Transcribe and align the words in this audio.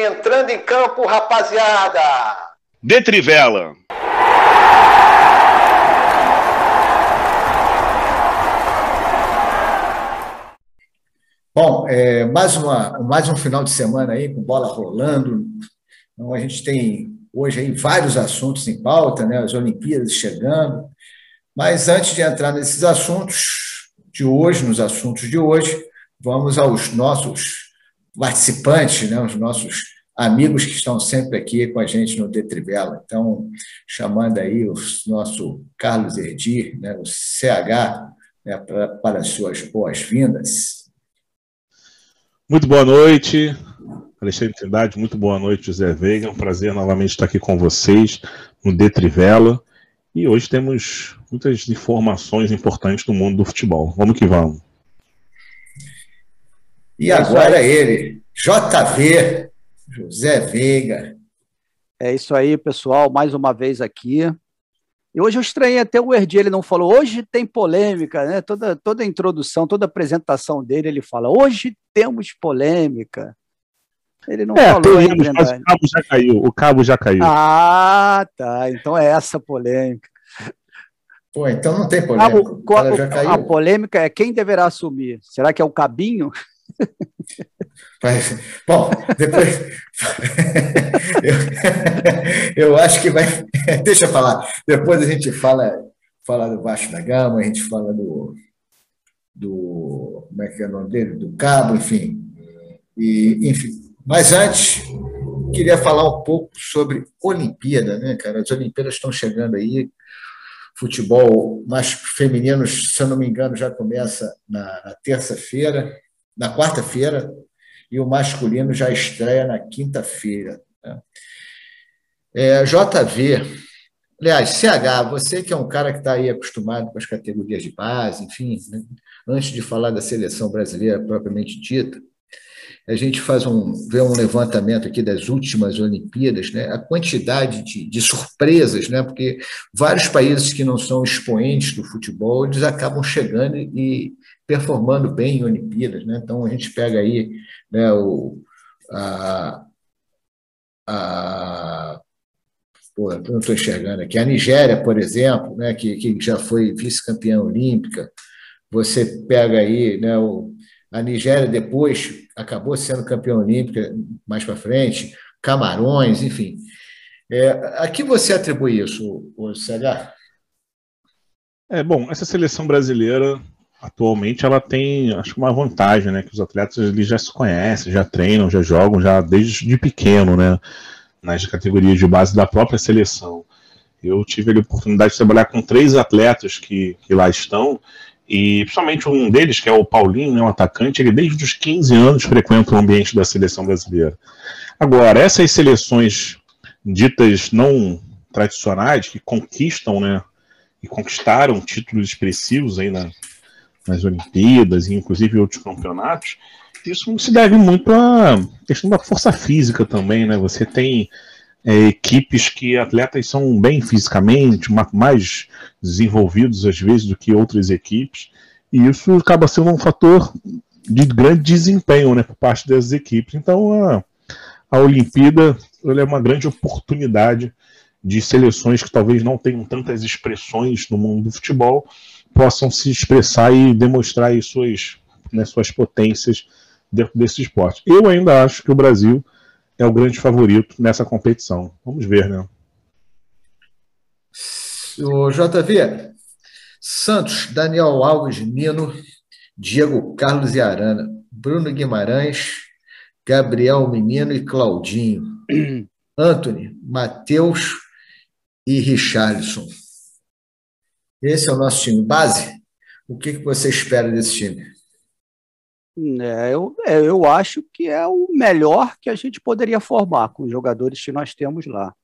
Entrando 0.00 0.48
em 0.48 0.58
campo, 0.58 1.04
rapaziada! 1.04 2.00
De 2.82 3.02
Trivela. 3.02 3.74
Bom, 11.54 11.86
é, 11.86 12.24
mais, 12.24 12.56
uma, 12.56 12.98
mais 13.00 13.28
um 13.28 13.36
final 13.36 13.62
de 13.62 13.70
semana 13.70 14.14
aí 14.14 14.34
com 14.34 14.40
bola 14.40 14.68
rolando. 14.68 15.44
Então, 16.14 16.32
a 16.32 16.40
gente 16.40 16.64
tem 16.64 17.10
hoje 17.30 17.60
aí 17.60 17.70
vários 17.72 18.16
assuntos 18.16 18.66
em 18.68 18.82
pauta, 18.82 19.26
né? 19.26 19.36
As 19.36 19.52
Olimpíadas 19.52 20.12
chegando. 20.12 20.88
Mas 21.54 21.90
antes 21.90 22.14
de 22.14 22.22
entrar 22.22 22.54
nesses 22.54 22.82
assuntos 22.84 23.90
de 24.10 24.24
hoje, 24.24 24.64
nos 24.64 24.80
assuntos 24.80 25.28
de 25.28 25.36
hoje, 25.36 25.78
vamos 26.18 26.56
aos 26.56 26.90
nossos 26.94 27.69
participantes, 28.20 29.10
né? 29.10 29.18
Os 29.18 29.34
nossos 29.34 29.94
amigos 30.14 30.66
que 30.66 30.72
estão 30.72 31.00
sempre 31.00 31.38
aqui 31.38 31.66
com 31.68 31.80
a 31.80 31.86
gente 31.86 32.18
no 32.18 32.28
Detrivela. 32.28 33.00
Então, 33.02 33.50
chamando 33.88 34.36
aí 34.36 34.68
o 34.68 34.74
nosso 35.06 35.64
Carlos 35.78 36.18
Erdir, 36.18 36.78
né? 36.78 36.94
O 36.98 37.06
CH, 37.06 38.12
né? 38.44 38.58
para, 38.58 38.88
para 38.88 39.18
as 39.20 39.28
suas 39.28 39.62
boas-vindas. 39.62 40.90
Muito 42.46 42.66
boa 42.66 42.84
noite, 42.84 43.56
Alexandre 44.20 44.54
Trindade, 44.54 44.98
muito 44.98 45.16
boa 45.16 45.38
noite, 45.38 45.68
José 45.68 45.94
Veiga. 45.94 46.26
É 46.26 46.30
um 46.30 46.34
prazer 46.34 46.74
novamente 46.74 47.10
estar 47.10 47.24
aqui 47.24 47.38
com 47.38 47.56
vocês 47.56 48.20
no 48.62 48.76
Detrivela. 48.76 49.62
E 50.14 50.28
hoje 50.28 50.48
temos 50.48 51.16
muitas 51.30 51.66
informações 51.68 52.52
importantes 52.52 53.06
do 53.06 53.14
mundo 53.14 53.38
do 53.38 53.44
futebol. 53.46 53.94
Vamos 53.96 54.18
que 54.18 54.26
vamos. 54.26 54.69
E 57.00 57.10
agora 57.10 57.62
ele, 57.62 58.22
JV, 58.34 59.48
José 59.88 60.40
Veiga. 60.40 61.16
É 61.98 62.14
isso 62.14 62.34
aí, 62.34 62.58
pessoal, 62.58 63.10
mais 63.10 63.32
uma 63.32 63.54
vez 63.54 63.80
aqui. 63.80 64.30
E 65.14 65.18
hoje 65.18 65.38
eu 65.38 65.40
estranhei 65.40 65.78
até 65.78 65.98
o 65.98 66.12
Erdi, 66.12 66.36
ele 66.36 66.50
não 66.50 66.60
falou, 66.60 66.94
hoje 66.94 67.22
tem 67.22 67.46
polêmica, 67.46 68.26
né? 68.26 68.42
Toda, 68.42 68.76
toda 68.76 69.02
a 69.02 69.06
introdução, 69.06 69.66
toda 69.66 69.86
a 69.86 69.88
apresentação 69.88 70.62
dele, 70.62 70.88
ele 70.88 71.00
fala, 71.00 71.30
hoje 71.30 71.74
temos 71.94 72.34
polêmica. 72.38 73.34
Ele 74.28 74.44
não 74.44 74.54
é, 74.54 74.70
falou 74.70 74.98
ainda, 74.98 75.32
mas 75.32 75.52
o 75.52 75.62
cabo 75.62 75.86
já 75.88 76.02
caiu, 76.02 76.36
o 76.36 76.52
cabo 76.52 76.84
já 76.84 76.98
caiu. 76.98 77.22
Ah, 77.24 78.28
tá, 78.36 78.70
então 78.70 78.96
é 78.96 79.06
essa 79.06 79.40
polêmica. 79.40 80.06
Pô, 81.32 81.48
então 81.48 81.78
não 81.78 81.88
tem 81.88 82.06
polêmica. 82.06 82.62
Cabo, 82.66 83.30
a, 83.30 83.34
a 83.36 83.38
polêmica 83.38 84.00
é 84.00 84.10
quem 84.10 84.34
deverá 84.34 84.66
assumir. 84.66 85.18
Será 85.22 85.50
que 85.50 85.62
é 85.62 85.64
o 85.64 85.70
Cabinho? 85.70 86.30
Mas, 88.02 88.38
bom, 88.66 88.90
depois. 89.16 89.60
eu, 92.56 92.68
eu, 92.68 92.76
acho 92.76 93.02
que 93.02 93.10
vai. 93.10 93.24
Deixa 93.84 94.06
eu 94.06 94.08
falar. 94.08 94.48
Depois 94.66 95.02
a 95.02 95.06
gente 95.06 95.30
fala, 95.30 95.70
fala 96.26 96.48
do 96.48 96.62
Baixo 96.62 96.90
da 96.90 97.00
Gama, 97.00 97.40
a 97.40 97.42
gente 97.42 97.62
fala 97.62 97.92
do. 97.92 98.34
do 99.34 100.26
como 100.28 100.42
é 100.42 100.48
que 100.48 100.62
é 100.62 100.66
o 100.66 100.72
nome 100.72 100.90
dele? 100.90 101.14
Do 101.14 101.32
Cabo, 101.36 101.76
enfim. 101.76 102.18
E, 102.96 103.50
enfim. 103.50 103.68
Mas 104.06 104.32
antes, 104.32 104.82
queria 105.52 105.76
falar 105.76 106.08
um 106.08 106.22
pouco 106.22 106.50
sobre 106.54 107.04
Olimpíada, 107.22 107.98
né, 107.98 108.16
cara? 108.16 108.40
As 108.40 108.50
Olimpíadas 108.50 108.94
estão 108.94 109.12
chegando 109.12 109.56
aí. 109.56 109.90
Futebol 110.74 111.62
mais 111.66 111.92
feminino, 111.92 112.66
se 112.66 113.02
eu 113.02 113.06
não 113.06 113.16
me 113.18 113.28
engano, 113.28 113.54
já 113.54 113.70
começa 113.70 114.34
na, 114.48 114.62
na 114.82 114.94
terça-feira 115.02 115.94
na 116.36 116.54
quarta-feira 116.54 117.32
e 117.90 117.98
o 117.98 118.06
masculino 118.06 118.72
já 118.72 118.90
estreia 118.90 119.46
na 119.46 119.58
quinta-feira. 119.58 120.60
Né? 120.84 121.00
É, 122.34 122.64
JV, 122.64 123.42
aliás, 124.20 124.50
CH, 124.50 125.10
você 125.10 125.42
que 125.42 125.52
é 125.52 125.56
um 125.56 125.68
cara 125.68 125.92
que 125.92 125.98
está 125.98 126.12
aí 126.12 126.30
acostumado 126.30 126.90
com 126.90 126.98
as 126.98 127.06
categorias 127.06 127.62
de 127.62 127.72
base, 127.72 128.24
enfim, 128.24 128.58
né? 128.70 128.82
antes 129.28 129.50
de 129.50 129.60
falar 129.60 129.90
da 129.90 130.00
seleção 130.00 130.50
brasileira 130.50 131.00
propriamente 131.00 131.60
dita, 131.60 132.00
a 132.88 132.94
gente 132.94 133.20
faz 133.20 133.46
um, 133.46 133.72
vê 133.88 134.00
um 134.00 134.12
levantamento 134.12 134.88
aqui 134.88 135.02
das 135.02 135.28
últimas 135.28 135.78
Olimpíadas, 135.78 136.52
né? 136.52 136.72
a 136.72 136.78
quantidade 136.78 137.62
de, 137.62 137.88
de, 137.88 138.00
surpresas, 138.00 138.88
né? 138.88 139.02
porque 139.02 139.38
vários 139.72 140.08
países 140.08 140.52
que 140.52 140.64
não 140.64 140.78
são 140.78 141.02
expoentes 141.02 141.74
do 141.74 141.84
futebol, 141.84 142.46
eles 142.46 142.62
acabam 142.62 143.02
chegando 143.02 143.56
e 143.56 144.12
performando 144.50 145.08
bem 145.12 145.38
em 145.38 145.44
Olimpíadas. 145.44 146.04
Né? 146.04 146.20
Então, 146.20 146.44
a 146.44 146.48
gente 146.48 146.72
pega 146.72 146.98
aí 146.98 147.30
né, 147.70 147.92
o, 147.92 148.42
a, 148.90 149.64
a 150.88 152.00
pô, 152.96 153.14
não 153.14 153.38
estou 153.38 153.54
enxergando 153.54 154.02
aqui, 154.02 154.18
a 154.18 154.24
Nigéria, 154.24 154.82
por 154.82 154.98
exemplo, 154.98 155.56
né, 155.56 155.72
que, 155.72 155.94
que 155.94 156.20
já 156.20 156.36
foi 156.36 156.74
vice-campeã 156.74 157.40
olímpica, 157.40 158.10
você 158.68 159.24
pega 159.28 159.58
aí 159.58 160.00
né, 160.00 160.18
o, 160.18 160.52
a 160.90 161.00
Nigéria 161.00 161.46
depois 161.46 162.26
acabou 162.36 162.76
sendo 162.76 163.04
campeã 163.04 163.36
olímpica 163.36 163.94
mais 164.26 164.42
para 164.42 164.56
frente, 164.56 165.16
Camarões, 165.40 166.24
enfim. 166.24 166.56
É, 167.30 167.50
a 167.78 167.88
que 167.88 168.02
você 168.02 168.32
atribui 168.32 168.80
isso, 168.80 169.32
o 169.36 169.54
CH? 169.54 170.12
É, 171.70 171.84
bom, 171.84 172.10
essa 172.10 172.24
seleção 172.24 172.66
brasileira 172.66 173.40
atualmente 173.80 174.44
ela 174.44 174.60
tem, 174.60 175.12
acho 175.14 175.34
que 175.34 175.40
uma 175.40 175.52
vantagem, 175.52 176.12
né, 176.12 176.22
que 176.22 176.32
os 176.32 176.40
atletas 176.40 176.78
eles 176.78 177.08
já 177.08 177.18
se 177.18 177.32
conhecem, 177.32 177.92
já 177.92 178.04
treinam, 178.04 178.50
já 178.50 178.60
jogam 178.60 179.00
já 179.00 179.20
desde 179.20 179.66
de 179.66 179.78
pequeno, 179.78 180.36
né, 180.36 180.58
nas 181.22 181.46
categorias 181.46 181.98
de 181.98 182.06
base 182.06 182.34
da 182.36 182.46
própria 182.46 182.78
seleção. 182.78 183.44
Eu 184.02 184.24
tive 184.24 184.52
a 184.52 184.60
oportunidade 184.60 185.12
de 185.12 185.16
trabalhar 185.16 185.46
com 185.46 185.62
três 185.62 185.94
atletas 185.94 186.58
que, 186.58 186.96
que 187.02 187.14
lá 187.14 187.28
estão 187.28 187.80
e 188.28 188.60
principalmente 188.60 189.08
um 189.08 189.28
deles, 189.30 189.58
que 189.58 189.68
é 189.68 189.72
o 189.72 189.84
Paulinho, 189.84 190.34
né, 190.34 190.42
um 190.42 190.48
atacante, 190.48 191.02
ele 191.02 191.10
desde 191.10 191.42
os 191.42 191.52
15 191.54 191.94
anos 191.94 192.22
frequenta 192.22 192.74
o 192.74 192.78
ambiente 192.78 193.16
da 193.16 193.24
seleção 193.24 193.66
brasileira. 193.66 194.16
Agora, 194.78 195.18
essas 195.18 195.50
seleções 195.50 196.38
ditas 196.84 197.50
não 197.50 198.00
tradicionais, 198.32 199.08
que 199.08 199.18
conquistam, 199.18 200.00
né, 200.00 200.22
e 200.82 200.86
conquistaram 200.86 201.60
títulos 201.60 202.08
expressivos 202.08 202.78
aí 202.78 202.90
na, 202.90 203.10
nas 203.86 204.04
Olimpíadas 204.04 204.88
e 204.88 204.94
inclusive 204.94 205.38
outros 205.38 205.62
campeonatos, 205.62 206.36
isso 206.86 207.18
se 207.18 207.32
deve 207.32 207.56
muito 207.56 207.92
à 207.92 208.40
questão 208.66 208.88
da 208.88 208.98
força 208.98 209.32
física 209.32 209.84
também, 209.84 210.26
né? 210.26 210.36
Você 210.38 210.64
tem 210.64 211.08
é, 211.64 211.88
equipes 211.88 212.48
que 212.48 212.76
atletas 212.76 213.28
são 213.28 213.60
bem 213.60 213.80
fisicamente, 213.80 214.72
mais 214.92 215.48
desenvolvidos 215.82 216.64
às 216.64 216.78
vezes 216.80 217.06
do 217.06 217.16
que 217.16 217.34
outras 217.34 217.70
equipes, 217.70 218.30
e 218.72 218.86
isso 218.86 219.12
acaba 219.14 219.48
sendo 219.48 219.70
um 219.70 219.78
fator 219.78 220.32
de 220.88 221.04
grande 221.06 221.42
desempenho 221.42 222.14
né, 222.14 222.22
por 222.22 222.36
parte 222.36 222.66
das 222.66 222.92
equipes. 222.92 223.34
Então 223.34 223.72
a, 223.84 224.04
a 224.70 224.78
Olimpíada 224.78 225.56
é 225.84 226.04
uma 226.04 226.20
grande 226.20 226.48
oportunidade 226.48 227.52
de 228.02 228.22
seleções 228.22 228.82
que 228.82 228.90
talvez 228.90 229.22
não 229.22 229.36
tenham 229.36 229.64
tantas 229.64 230.02
expressões 230.02 230.88
no 230.88 230.96
mundo 230.96 231.24
do 231.24 231.32
futebol 231.32 231.86
possam 232.34 232.70
se 232.70 232.90
expressar 232.90 233.52
e 233.52 233.74
demonstrar 233.74 234.30
aí 234.30 234.42
suas, 234.42 234.98
né, 235.32 235.44
suas 235.44 235.70
potências 235.70 236.48
dentro 236.90 237.18
desse 237.18 237.42
esporte. 237.42 237.82
Eu 237.86 238.08
ainda 238.08 238.44
acho 238.44 238.62
que 238.62 238.70
o 238.70 238.74
Brasil 238.74 239.24
é 239.78 239.84
o 239.84 239.92
grande 239.92 240.18
favorito 240.18 240.76
nessa 240.78 241.04
competição. 241.04 241.72
Vamos 241.84 242.04
ver, 242.04 242.28
né? 242.28 242.46
O 244.98 245.30
JV, 245.30 246.12
Santos, 246.80 247.46
Daniel 247.52 248.02
Alves, 248.02 248.40
Nino, 248.40 248.92
Diego 249.56 250.14
Carlos 250.16 250.54
e 250.54 250.60
Arana, 250.60 251.08
Bruno 251.30 251.72
Guimarães, 251.72 252.56
Gabriel 253.26 253.88
Menino 253.88 254.32
e 254.32 254.44
Claudinho, 254.44 255.22
Anthony, 256.18 256.76
Matheus 256.82 257.74
e 258.66 258.80
Richarlison. 258.80 259.66
Esse 261.22 261.50
é 261.50 261.52
o 261.52 261.56
nosso 261.56 261.82
time 261.82 262.02
base. 262.02 262.60
O 263.06 263.18
que, 263.18 263.34
que 263.34 263.44
você 263.44 263.68
espera 263.68 264.10
desse 264.10 264.34
time? 264.34 264.64
É, 266.22 266.54
eu, 266.54 266.74
é, 266.86 267.00
eu 267.00 267.24
acho 267.24 267.62
que 267.74 267.88
é 267.88 268.06
o 268.06 268.28
melhor 268.30 268.96
que 269.00 269.10
a 269.10 269.14
gente 269.14 269.40
poderia 269.40 269.80
formar 269.80 270.30
com 270.30 270.44
os 270.44 270.50
jogadores 270.50 271.04
que 271.04 271.12
nós 271.12 271.34
temos 271.34 271.66
lá. 271.66 271.94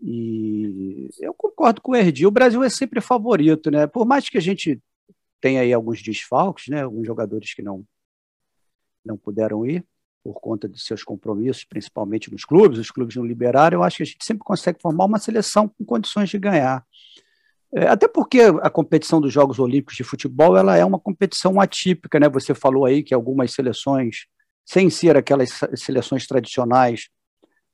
E 0.00 1.08
eu 1.18 1.32
concordo 1.32 1.80
com 1.80 1.92
o 1.92 1.96
Erdi, 1.96 2.26
o 2.26 2.30
Brasil 2.30 2.62
é 2.62 2.68
sempre 2.68 3.00
favorito, 3.00 3.70
né? 3.70 3.86
Por 3.86 4.06
mais 4.06 4.28
que 4.28 4.36
a 4.36 4.42
gente 4.42 4.80
tenha 5.40 5.62
aí 5.62 5.72
alguns 5.72 6.02
desfalques, 6.02 6.68
né? 6.68 6.82
Alguns 6.82 7.06
jogadores 7.06 7.54
que 7.54 7.62
não 7.62 7.84
não 9.04 9.16
puderam 9.16 9.64
ir 9.64 9.84
por 10.22 10.40
conta 10.40 10.68
de 10.68 10.80
seus 10.80 11.04
compromissos, 11.04 11.64
principalmente 11.64 12.32
nos 12.32 12.44
clubes, 12.44 12.80
os 12.80 12.90
clubes 12.90 13.14
não 13.14 13.24
liberaram, 13.24 13.78
eu 13.78 13.82
acho 13.84 13.98
que 13.98 14.02
a 14.02 14.06
gente 14.06 14.24
sempre 14.24 14.42
consegue 14.42 14.82
formar 14.82 15.04
uma 15.04 15.20
seleção 15.20 15.68
com 15.68 15.84
condições 15.84 16.28
de 16.28 16.36
ganhar. 16.36 16.84
É, 17.74 17.88
até 17.88 18.06
porque 18.08 18.40
a 18.62 18.70
competição 18.70 19.20
dos 19.20 19.32
Jogos 19.32 19.58
Olímpicos 19.58 19.96
de 19.96 20.04
futebol 20.04 20.56
ela 20.56 20.76
é 20.76 20.84
uma 20.84 20.98
competição 20.98 21.60
atípica, 21.60 22.18
né? 22.18 22.28
Você 22.28 22.54
falou 22.54 22.84
aí 22.84 23.02
que 23.02 23.12
algumas 23.12 23.52
seleções 23.52 24.26
sem 24.66 24.90
ser 24.90 25.16
aquelas 25.16 25.60
seleções 25.76 26.26
tradicionais, 26.26 27.08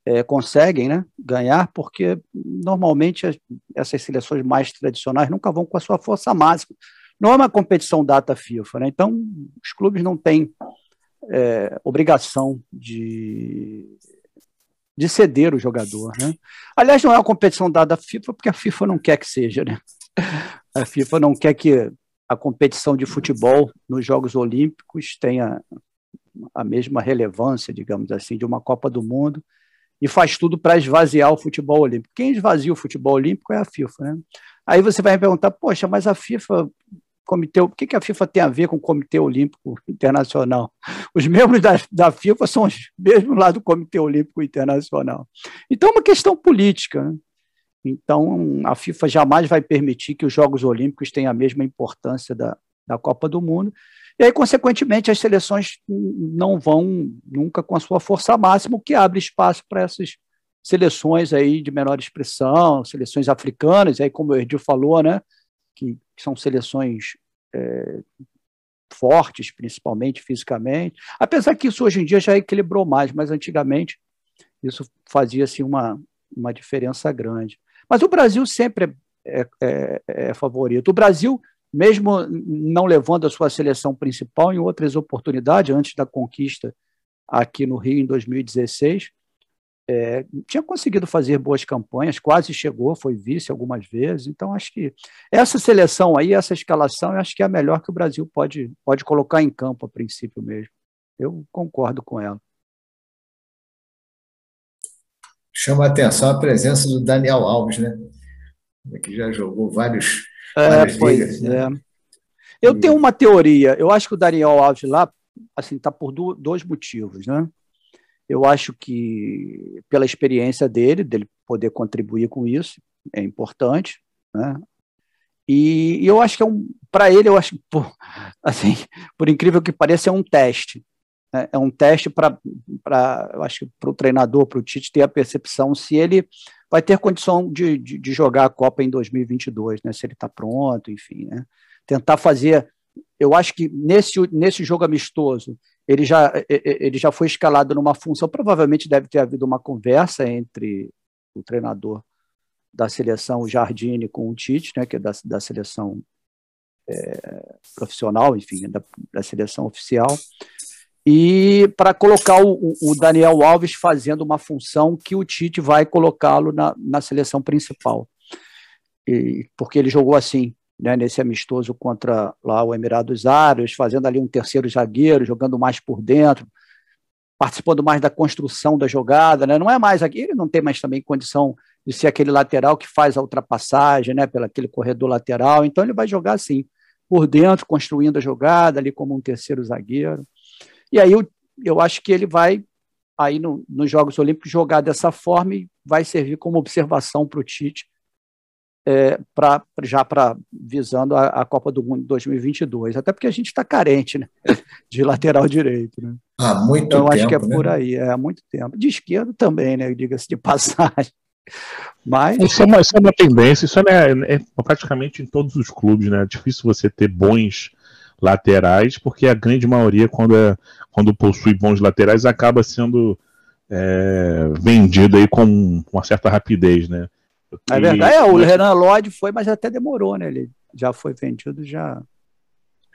é, 0.05 0.23
conseguem 0.23 0.89
né, 0.89 1.05
ganhar, 1.19 1.71
porque 1.73 2.21
normalmente 2.35 3.27
as, 3.27 3.39
essas 3.75 4.03
seleções 4.03 4.45
mais 4.45 4.71
tradicionais 4.73 5.31
nunca 5.31 5.51
vão 5.51 5.65
com 5.65 5.77
a 5.77 5.81
sua 5.81 5.99
força 5.99 6.35
máxima. 6.35 6.77
Não 7.19 7.33
é 7.33 7.37
uma 7.37 7.49
competição 7.49 8.05
data 8.05 8.37
FIFA, 8.37 8.81
né? 8.81 8.89
então 8.89 9.19
os 9.63 9.73
clubes 9.73 10.03
não 10.03 10.17
têm 10.17 10.53
é, 11.31 11.81
obrigação 11.85 12.61
de, 12.71 13.87
de 14.97 15.09
ceder 15.09 15.55
o 15.55 15.59
jogador. 15.59 16.13
Né? 16.19 16.35
Aliás, 16.77 17.03
não 17.03 17.13
é 17.13 17.17
uma 17.17 17.25
competição 17.25 17.71
dada 17.71 17.97
FIFA, 17.97 18.33
porque 18.35 18.49
a 18.49 18.53
FIFA 18.53 18.87
não 18.87 18.99
quer 18.99 19.17
que 19.17 19.27
seja. 19.27 19.65
Né? 19.65 19.79
A 20.75 20.85
FIFA 20.85 21.21
não 21.21 21.35
quer 21.35 21.55
que 21.55 21.91
a 22.29 22.37
competição 22.37 22.97
de 22.97 23.07
futebol 23.07 23.71
nos 23.89 24.05
Jogos 24.05 24.35
Olímpicos 24.35 25.17
tenha 25.19 25.61
a 26.55 26.65
mesma 26.65 27.01
relevância, 27.03 27.75
digamos 27.75 28.11
assim, 28.11 28.39
de 28.39 28.45
uma 28.45 28.61
Copa 28.61 28.89
do 28.89 29.03
Mundo 29.03 29.43
e 30.01 30.09
faz 30.09 30.37
tudo 30.37 30.59
para 30.59 30.77
esvaziar 30.77 31.33
o 31.33 31.37
futebol 31.37 31.81
olímpico. 31.81 32.13
Quem 32.15 32.33
esvazia 32.33 32.73
o 32.73 32.77
futebol 32.77 33.15
olímpico 33.15 33.53
é 33.53 33.59
a 33.59 33.65
FIFA, 33.65 34.05
né? 34.05 34.19
Aí 34.67 34.81
você 34.81 35.01
vai 35.03 35.13
me 35.13 35.19
perguntar, 35.19 35.51
poxa, 35.51 35.87
mas 35.87 36.07
a 36.07 36.15
FIFA, 36.15 36.69
comitê, 37.25 37.61
o 37.61 37.69
que, 37.69 37.87
que 37.87 37.97
a 37.97 38.01
FIFA 38.01 38.27
tem 38.27 38.43
a 38.43 38.49
ver 38.49 38.69
com 38.69 38.77
o 38.77 38.81
Comitê 38.81 39.19
Olímpico 39.19 39.75
Internacional? 39.89 40.73
Os 41.15 41.27
membros 41.27 41.61
da, 41.61 41.77
da 41.91 42.11
FIFA 42.11 42.47
são 42.47 42.65
os 42.65 42.91
mesmos 42.99 43.37
lá 43.37 43.51
do 43.51 43.61
Comitê 43.61 43.99
Olímpico 43.99 44.43
Internacional. 44.43 45.29
Então 45.71 45.91
é 45.91 45.93
uma 45.93 46.03
questão 46.03 46.37
política. 46.37 47.05
Né? 47.05 47.17
Então 47.85 48.61
a 48.65 48.75
FIFA 48.75 49.09
jamais 49.09 49.49
vai 49.49 49.61
permitir 49.61 50.15
que 50.15 50.27
os 50.27 50.33
Jogos 50.33 50.65
Olímpicos 50.65 51.11
tenham 51.11 51.31
a 51.31 51.35
mesma 51.35 51.65
importância 51.65 52.35
da, 52.35 52.57
da 52.87 52.99
Copa 52.99 53.29
do 53.29 53.41
Mundo. 53.41 53.73
E 54.19 54.25
aí, 54.25 54.33
consequentemente, 54.33 55.11
as 55.11 55.19
seleções 55.19 55.79
não 55.89 56.61
vão 56.61 57.11
nunca 57.25 57.63
com 57.63 57.77
a 57.77 57.81
sua 57.81 57.99
força 57.99 58.37
máxima, 58.37 58.77
o 58.77 58.81
que 58.81 58.95
abre 58.95 59.19
espaço 59.19 59.63
para 59.69 59.83
essas 59.83 60.17
seleções 60.63 61.33
aí 61.33 61.61
de 61.63 61.71
menor 61.71 61.99
expressão, 61.99 62.85
seleções 62.85 63.29
africanas, 63.29 64.01
aí 64.01 64.11
como 64.11 64.33
o 64.33 64.37
Erdio 64.37 64.59
falou, 64.59 65.03
né, 65.03 65.21
que, 65.75 65.99
que 66.17 66.23
são 66.23 66.37
seleções 66.37 67.17
é, 67.55 68.01
fortes, 68.93 69.51
principalmente 69.51 70.23
fisicamente, 70.23 71.01
apesar 71.19 71.55
que 71.55 71.69
isso 71.69 71.85
hoje 71.85 72.01
em 72.01 72.05
dia 72.05 72.21
já 72.21 72.37
equilibrou 72.37 72.85
mais, 72.85 73.13
mas 73.13 73.31
antigamente 73.31 73.99
isso 74.63 74.89
fazia 75.11 75.45
assim, 75.45 75.63
uma, 75.63 76.01
uma 76.35 76.53
diferença 76.53 77.11
grande. 77.11 77.59
Mas 77.89 78.03
o 78.03 78.09
Brasil 78.09 78.47
sempre 78.47 78.97
é, 79.25 79.47
é, 79.61 80.03
é 80.07 80.35
favorito. 80.35 80.89
O 80.89 80.95
Brasil 80.95 81.41
mesmo 81.73 82.27
não 82.29 82.85
levando 82.85 83.27
a 83.27 83.31
sua 83.31 83.49
seleção 83.49 83.95
principal 83.95 84.53
em 84.53 84.59
outras 84.59 84.95
oportunidades, 84.95 85.75
antes 85.75 85.95
da 85.95 86.05
conquista 86.05 86.75
aqui 87.27 87.67
no 87.67 87.77
Rio 87.77 88.01
em 88.01 88.07
2016, 88.07 89.11
é, 89.89 90.25
tinha 90.47 90.63
conseguido 90.63 91.07
fazer 91.07 91.39
boas 91.39 91.65
campanhas, 91.65 92.19
quase 92.19 92.55
chegou, 92.55 92.95
foi 92.95 93.15
vice 93.15 93.51
algumas 93.51 93.87
vezes. 93.87 94.27
Então, 94.27 94.55
acho 94.55 94.73
que 94.73 94.95
essa 95.31 95.59
seleção 95.59 96.17
aí, 96.17 96.33
essa 96.33 96.55
escalação, 96.55 97.13
eu 97.13 97.21
acho 97.21 97.35
que 97.35 97.43
é 97.43 97.47
a 97.47 97.49
melhor 97.49 97.81
que 97.83 97.91
o 97.91 97.95
Brasil 97.95 98.29
pode, 98.33 98.73
pode 98.85 99.05
colocar 99.05 99.43
em 99.43 99.51
campo 99.51 99.87
a 99.87 99.89
princípio 99.89 100.43
mesmo. 100.43 100.71
Eu 101.19 101.45
concordo 101.51 102.03
com 102.03 102.21
ela. 102.21 102.41
Chama 105.53 105.85
a 105.85 105.89
atenção 105.89 106.31
a 106.31 106.39
presença 106.39 106.89
do 106.89 107.05
Daniel 107.05 107.39
Alves, 107.39 107.79
né? 107.79 107.99
Que 109.03 109.15
já 109.15 109.31
jogou 109.31 109.71
vários 109.71 110.23
é, 110.57 110.99
pois 110.99 111.41
né? 111.41 111.57
é. 111.57 111.69
Eu 112.61 112.79
tenho 112.79 112.95
uma 112.95 113.13
teoria. 113.13 113.75
Eu 113.79 113.91
acho 113.91 114.09
que 114.09 114.15
o 114.15 114.19
Daniel 114.19 114.51
Alves 114.51 114.89
lá, 114.89 115.13
assim, 115.57 115.79
tá 115.79 115.91
por 115.91 116.13
do, 116.13 116.35
dois 116.35 116.63
motivos, 116.63 117.27
né? 117.27 117.49
Eu 118.33 118.47
acho 118.47 118.73
que 118.73 119.83
pela 119.91 120.07
experiência 120.07 120.67
dele, 120.67 121.05
dele 121.05 121.29
poder 121.47 121.69
contribuir 121.69 122.31
com 122.31 122.47
isso, 122.47 122.81
é 123.15 123.21
importante, 123.21 124.01
né? 124.35 124.59
E, 125.47 125.99
e 126.01 126.07
eu 126.07 126.19
acho 126.19 126.39
que 126.39 126.43
é 126.43 126.47
um, 126.47 126.67
para 126.91 127.11
ele, 127.11 127.29
eu 127.29 127.37
acho, 127.37 127.59
por, 127.69 127.95
assim, 128.43 128.75
por 129.19 129.29
incrível 129.29 129.61
que 129.61 129.71
pareça, 129.71 130.09
é 130.09 130.13
um 130.13 130.23
teste. 130.23 130.83
Né? 131.31 131.47
É 131.53 131.59
um 131.59 131.71
teste 131.71 132.09
para, 132.09 132.41
eu 133.35 133.43
acho, 133.43 133.69
para 133.79 133.91
o 133.91 133.95
treinador, 133.95 134.47
para 134.47 134.61
o 134.61 134.63
Tite 134.63 134.91
ter 134.91 135.03
a 135.03 135.09
percepção 135.09 135.75
se 135.75 135.97
ele 135.97 136.27
vai 136.71 136.81
ter 136.81 136.99
condição 136.99 137.53
de, 137.53 137.77
de, 137.77 137.99
de 137.99 138.13
jogar 138.15 138.47
a 138.47 138.51
Copa 138.51 138.83
em 138.83 138.89
2022, 138.89 139.81
né? 139.85 139.93
Se 139.93 140.07
ele 140.07 140.15
está 140.15 140.27
pronto, 140.27 140.91
enfim, 140.91 141.27
né? 141.27 141.45
Tentar 141.87 142.17
fazer. 142.17 142.73
Eu 143.21 143.35
acho 143.35 143.53
que 143.53 143.69
nesse, 143.69 144.19
nesse 144.33 144.65
jogo 144.65 144.85
amistoso 144.85 145.59
ele 145.87 146.05
já, 146.05 146.33
ele 146.49 146.97
já 146.99 147.11
foi 147.11 147.27
escalado 147.27 147.75
numa 147.75 147.95
função. 147.95 148.29
Provavelmente 148.29 148.89
deve 148.89 149.09
ter 149.09 149.19
havido 149.19 149.45
uma 149.45 149.59
conversa 149.59 150.29
entre 150.29 150.91
o 151.35 151.43
treinador 151.43 152.03
da 152.73 152.89
seleção, 152.89 153.41
o 153.41 153.49
Jardine, 153.49 154.09
com 154.09 154.31
o 154.31 154.35
Tite, 154.35 154.73
né? 154.77 154.87
Que 154.87 154.97
é 154.97 154.99
da, 154.99 155.13
da 155.25 155.41
seleção 155.41 156.01
é, 156.89 157.57
profissional, 157.75 158.37
enfim, 158.37 158.69
da, 158.69 158.83
da 159.13 159.23
seleção 159.23 159.67
oficial 159.67 160.17
e 161.05 161.69
para 161.77 161.93
colocar 161.93 162.45
o, 162.45 162.75
o, 162.81 162.95
Daniel 162.95 163.43
Alves 163.43 163.75
fazendo 163.75 164.23
uma 164.23 164.39
função 164.39 164.97
que 164.97 165.17
o 165.17 165.25
Tite 165.25 165.61
vai 165.61 165.85
colocá-lo 165.85 166.53
na, 166.53 166.75
na 166.79 167.01
seleção 167.01 167.43
principal. 167.43 168.09
E, 169.07 169.49
porque 169.57 169.81
ele 169.81 169.91
jogou 169.91 170.15
assim, 170.15 170.55
né, 170.79 170.97
nesse 170.97 171.21
amistoso 171.21 171.75
contra 171.75 172.35
lá 172.43 172.63
o 172.65 172.75
Emirados 172.75 173.27
Árabes, 173.27 173.73
fazendo 173.75 174.07
ali 174.07 174.19
um 174.19 174.27
terceiro 174.27 174.69
zagueiro, 174.69 175.25
jogando 175.25 175.59
mais 175.59 175.79
por 175.79 176.03
dentro, 176.03 176.47
participando 177.39 177.83
mais 177.83 178.01
da 178.01 178.11
construção 178.11 178.79
da 178.79 178.87
jogada, 178.87 179.47
né? 179.47 179.59
Não 179.59 179.71
é 179.71 179.79
mais 179.79 180.03
aqui, 180.03 180.21
ele 180.21 180.35
não 180.35 180.49
tem 180.49 180.63
mais 180.63 180.81
também 180.81 181.03
condição 181.03 181.57
de 181.87 181.93
ser 181.93 182.07
aquele 182.07 182.31
lateral 182.31 182.77
que 182.77 182.87
faz 182.87 183.17
a 183.17 183.21
ultrapassagem, 183.21 184.15
né, 184.15 184.27
pelo 184.27 184.45
aquele 184.45 184.69
corredor 184.69 185.09
lateral, 185.09 185.65
então 185.65 185.83
ele 185.83 185.93
vai 185.93 186.07
jogar 186.07 186.35
assim, 186.35 186.65
por 187.09 187.27
dentro, 187.27 187.67
construindo 187.67 188.17
a 188.17 188.21
jogada 188.21 188.79
ali 188.79 188.93
como 188.93 189.15
um 189.15 189.21
terceiro 189.21 189.63
zagueiro. 189.63 190.25
E 190.91 191.01
aí 191.01 191.13
eu, 191.13 191.29
eu 191.65 191.81
acho 191.81 192.01
que 192.01 192.13
ele 192.13 192.27
vai, 192.27 192.65
aí 193.19 193.39
no, 193.39 193.65
nos 193.69 193.91
Jogos 193.91 194.19
Olímpicos, 194.19 194.51
jogar 194.51 194.81
dessa 194.81 195.11
forma 195.11 195.55
e 195.55 195.69
vai 195.85 196.05
servir 196.05 196.37
como 196.37 196.59
observação 196.59 197.27
para 197.27 197.41
o 197.41 197.45
Tite, 197.45 197.87
é, 198.87 199.19
pra, 199.35 199.63
já 199.83 200.05
para 200.05 200.37
visando 200.53 201.15
a, 201.15 201.27
a, 201.27 201.45
Copa 201.45 201.71
do 201.71 201.83
Mundo 201.83 202.05
2022. 202.05 202.97
Até 202.97 203.13
porque 203.13 203.27
a 203.27 203.31
gente 203.31 203.47
está 203.47 203.65
carente 203.65 204.19
né, 204.19 204.29
de 204.91 205.05
lateral 205.05 205.47
direito. 205.47 206.03
Né? 206.03 206.15
Há 206.39 206.55
muito 206.55 206.87
então, 206.87 207.05
tempo. 207.05 207.15
acho 207.15 207.29
que 207.29 207.35
é 207.35 207.39
né? 207.39 207.57
por 207.57 207.69
aí, 207.69 207.95
é 207.95 208.11
há 208.11 208.17
muito 208.17 208.43
tempo. 208.51 208.77
De 208.77 208.89
esquerda 208.89 209.33
também, 209.37 209.77
né? 209.77 209.95
Diga-se 209.95 210.29
de 210.29 210.37
passagem. 210.39 211.13
Mas... 212.05 212.39
Isso 212.39 212.63
é, 212.63 212.67
uma, 212.67 212.81
isso 212.81 212.97
é 212.97 213.01
uma 213.01 213.13
tendência, 213.13 213.65
isso 213.65 213.79
é, 213.81 214.35
é, 214.35 214.41
praticamente 214.63 215.23
em 215.23 215.27
todos 215.27 215.57
os 215.57 215.69
clubes, 215.69 216.09
né? 216.09 216.23
É 216.23 216.27
difícil 216.27 216.63
você 216.65 216.91
ter 216.91 217.09
bons 217.09 217.71
laterais, 218.21 218.99
porque 218.99 219.27
a 219.27 219.35
grande 219.35 219.67
maioria, 219.67 220.09
quando, 220.09 220.37
é, 220.37 220.57
quando 220.91 221.15
possui 221.15 221.55
bons 221.55 221.81
laterais, 221.81 222.25
acaba 222.25 222.63
sendo 222.63 223.19
é, 223.69 224.49
vendido 224.61 225.17
aí 225.17 225.27
com 225.27 225.83
uma 225.93 226.05
certa 226.05 226.29
rapidez, 226.29 226.89
né? 226.89 227.09
É 227.71 227.81
verdade, 227.81 228.15
é, 228.15 228.23
o 228.23 228.37
Renan 228.37 228.73
Lodge 228.73 229.11
foi, 229.11 229.33
mas 229.33 229.49
até 229.49 229.71
demorou, 229.71 230.17
né? 230.17 230.29
Ele 230.29 230.51
já 230.75 230.93
foi 230.93 231.15
vendido, 231.15 231.65
já. 231.65 232.01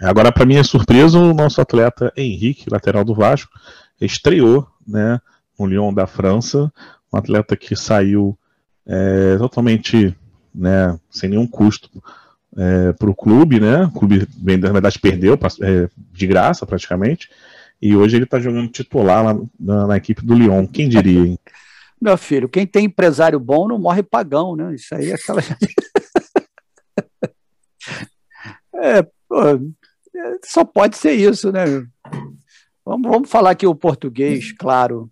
Agora, 0.02 0.32
para 0.32 0.46
minha 0.46 0.64
surpresa, 0.64 1.18
o 1.18 1.34
nosso 1.34 1.60
atleta 1.60 2.12
Henrique, 2.16 2.70
lateral 2.70 3.04
do 3.04 3.16
Vasco, 3.16 3.52
estreou, 4.00 4.68
né, 4.88 5.20
no 5.58 5.66
Lyon 5.66 5.94
da 5.94 6.06
França, 6.06 6.72
um 7.12 7.18
atleta 7.18 7.56
que 7.56 7.76
saiu 7.76 8.38
é, 8.86 9.38
totalmente, 9.38 10.16
né, 10.54 11.00
sem 11.10 11.30
nenhum 11.30 11.48
custo 11.48 11.90
é, 12.56 12.94
para 12.94 13.10
o 13.10 13.16
clube, 13.16 13.60
né? 13.60 13.84
O 13.84 13.92
clube, 13.92 14.28
na 14.58 14.72
verdade, 14.72 15.00
perdeu 15.00 15.36
é, 15.62 15.90
de 16.12 16.28
graça 16.28 16.66
praticamente. 16.66 17.30
E 17.80 17.96
hoje 17.96 18.18
ele 18.18 18.24
está 18.24 18.40
jogando 18.40 18.70
titular 18.70 19.24
lá 19.24 19.40
na, 19.60 19.88
na, 19.88 19.98
equipe 19.98 20.26
do 20.26 20.34
Lyon. 20.34 20.66
Quem 20.66 20.90
diria, 20.90 21.20
hein? 21.20 21.40
Meu 22.00 22.18
filho, 22.18 22.48
quem 22.48 22.66
tem 22.66 22.86
empresário 22.86 23.40
bom 23.40 23.68
não 23.68 23.80
morre 23.80 24.04
pagão, 24.04 24.56
né? 24.56 24.76
Isso 24.76 24.94
aí 24.94 25.12
é 25.12 25.16
aquela. 25.16 25.42
é, 28.76 29.02
pô, 29.28 29.38
só 30.46 30.64
pode 30.64 30.98
ser 30.98 31.14
isso, 31.14 31.52
né? 31.52 31.66
Vamos, 32.86 33.12
vamos 33.12 33.30
falar 33.30 33.52
aqui 33.52 33.66
o 33.66 33.76
português, 33.76 34.52
claro. 34.52 35.10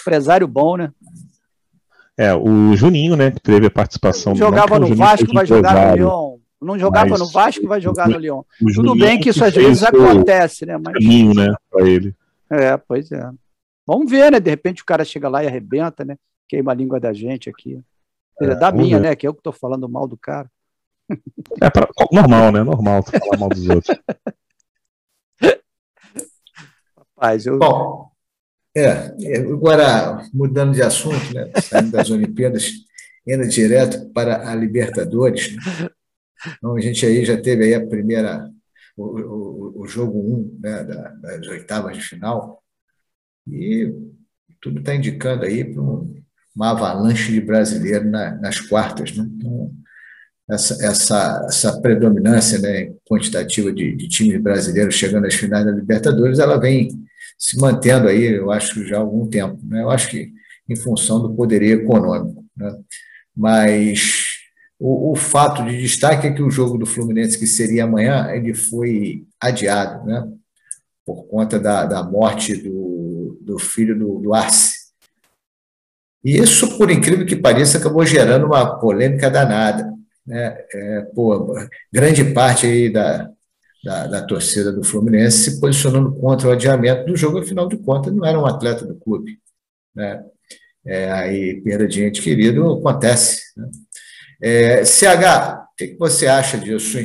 Empresário 0.00 0.46
bom, 0.46 0.76
né? 0.76 0.92
É, 2.16 2.32
o 2.32 2.76
Juninho, 2.76 3.16
né, 3.16 3.32
que 3.32 3.40
teve 3.40 3.66
a 3.66 3.70
participação. 3.70 4.36
Jogava 4.36 4.78
no 4.78 4.94
Vasco, 4.94 5.32
vai 5.32 5.44
jogar 5.44 5.90
no 5.90 5.96
Lyon. 5.96 6.36
Não 6.60 6.78
jogava 6.78 7.10
mas, 7.10 7.20
no 7.20 7.28
Vasco, 7.28 7.66
vai 7.66 7.80
jogar 7.80 8.08
no 8.08 8.16
Lyon. 8.16 8.42
Tudo 8.74 8.94
bem 8.94 9.20
que 9.20 9.30
isso 9.30 9.44
às 9.44 9.52
vezes 9.52 9.82
acontece, 9.82 10.64
né? 10.64 10.78
Mas... 10.78 10.94
Caminho, 10.94 11.34
né, 11.34 11.52
para 11.70 11.88
ele. 11.88 12.14
É, 12.48 12.76
pois 12.76 13.10
é. 13.10 13.28
Vamos 13.86 14.10
ver, 14.10 14.32
né? 14.32 14.40
De 14.40 14.50
repente 14.50 14.82
o 14.82 14.86
cara 14.86 15.04
chega 15.04 15.28
lá 15.28 15.44
e 15.44 15.46
arrebenta, 15.46 16.04
né? 16.04 16.16
Queima 16.48 16.72
a 16.72 16.74
língua 16.74 16.98
da 16.98 17.12
gente 17.12 17.48
aqui. 17.50 17.80
É, 18.40 18.54
da 18.54 18.72
minha, 18.72 18.98
ver. 18.98 19.08
né? 19.08 19.16
Que 19.16 19.28
eu 19.28 19.34
que 19.34 19.42
tô 19.42 19.52
falando 19.52 19.88
mal 19.88 20.08
do 20.08 20.16
cara. 20.16 20.50
É 21.60 21.70
pra, 21.70 21.88
normal, 22.10 22.50
né? 22.52 22.62
Normal 22.62 23.02
falar 23.02 23.38
mal 23.38 23.48
dos 23.48 23.68
outros. 23.68 23.96
Mas 27.16 27.46
eu... 27.46 27.58
Bom, 27.58 28.10
é, 28.76 29.14
agora, 29.52 30.28
mudando 30.32 30.72
de 30.72 30.82
assunto, 30.82 31.32
né, 31.32 31.48
saindo 31.62 31.92
das 31.92 32.10
Olimpíadas, 32.10 32.72
indo 33.24 33.46
direto 33.46 34.10
para 34.12 34.50
a 34.50 34.54
Libertadores. 34.54 35.54
Né? 35.54 35.90
Então, 36.58 36.74
a 36.74 36.80
gente 36.80 37.06
aí 37.06 37.24
já 37.24 37.40
teve 37.40 37.64
aí 37.64 37.74
a 37.74 37.86
primeira, 37.86 38.50
o, 38.96 39.04
o, 39.04 39.82
o 39.82 39.86
jogo 39.86 40.18
1 40.18 40.34
um, 40.34 40.58
né, 40.60 40.82
das 40.82 41.46
oitavas 41.46 41.96
de 41.96 42.02
final, 42.02 42.63
e 43.46 43.92
tudo 44.60 44.80
está 44.80 44.94
indicando 44.94 45.44
aí 45.44 45.64
para 45.64 45.82
um, 45.82 46.14
uma 46.54 46.70
avalanche 46.70 47.32
de 47.32 47.40
brasileiros 47.40 48.10
na, 48.10 48.34
nas 48.36 48.60
quartas. 48.60 49.14
Né? 49.16 49.28
Então, 49.36 49.70
essa, 50.50 50.86
essa, 50.86 51.46
essa 51.48 51.80
predominância 51.80 52.58
né, 52.58 52.92
quantitativa 53.08 53.72
de, 53.72 53.94
de 53.94 54.08
times 54.08 54.40
brasileiros 54.42 54.94
chegando 54.94 55.26
às 55.26 55.34
finais 55.34 55.64
da 55.64 55.72
Libertadores, 55.72 56.38
ela 56.38 56.58
vem 56.58 56.88
se 57.38 57.58
mantendo 57.58 58.08
aí, 58.08 58.24
eu 58.24 58.50
acho, 58.50 58.86
já 58.86 58.96
há 58.96 59.00
algum 59.00 59.26
tempo. 59.26 59.58
Né? 59.64 59.82
Eu 59.82 59.90
acho 59.90 60.08
que 60.08 60.32
em 60.68 60.76
função 60.76 61.20
do 61.20 61.34
poderio 61.34 61.82
econômico. 61.82 62.44
Né? 62.56 62.74
Mas 63.36 64.22
o, 64.78 65.12
o, 65.12 65.16
fato 65.16 65.64
de 65.64 65.80
destaque 65.80 66.26
é 66.26 66.32
que 66.32 66.42
o 66.42 66.50
jogo 66.50 66.78
do 66.78 66.86
Fluminense, 66.86 67.38
que 67.38 67.46
seria 67.46 67.84
amanhã, 67.84 68.30
ele 68.30 68.54
foi 68.54 69.26
adiado, 69.40 70.06
né? 70.06 70.26
por 71.04 71.24
conta 71.26 71.58
da, 71.58 71.84
da 71.84 72.02
morte 72.02 72.54
do, 72.56 72.93
do 73.54 73.58
filho 73.58 73.96
do, 73.96 74.18
do 74.18 74.34
Arce. 74.34 74.74
E 76.24 76.38
isso, 76.38 76.76
por 76.76 76.90
incrível 76.90 77.24
que 77.24 77.36
pareça, 77.36 77.78
acabou 77.78 78.04
gerando 78.04 78.46
uma 78.46 78.78
polêmica 78.78 79.30
danada. 79.30 79.92
Né? 80.26 80.58
É, 80.72 81.00
pô, 81.14 81.54
grande 81.92 82.24
parte 82.32 82.66
aí 82.66 82.90
da, 82.90 83.30
da, 83.84 84.06
da, 84.06 84.26
torcida 84.26 84.72
do 84.72 84.82
Fluminense 84.82 85.50
se 85.50 85.60
posicionando 85.60 86.14
contra 86.16 86.48
o 86.48 86.52
adiamento 86.52 87.04
do 87.04 87.16
jogo, 87.16 87.38
afinal 87.38 87.68
de 87.68 87.76
contas, 87.76 88.12
não 88.12 88.24
era 88.24 88.38
um 88.38 88.46
atleta 88.46 88.84
do 88.86 88.96
clube. 88.96 89.38
Né? 89.94 90.24
É, 90.86 91.12
aí, 91.12 91.60
perda 91.62 91.86
de 91.86 92.02
ente 92.02 92.22
querido 92.22 92.72
acontece. 92.72 93.42
Né? 93.56 93.70
É, 94.42 94.84
CH, 94.84 95.62
o 95.72 95.76
que, 95.76 95.96
você 95.98 96.26
acha 96.26 96.58
disso? 96.58 96.98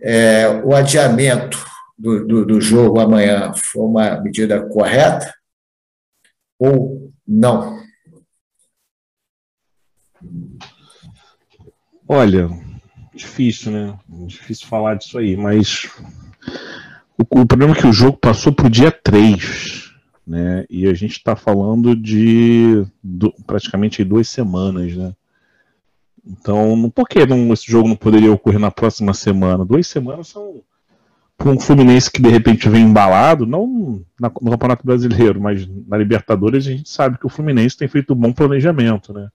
É, 0.00 0.48
o 0.64 0.74
adiamento 0.74 1.58
do, 2.00 2.26
do, 2.26 2.46
do 2.46 2.60
jogo 2.60 2.98
amanhã 2.98 3.52
foi 3.54 3.82
uma 3.82 4.20
medida 4.22 4.66
correta 4.66 5.34
ou 6.58 7.12
não? 7.28 7.78
Olha, 12.08 12.48
difícil, 13.14 13.70
né? 13.70 13.98
Difícil 14.26 14.66
falar 14.66 14.94
disso 14.94 15.18
aí, 15.18 15.36
mas 15.36 15.90
o, 17.18 17.42
o 17.42 17.46
problema 17.46 17.74
é 17.74 17.80
que 17.80 17.86
o 17.86 17.92
jogo 17.92 18.16
passou 18.16 18.52
para 18.52 18.66
o 18.66 18.70
dia 18.70 18.90
3, 18.90 19.92
né? 20.26 20.64
E 20.70 20.88
a 20.88 20.94
gente 20.94 21.12
está 21.12 21.36
falando 21.36 21.94
de 21.94 22.82
do, 23.04 23.30
praticamente 23.46 24.02
duas 24.02 24.26
semanas, 24.26 24.96
né? 24.96 25.14
Então, 26.24 26.90
por 26.90 27.06
que 27.08 27.26
não, 27.26 27.52
esse 27.52 27.70
jogo 27.70 27.88
não 27.88 27.96
poderia 27.96 28.32
ocorrer 28.32 28.58
na 28.58 28.70
próxima 28.70 29.12
semana? 29.12 29.64
Duas 29.64 29.86
semanas 29.86 30.28
são 30.28 30.62
para 31.40 31.48
um 31.48 31.58
Fluminense 31.58 32.10
que 32.10 32.20
de 32.20 32.28
repente 32.28 32.68
vem 32.68 32.82
embalado, 32.82 33.46
não 33.46 34.04
na, 34.20 34.28
no 34.28 34.50
Campeonato 34.50 34.84
Brasileiro, 34.84 35.40
mas 35.40 35.66
na 35.88 35.96
Libertadores 35.96 36.66
a 36.66 36.70
gente 36.70 36.90
sabe 36.90 37.18
que 37.18 37.24
o 37.24 37.30
Fluminense 37.30 37.78
tem 37.78 37.88
feito 37.88 38.12
um 38.12 38.16
bom 38.16 38.30
planejamento, 38.30 39.14
né? 39.14 39.26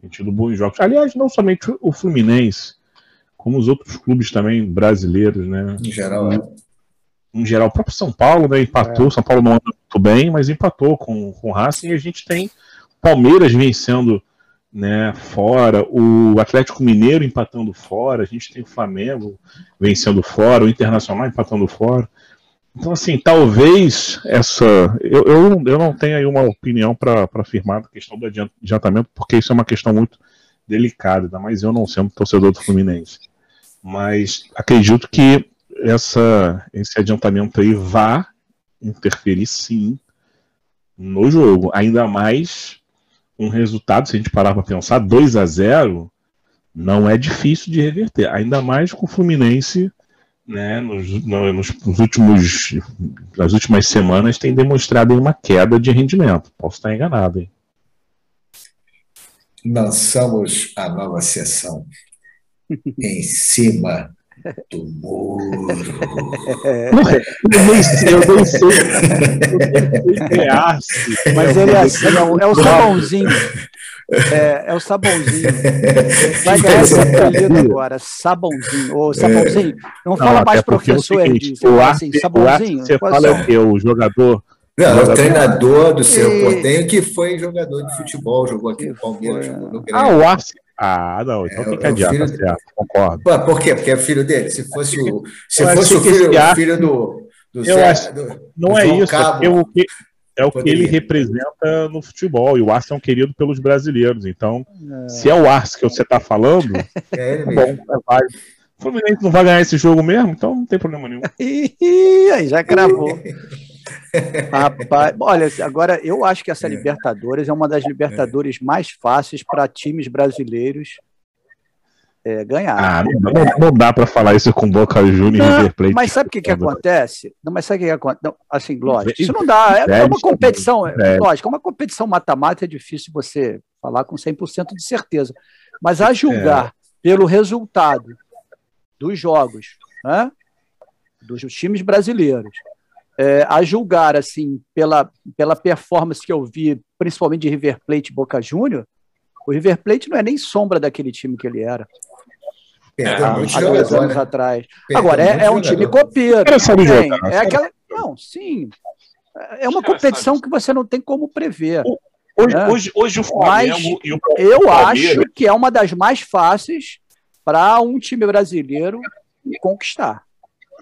Tem 0.00 0.10
tido 0.10 0.32
bons 0.32 0.56
jogos. 0.56 0.80
Aliás, 0.80 1.14
não 1.14 1.28
somente 1.28 1.72
o 1.80 1.92
Fluminense, 1.92 2.74
como 3.36 3.56
os 3.56 3.68
outros 3.68 3.96
clubes 3.96 4.32
também 4.32 4.66
brasileiros, 4.66 5.46
né? 5.46 5.76
Em 5.80 5.92
geral, 5.92 6.32
é. 6.32 6.40
Em 7.32 7.46
geral, 7.46 7.68
o 7.68 7.72
próprio 7.72 7.94
São 7.94 8.10
Paulo, 8.10 8.48
né? 8.48 8.60
Empatou. 8.60 9.06
É. 9.06 9.10
São 9.10 9.22
Paulo 9.22 9.40
não 9.40 9.52
anda 9.52 9.62
muito 9.64 9.98
bem, 10.00 10.32
mas 10.32 10.48
empatou 10.48 10.98
com, 10.98 11.32
com 11.32 11.50
o 11.50 11.52
Racing 11.52 11.90
e 11.90 11.92
a 11.92 11.98
gente 11.98 12.24
tem 12.24 12.50
Palmeiras 13.00 13.52
vencendo 13.52 14.20
né, 14.78 15.12
fora, 15.12 15.84
o 15.90 16.38
Atlético 16.38 16.84
Mineiro 16.84 17.24
empatando 17.24 17.72
fora, 17.72 18.22
a 18.22 18.26
gente 18.26 18.52
tem 18.52 18.62
o 18.62 18.66
Flamengo 18.66 19.36
vencendo 19.80 20.22
fora, 20.22 20.62
o 20.62 20.68
Internacional 20.68 21.26
empatando 21.26 21.66
fora. 21.66 22.08
Então, 22.76 22.92
assim, 22.92 23.18
talvez 23.18 24.20
essa. 24.24 24.64
Eu, 25.00 25.24
eu, 25.24 25.62
eu 25.66 25.78
não 25.80 25.92
tenho 25.92 26.16
aí 26.16 26.24
uma 26.24 26.42
opinião 26.42 26.94
para 26.94 27.28
afirmar 27.34 27.78
a 27.78 27.88
questão 27.88 28.16
do 28.16 28.26
adiantamento, 28.26 29.10
porque 29.12 29.38
isso 29.38 29.50
é 29.50 29.54
uma 29.54 29.64
questão 29.64 29.92
muito 29.92 30.16
delicada, 30.64 31.24
ainda 31.24 31.40
mais 31.40 31.64
eu 31.64 31.72
não 31.72 31.84
sendo 31.84 32.10
torcedor 32.10 32.52
do 32.52 32.62
Fluminense. 32.62 33.18
Mas 33.82 34.44
acredito 34.54 35.08
que 35.10 35.50
essa, 35.82 36.64
esse 36.72 37.00
adiantamento 37.00 37.60
aí 37.60 37.74
vá 37.74 38.28
interferir 38.80 39.46
sim 39.46 39.98
no 40.96 41.28
jogo. 41.28 41.72
Ainda 41.74 42.06
mais 42.06 42.77
um 43.38 43.48
resultado, 43.48 44.08
se 44.08 44.16
a 44.16 44.18
gente 44.18 44.30
parar 44.30 44.52
para 44.52 44.62
pensar, 44.62 44.98
2 44.98 45.36
a 45.36 45.46
0 45.46 46.10
não 46.74 47.08
é 47.08 47.16
difícil 47.16 47.72
de 47.72 47.80
reverter. 47.80 48.28
Ainda 48.28 48.60
mais 48.60 48.92
com 48.92 49.06
o 49.06 49.08
Fluminense 49.08 49.90
né, 50.46 50.80
nos, 50.80 51.08
nos, 51.24 51.98
últimos, 51.98 52.74
nas 53.36 53.52
últimas 53.52 53.86
semanas 53.86 54.38
tem 54.38 54.54
demonstrado 54.54 55.14
uma 55.14 55.34
queda 55.34 55.78
de 55.78 55.90
rendimento. 55.90 56.50
Posso 56.56 56.76
estar 56.76 56.94
enganado, 56.94 57.40
hein? 57.40 57.50
Lançamos 59.64 60.72
a 60.76 60.88
nova 60.88 61.20
sessão 61.20 61.84
em 62.98 63.22
cima 63.22 64.16
do 64.70 64.84
muro. 65.02 65.44
eu 66.64 67.62
nem 67.64 67.82
sei, 67.82 68.14
eu 68.14 68.20
nem 68.34 68.44
sei. 68.44 68.60
Mas 71.34 71.56
ele 71.56 71.72
é 71.72 71.80
assim, 71.80 72.06
é 72.06 72.22
o, 72.22 72.38
é 72.38 72.46
o 72.46 72.54
sabãozinho. 72.54 73.28
É, 74.32 74.64
é 74.68 74.74
o 74.74 74.80
sabãozinho. 74.80 75.48
Vai 76.44 76.60
ganhar 76.60 76.82
esse 76.82 76.98
apelido 76.98 77.58
agora, 77.58 77.98
sabãozinho. 77.98 78.96
Ô, 78.96 79.12
sabãozinho. 79.12 79.76
Não, 80.04 80.12
não 80.12 80.16
fala 80.16 80.44
mais 80.44 80.62
professor, 80.62 81.20
Erdi. 81.20 81.54
O 81.64 81.80
assim, 81.80 82.10
sabãozinho. 82.12 82.86
Você 82.86 82.98
fala 82.98 83.32
o 83.32 83.44
quê? 83.44 83.58
O 83.58 83.78
jogador. 83.78 84.42
Não, 84.78 85.02
o 85.02 85.14
treinador 85.14 85.92
do 85.92 86.04
seu 86.04 86.32
e... 86.32 86.40
Portenho 86.40 86.86
que 86.86 87.02
foi 87.02 87.36
jogador 87.36 87.82
de 87.82 87.96
futebol, 87.96 88.46
jogou 88.46 88.70
aqui 88.70 88.86
no 88.86 88.94
Palmeiras, 88.94 89.46
jogou 89.46 89.72
no 89.72 89.82
Grêmio. 89.82 90.00
Ah, 90.00 90.16
o 90.16 90.24
Arce. 90.24 90.54
Ah, 90.80 91.24
não, 91.26 91.44
então 91.44 91.62
é, 91.62 91.70
fica 91.70 91.88
adiado, 91.88 92.14
filho... 92.14 92.28
certo, 92.28 92.62
concordo. 92.76 93.22
Pô, 93.24 93.38
por 93.40 93.60
quê? 93.60 93.74
Porque 93.74 93.90
é 93.90 93.96
filho 93.96 94.24
dele. 94.24 94.48
Se 94.48 94.62
fosse 94.68 95.00
o, 95.00 95.24
se 95.48 95.64
fosse 95.74 95.94
o 95.94 96.00
filho, 96.00 96.30
o 96.30 96.54
filho 96.54 96.80
do, 96.80 97.28
do 97.52 97.64
Zé, 97.64 97.88
acho, 97.88 98.14
do, 98.14 98.40
não 98.56 98.70
do 98.74 98.78
é 98.78 98.86
isso, 98.86 99.08
Cabo, 99.08 99.44
é 99.44 99.48
o 99.48 99.64
que, 99.64 99.84
é 100.36 100.44
o 100.44 100.52
que 100.52 100.70
ele 100.70 100.86
representa 100.86 101.88
no 101.90 102.00
futebol. 102.00 102.56
E 102.56 102.62
o 102.62 102.70
Arce 102.70 102.92
é 102.92 102.96
um 102.96 103.00
querido 103.00 103.34
pelos 103.34 103.58
brasileiros. 103.58 104.24
Então, 104.24 104.64
é. 105.04 105.08
se 105.08 105.28
é 105.28 105.34
o 105.34 105.48
Arce 105.48 105.76
que 105.76 105.82
você 105.82 106.02
está 106.02 106.20
falando, 106.20 106.76
é 107.10 107.34
ele 107.34 107.44
tá 107.44 107.50
bom, 107.50 107.60
é 107.60 107.98
válido. 108.06 108.38
O 108.78 108.82
Fluminense 108.82 109.24
não 109.24 109.32
vai 109.32 109.42
ganhar 109.42 109.60
esse 109.60 109.76
jogo 109.76 110.00
mesmo, 110.00 110.30
então 110.30 110.54
não 110.54 110.64
tem 110.64 110.78
problema 110.78 111.08
nenhum. 111.08 111.22
aí 112.32 112.46
já 112.46 112.62
cravou. 112.62 113.18
Rapaz, 114.50 115.14
olha, 115.20 115.48
agora 115.60 116.00
eu 116.02 116.24
acho 116.24 116.44
que 116.44 116.50
essa 116.50 116.66
é. 116.66 116.70
Libertadores 116.70 117.48
é 117.48 117.52
uma 117.52 117.68
das 117.68 117.84
Libertadores 117.86 118.60
mais 118.60 118.90
fáceis 118.90 119.42
para 119.42 119.68
times 119.68 120.08
brasileiros 120.08 120.98
é, 122.24 122.44
ganhar. 122.44 122.76
Ah, 122.76 123.04
não, 123.04 123.44
não, 123.58 123.72
dá 123.72 123.92
para 123.92 124.06
falar 124.06 124.34
isso 124.34 124.52
com 124.52 124.70
Boca 124.70 125.04
Juniors 125.04 125.46
e 125.46 125.56
River 125.56 125.74
Plate. 125.74 125.94
Mas 125.94 126.12
sabe 126.12 126.28
o 126.28 126.30
que, 126.30 126.42
que 126.42 126.50
acontece? 126.50 127.34
Não, 127.42 127.52
mas 127.52 127.64
sabe 127.64 127.76
o 127.76 127.80
que, 127.80 127.86
que 127.86 127.92
acontece? 127.92 128.20
Não, 128.22 128.36
assim, 128.50 128.78
lógico, 128.78 129.22
isso 129.22 129.32
não 129.32 129.46
dá. 129.46 129.84
É, 129.88 130.00
é 130.00 130.04
uma 130.04 130.20
competição, 130.20 130.86
é, 130.86 131.18
lógico, 131.18 131.48
é 131.48 131.50
uma 131.50 131.60
competição 131.60 132.06
mata-mata, 132.06 132.64
é 132.64 132.68
difícil 132.68 133.12
você 133.12 133.60
falar 133.80 134.04
com 134.04 134.16
100% 134.16 134.74
de 134.74 134.82
certeza. 134.82 135.32
Mas 135.80 136.00
a 136.00 136.12
julgar 136.12 136.66
é. 136.66 136.70
pelo 137.00 137.24
resultado 137.24 138.16
dos 138.98 139.18
jogos, 139.18 139.78
né, 140.04 140.30
dos 141.22 141.40
times 141.52 141.82
brasileiros, 141.82 142.52
é, 143.18 143.44
a 143.48 143.62
julgar 143.62 144.16
assim 144.16 144.60
pela, 144.72 145.10
pela 145.36 145.56
performance 145.56 146.24
que 146.24 146.32
eu 146.32 146.44
vi, 146.44 146.80
principalmente 146.96 147.42
de 147.42 147.48
River 147.48 147.78
Plate 147.84 148.12
e 148.12 148.14
Boca 148.14 148.40
Júnior, 148.40 148.86
o 149.46 149.52
River 149.52 149.78
Plate 149.78 150.08
não 150.08 150.18
é 150.18 150.22
nem 150.22 150.38
sombra 150.38 150.78
daquele 150.78 151.10
time 151.10 151.36
que 151.36 151.46
ele 151.46 151.62
era. 151.62 151.88
Perdeu 152.94 153.26
há, 153.26 153.30
há 153.30 153.60
dois 153.60 153.92
anos 153.92 154.14
né? 154.14 154.22
atrás. 154.22 154.66
Perdeu 154.86 154.98
Agora, 154.98 155.22
é, 155.22 155.46
é, 155.46 155.50
um 155.50 155.60
time 155.60 155.86
copeiro. 155.86 156.44
É, 156.48 157.34
é 157.34 157.38
aquela. 157.38 157.70
Não, 157.90 158.16
sim. 158.16 158.68
É 159.58 159.68
uma 159.68 159.82
competição 159.82 160.40
que 160.40 160.48
você 160.48 160.72
não 160.72 160.84
tem 160.84 161.00
como 161.00 161.28
prever. 161.28 161.82
Hoje, 162.36 162.54
né? 162.54 162.68
hoje, 162.68 162.92
hoje 162.94 163.20
o 163.20 163.24
Flamengo 163.24 163.74
Mas 163.74 164.00
e 164.04 164.12
o 164.12 164.20
Eu 164.36 164.70
acho 164.70 165.22
que 165.34 165.46
é 165.46 165.52
uma 165.52 165.70
das 165.70 165.92
mais 165.92 166.20
fáceis 166.20 166.98
para 167.44 167.80
um 167.80 167.98
time 167.98 168.26
brasileiro 168.26 169.00
conquistar. 169.60 170.27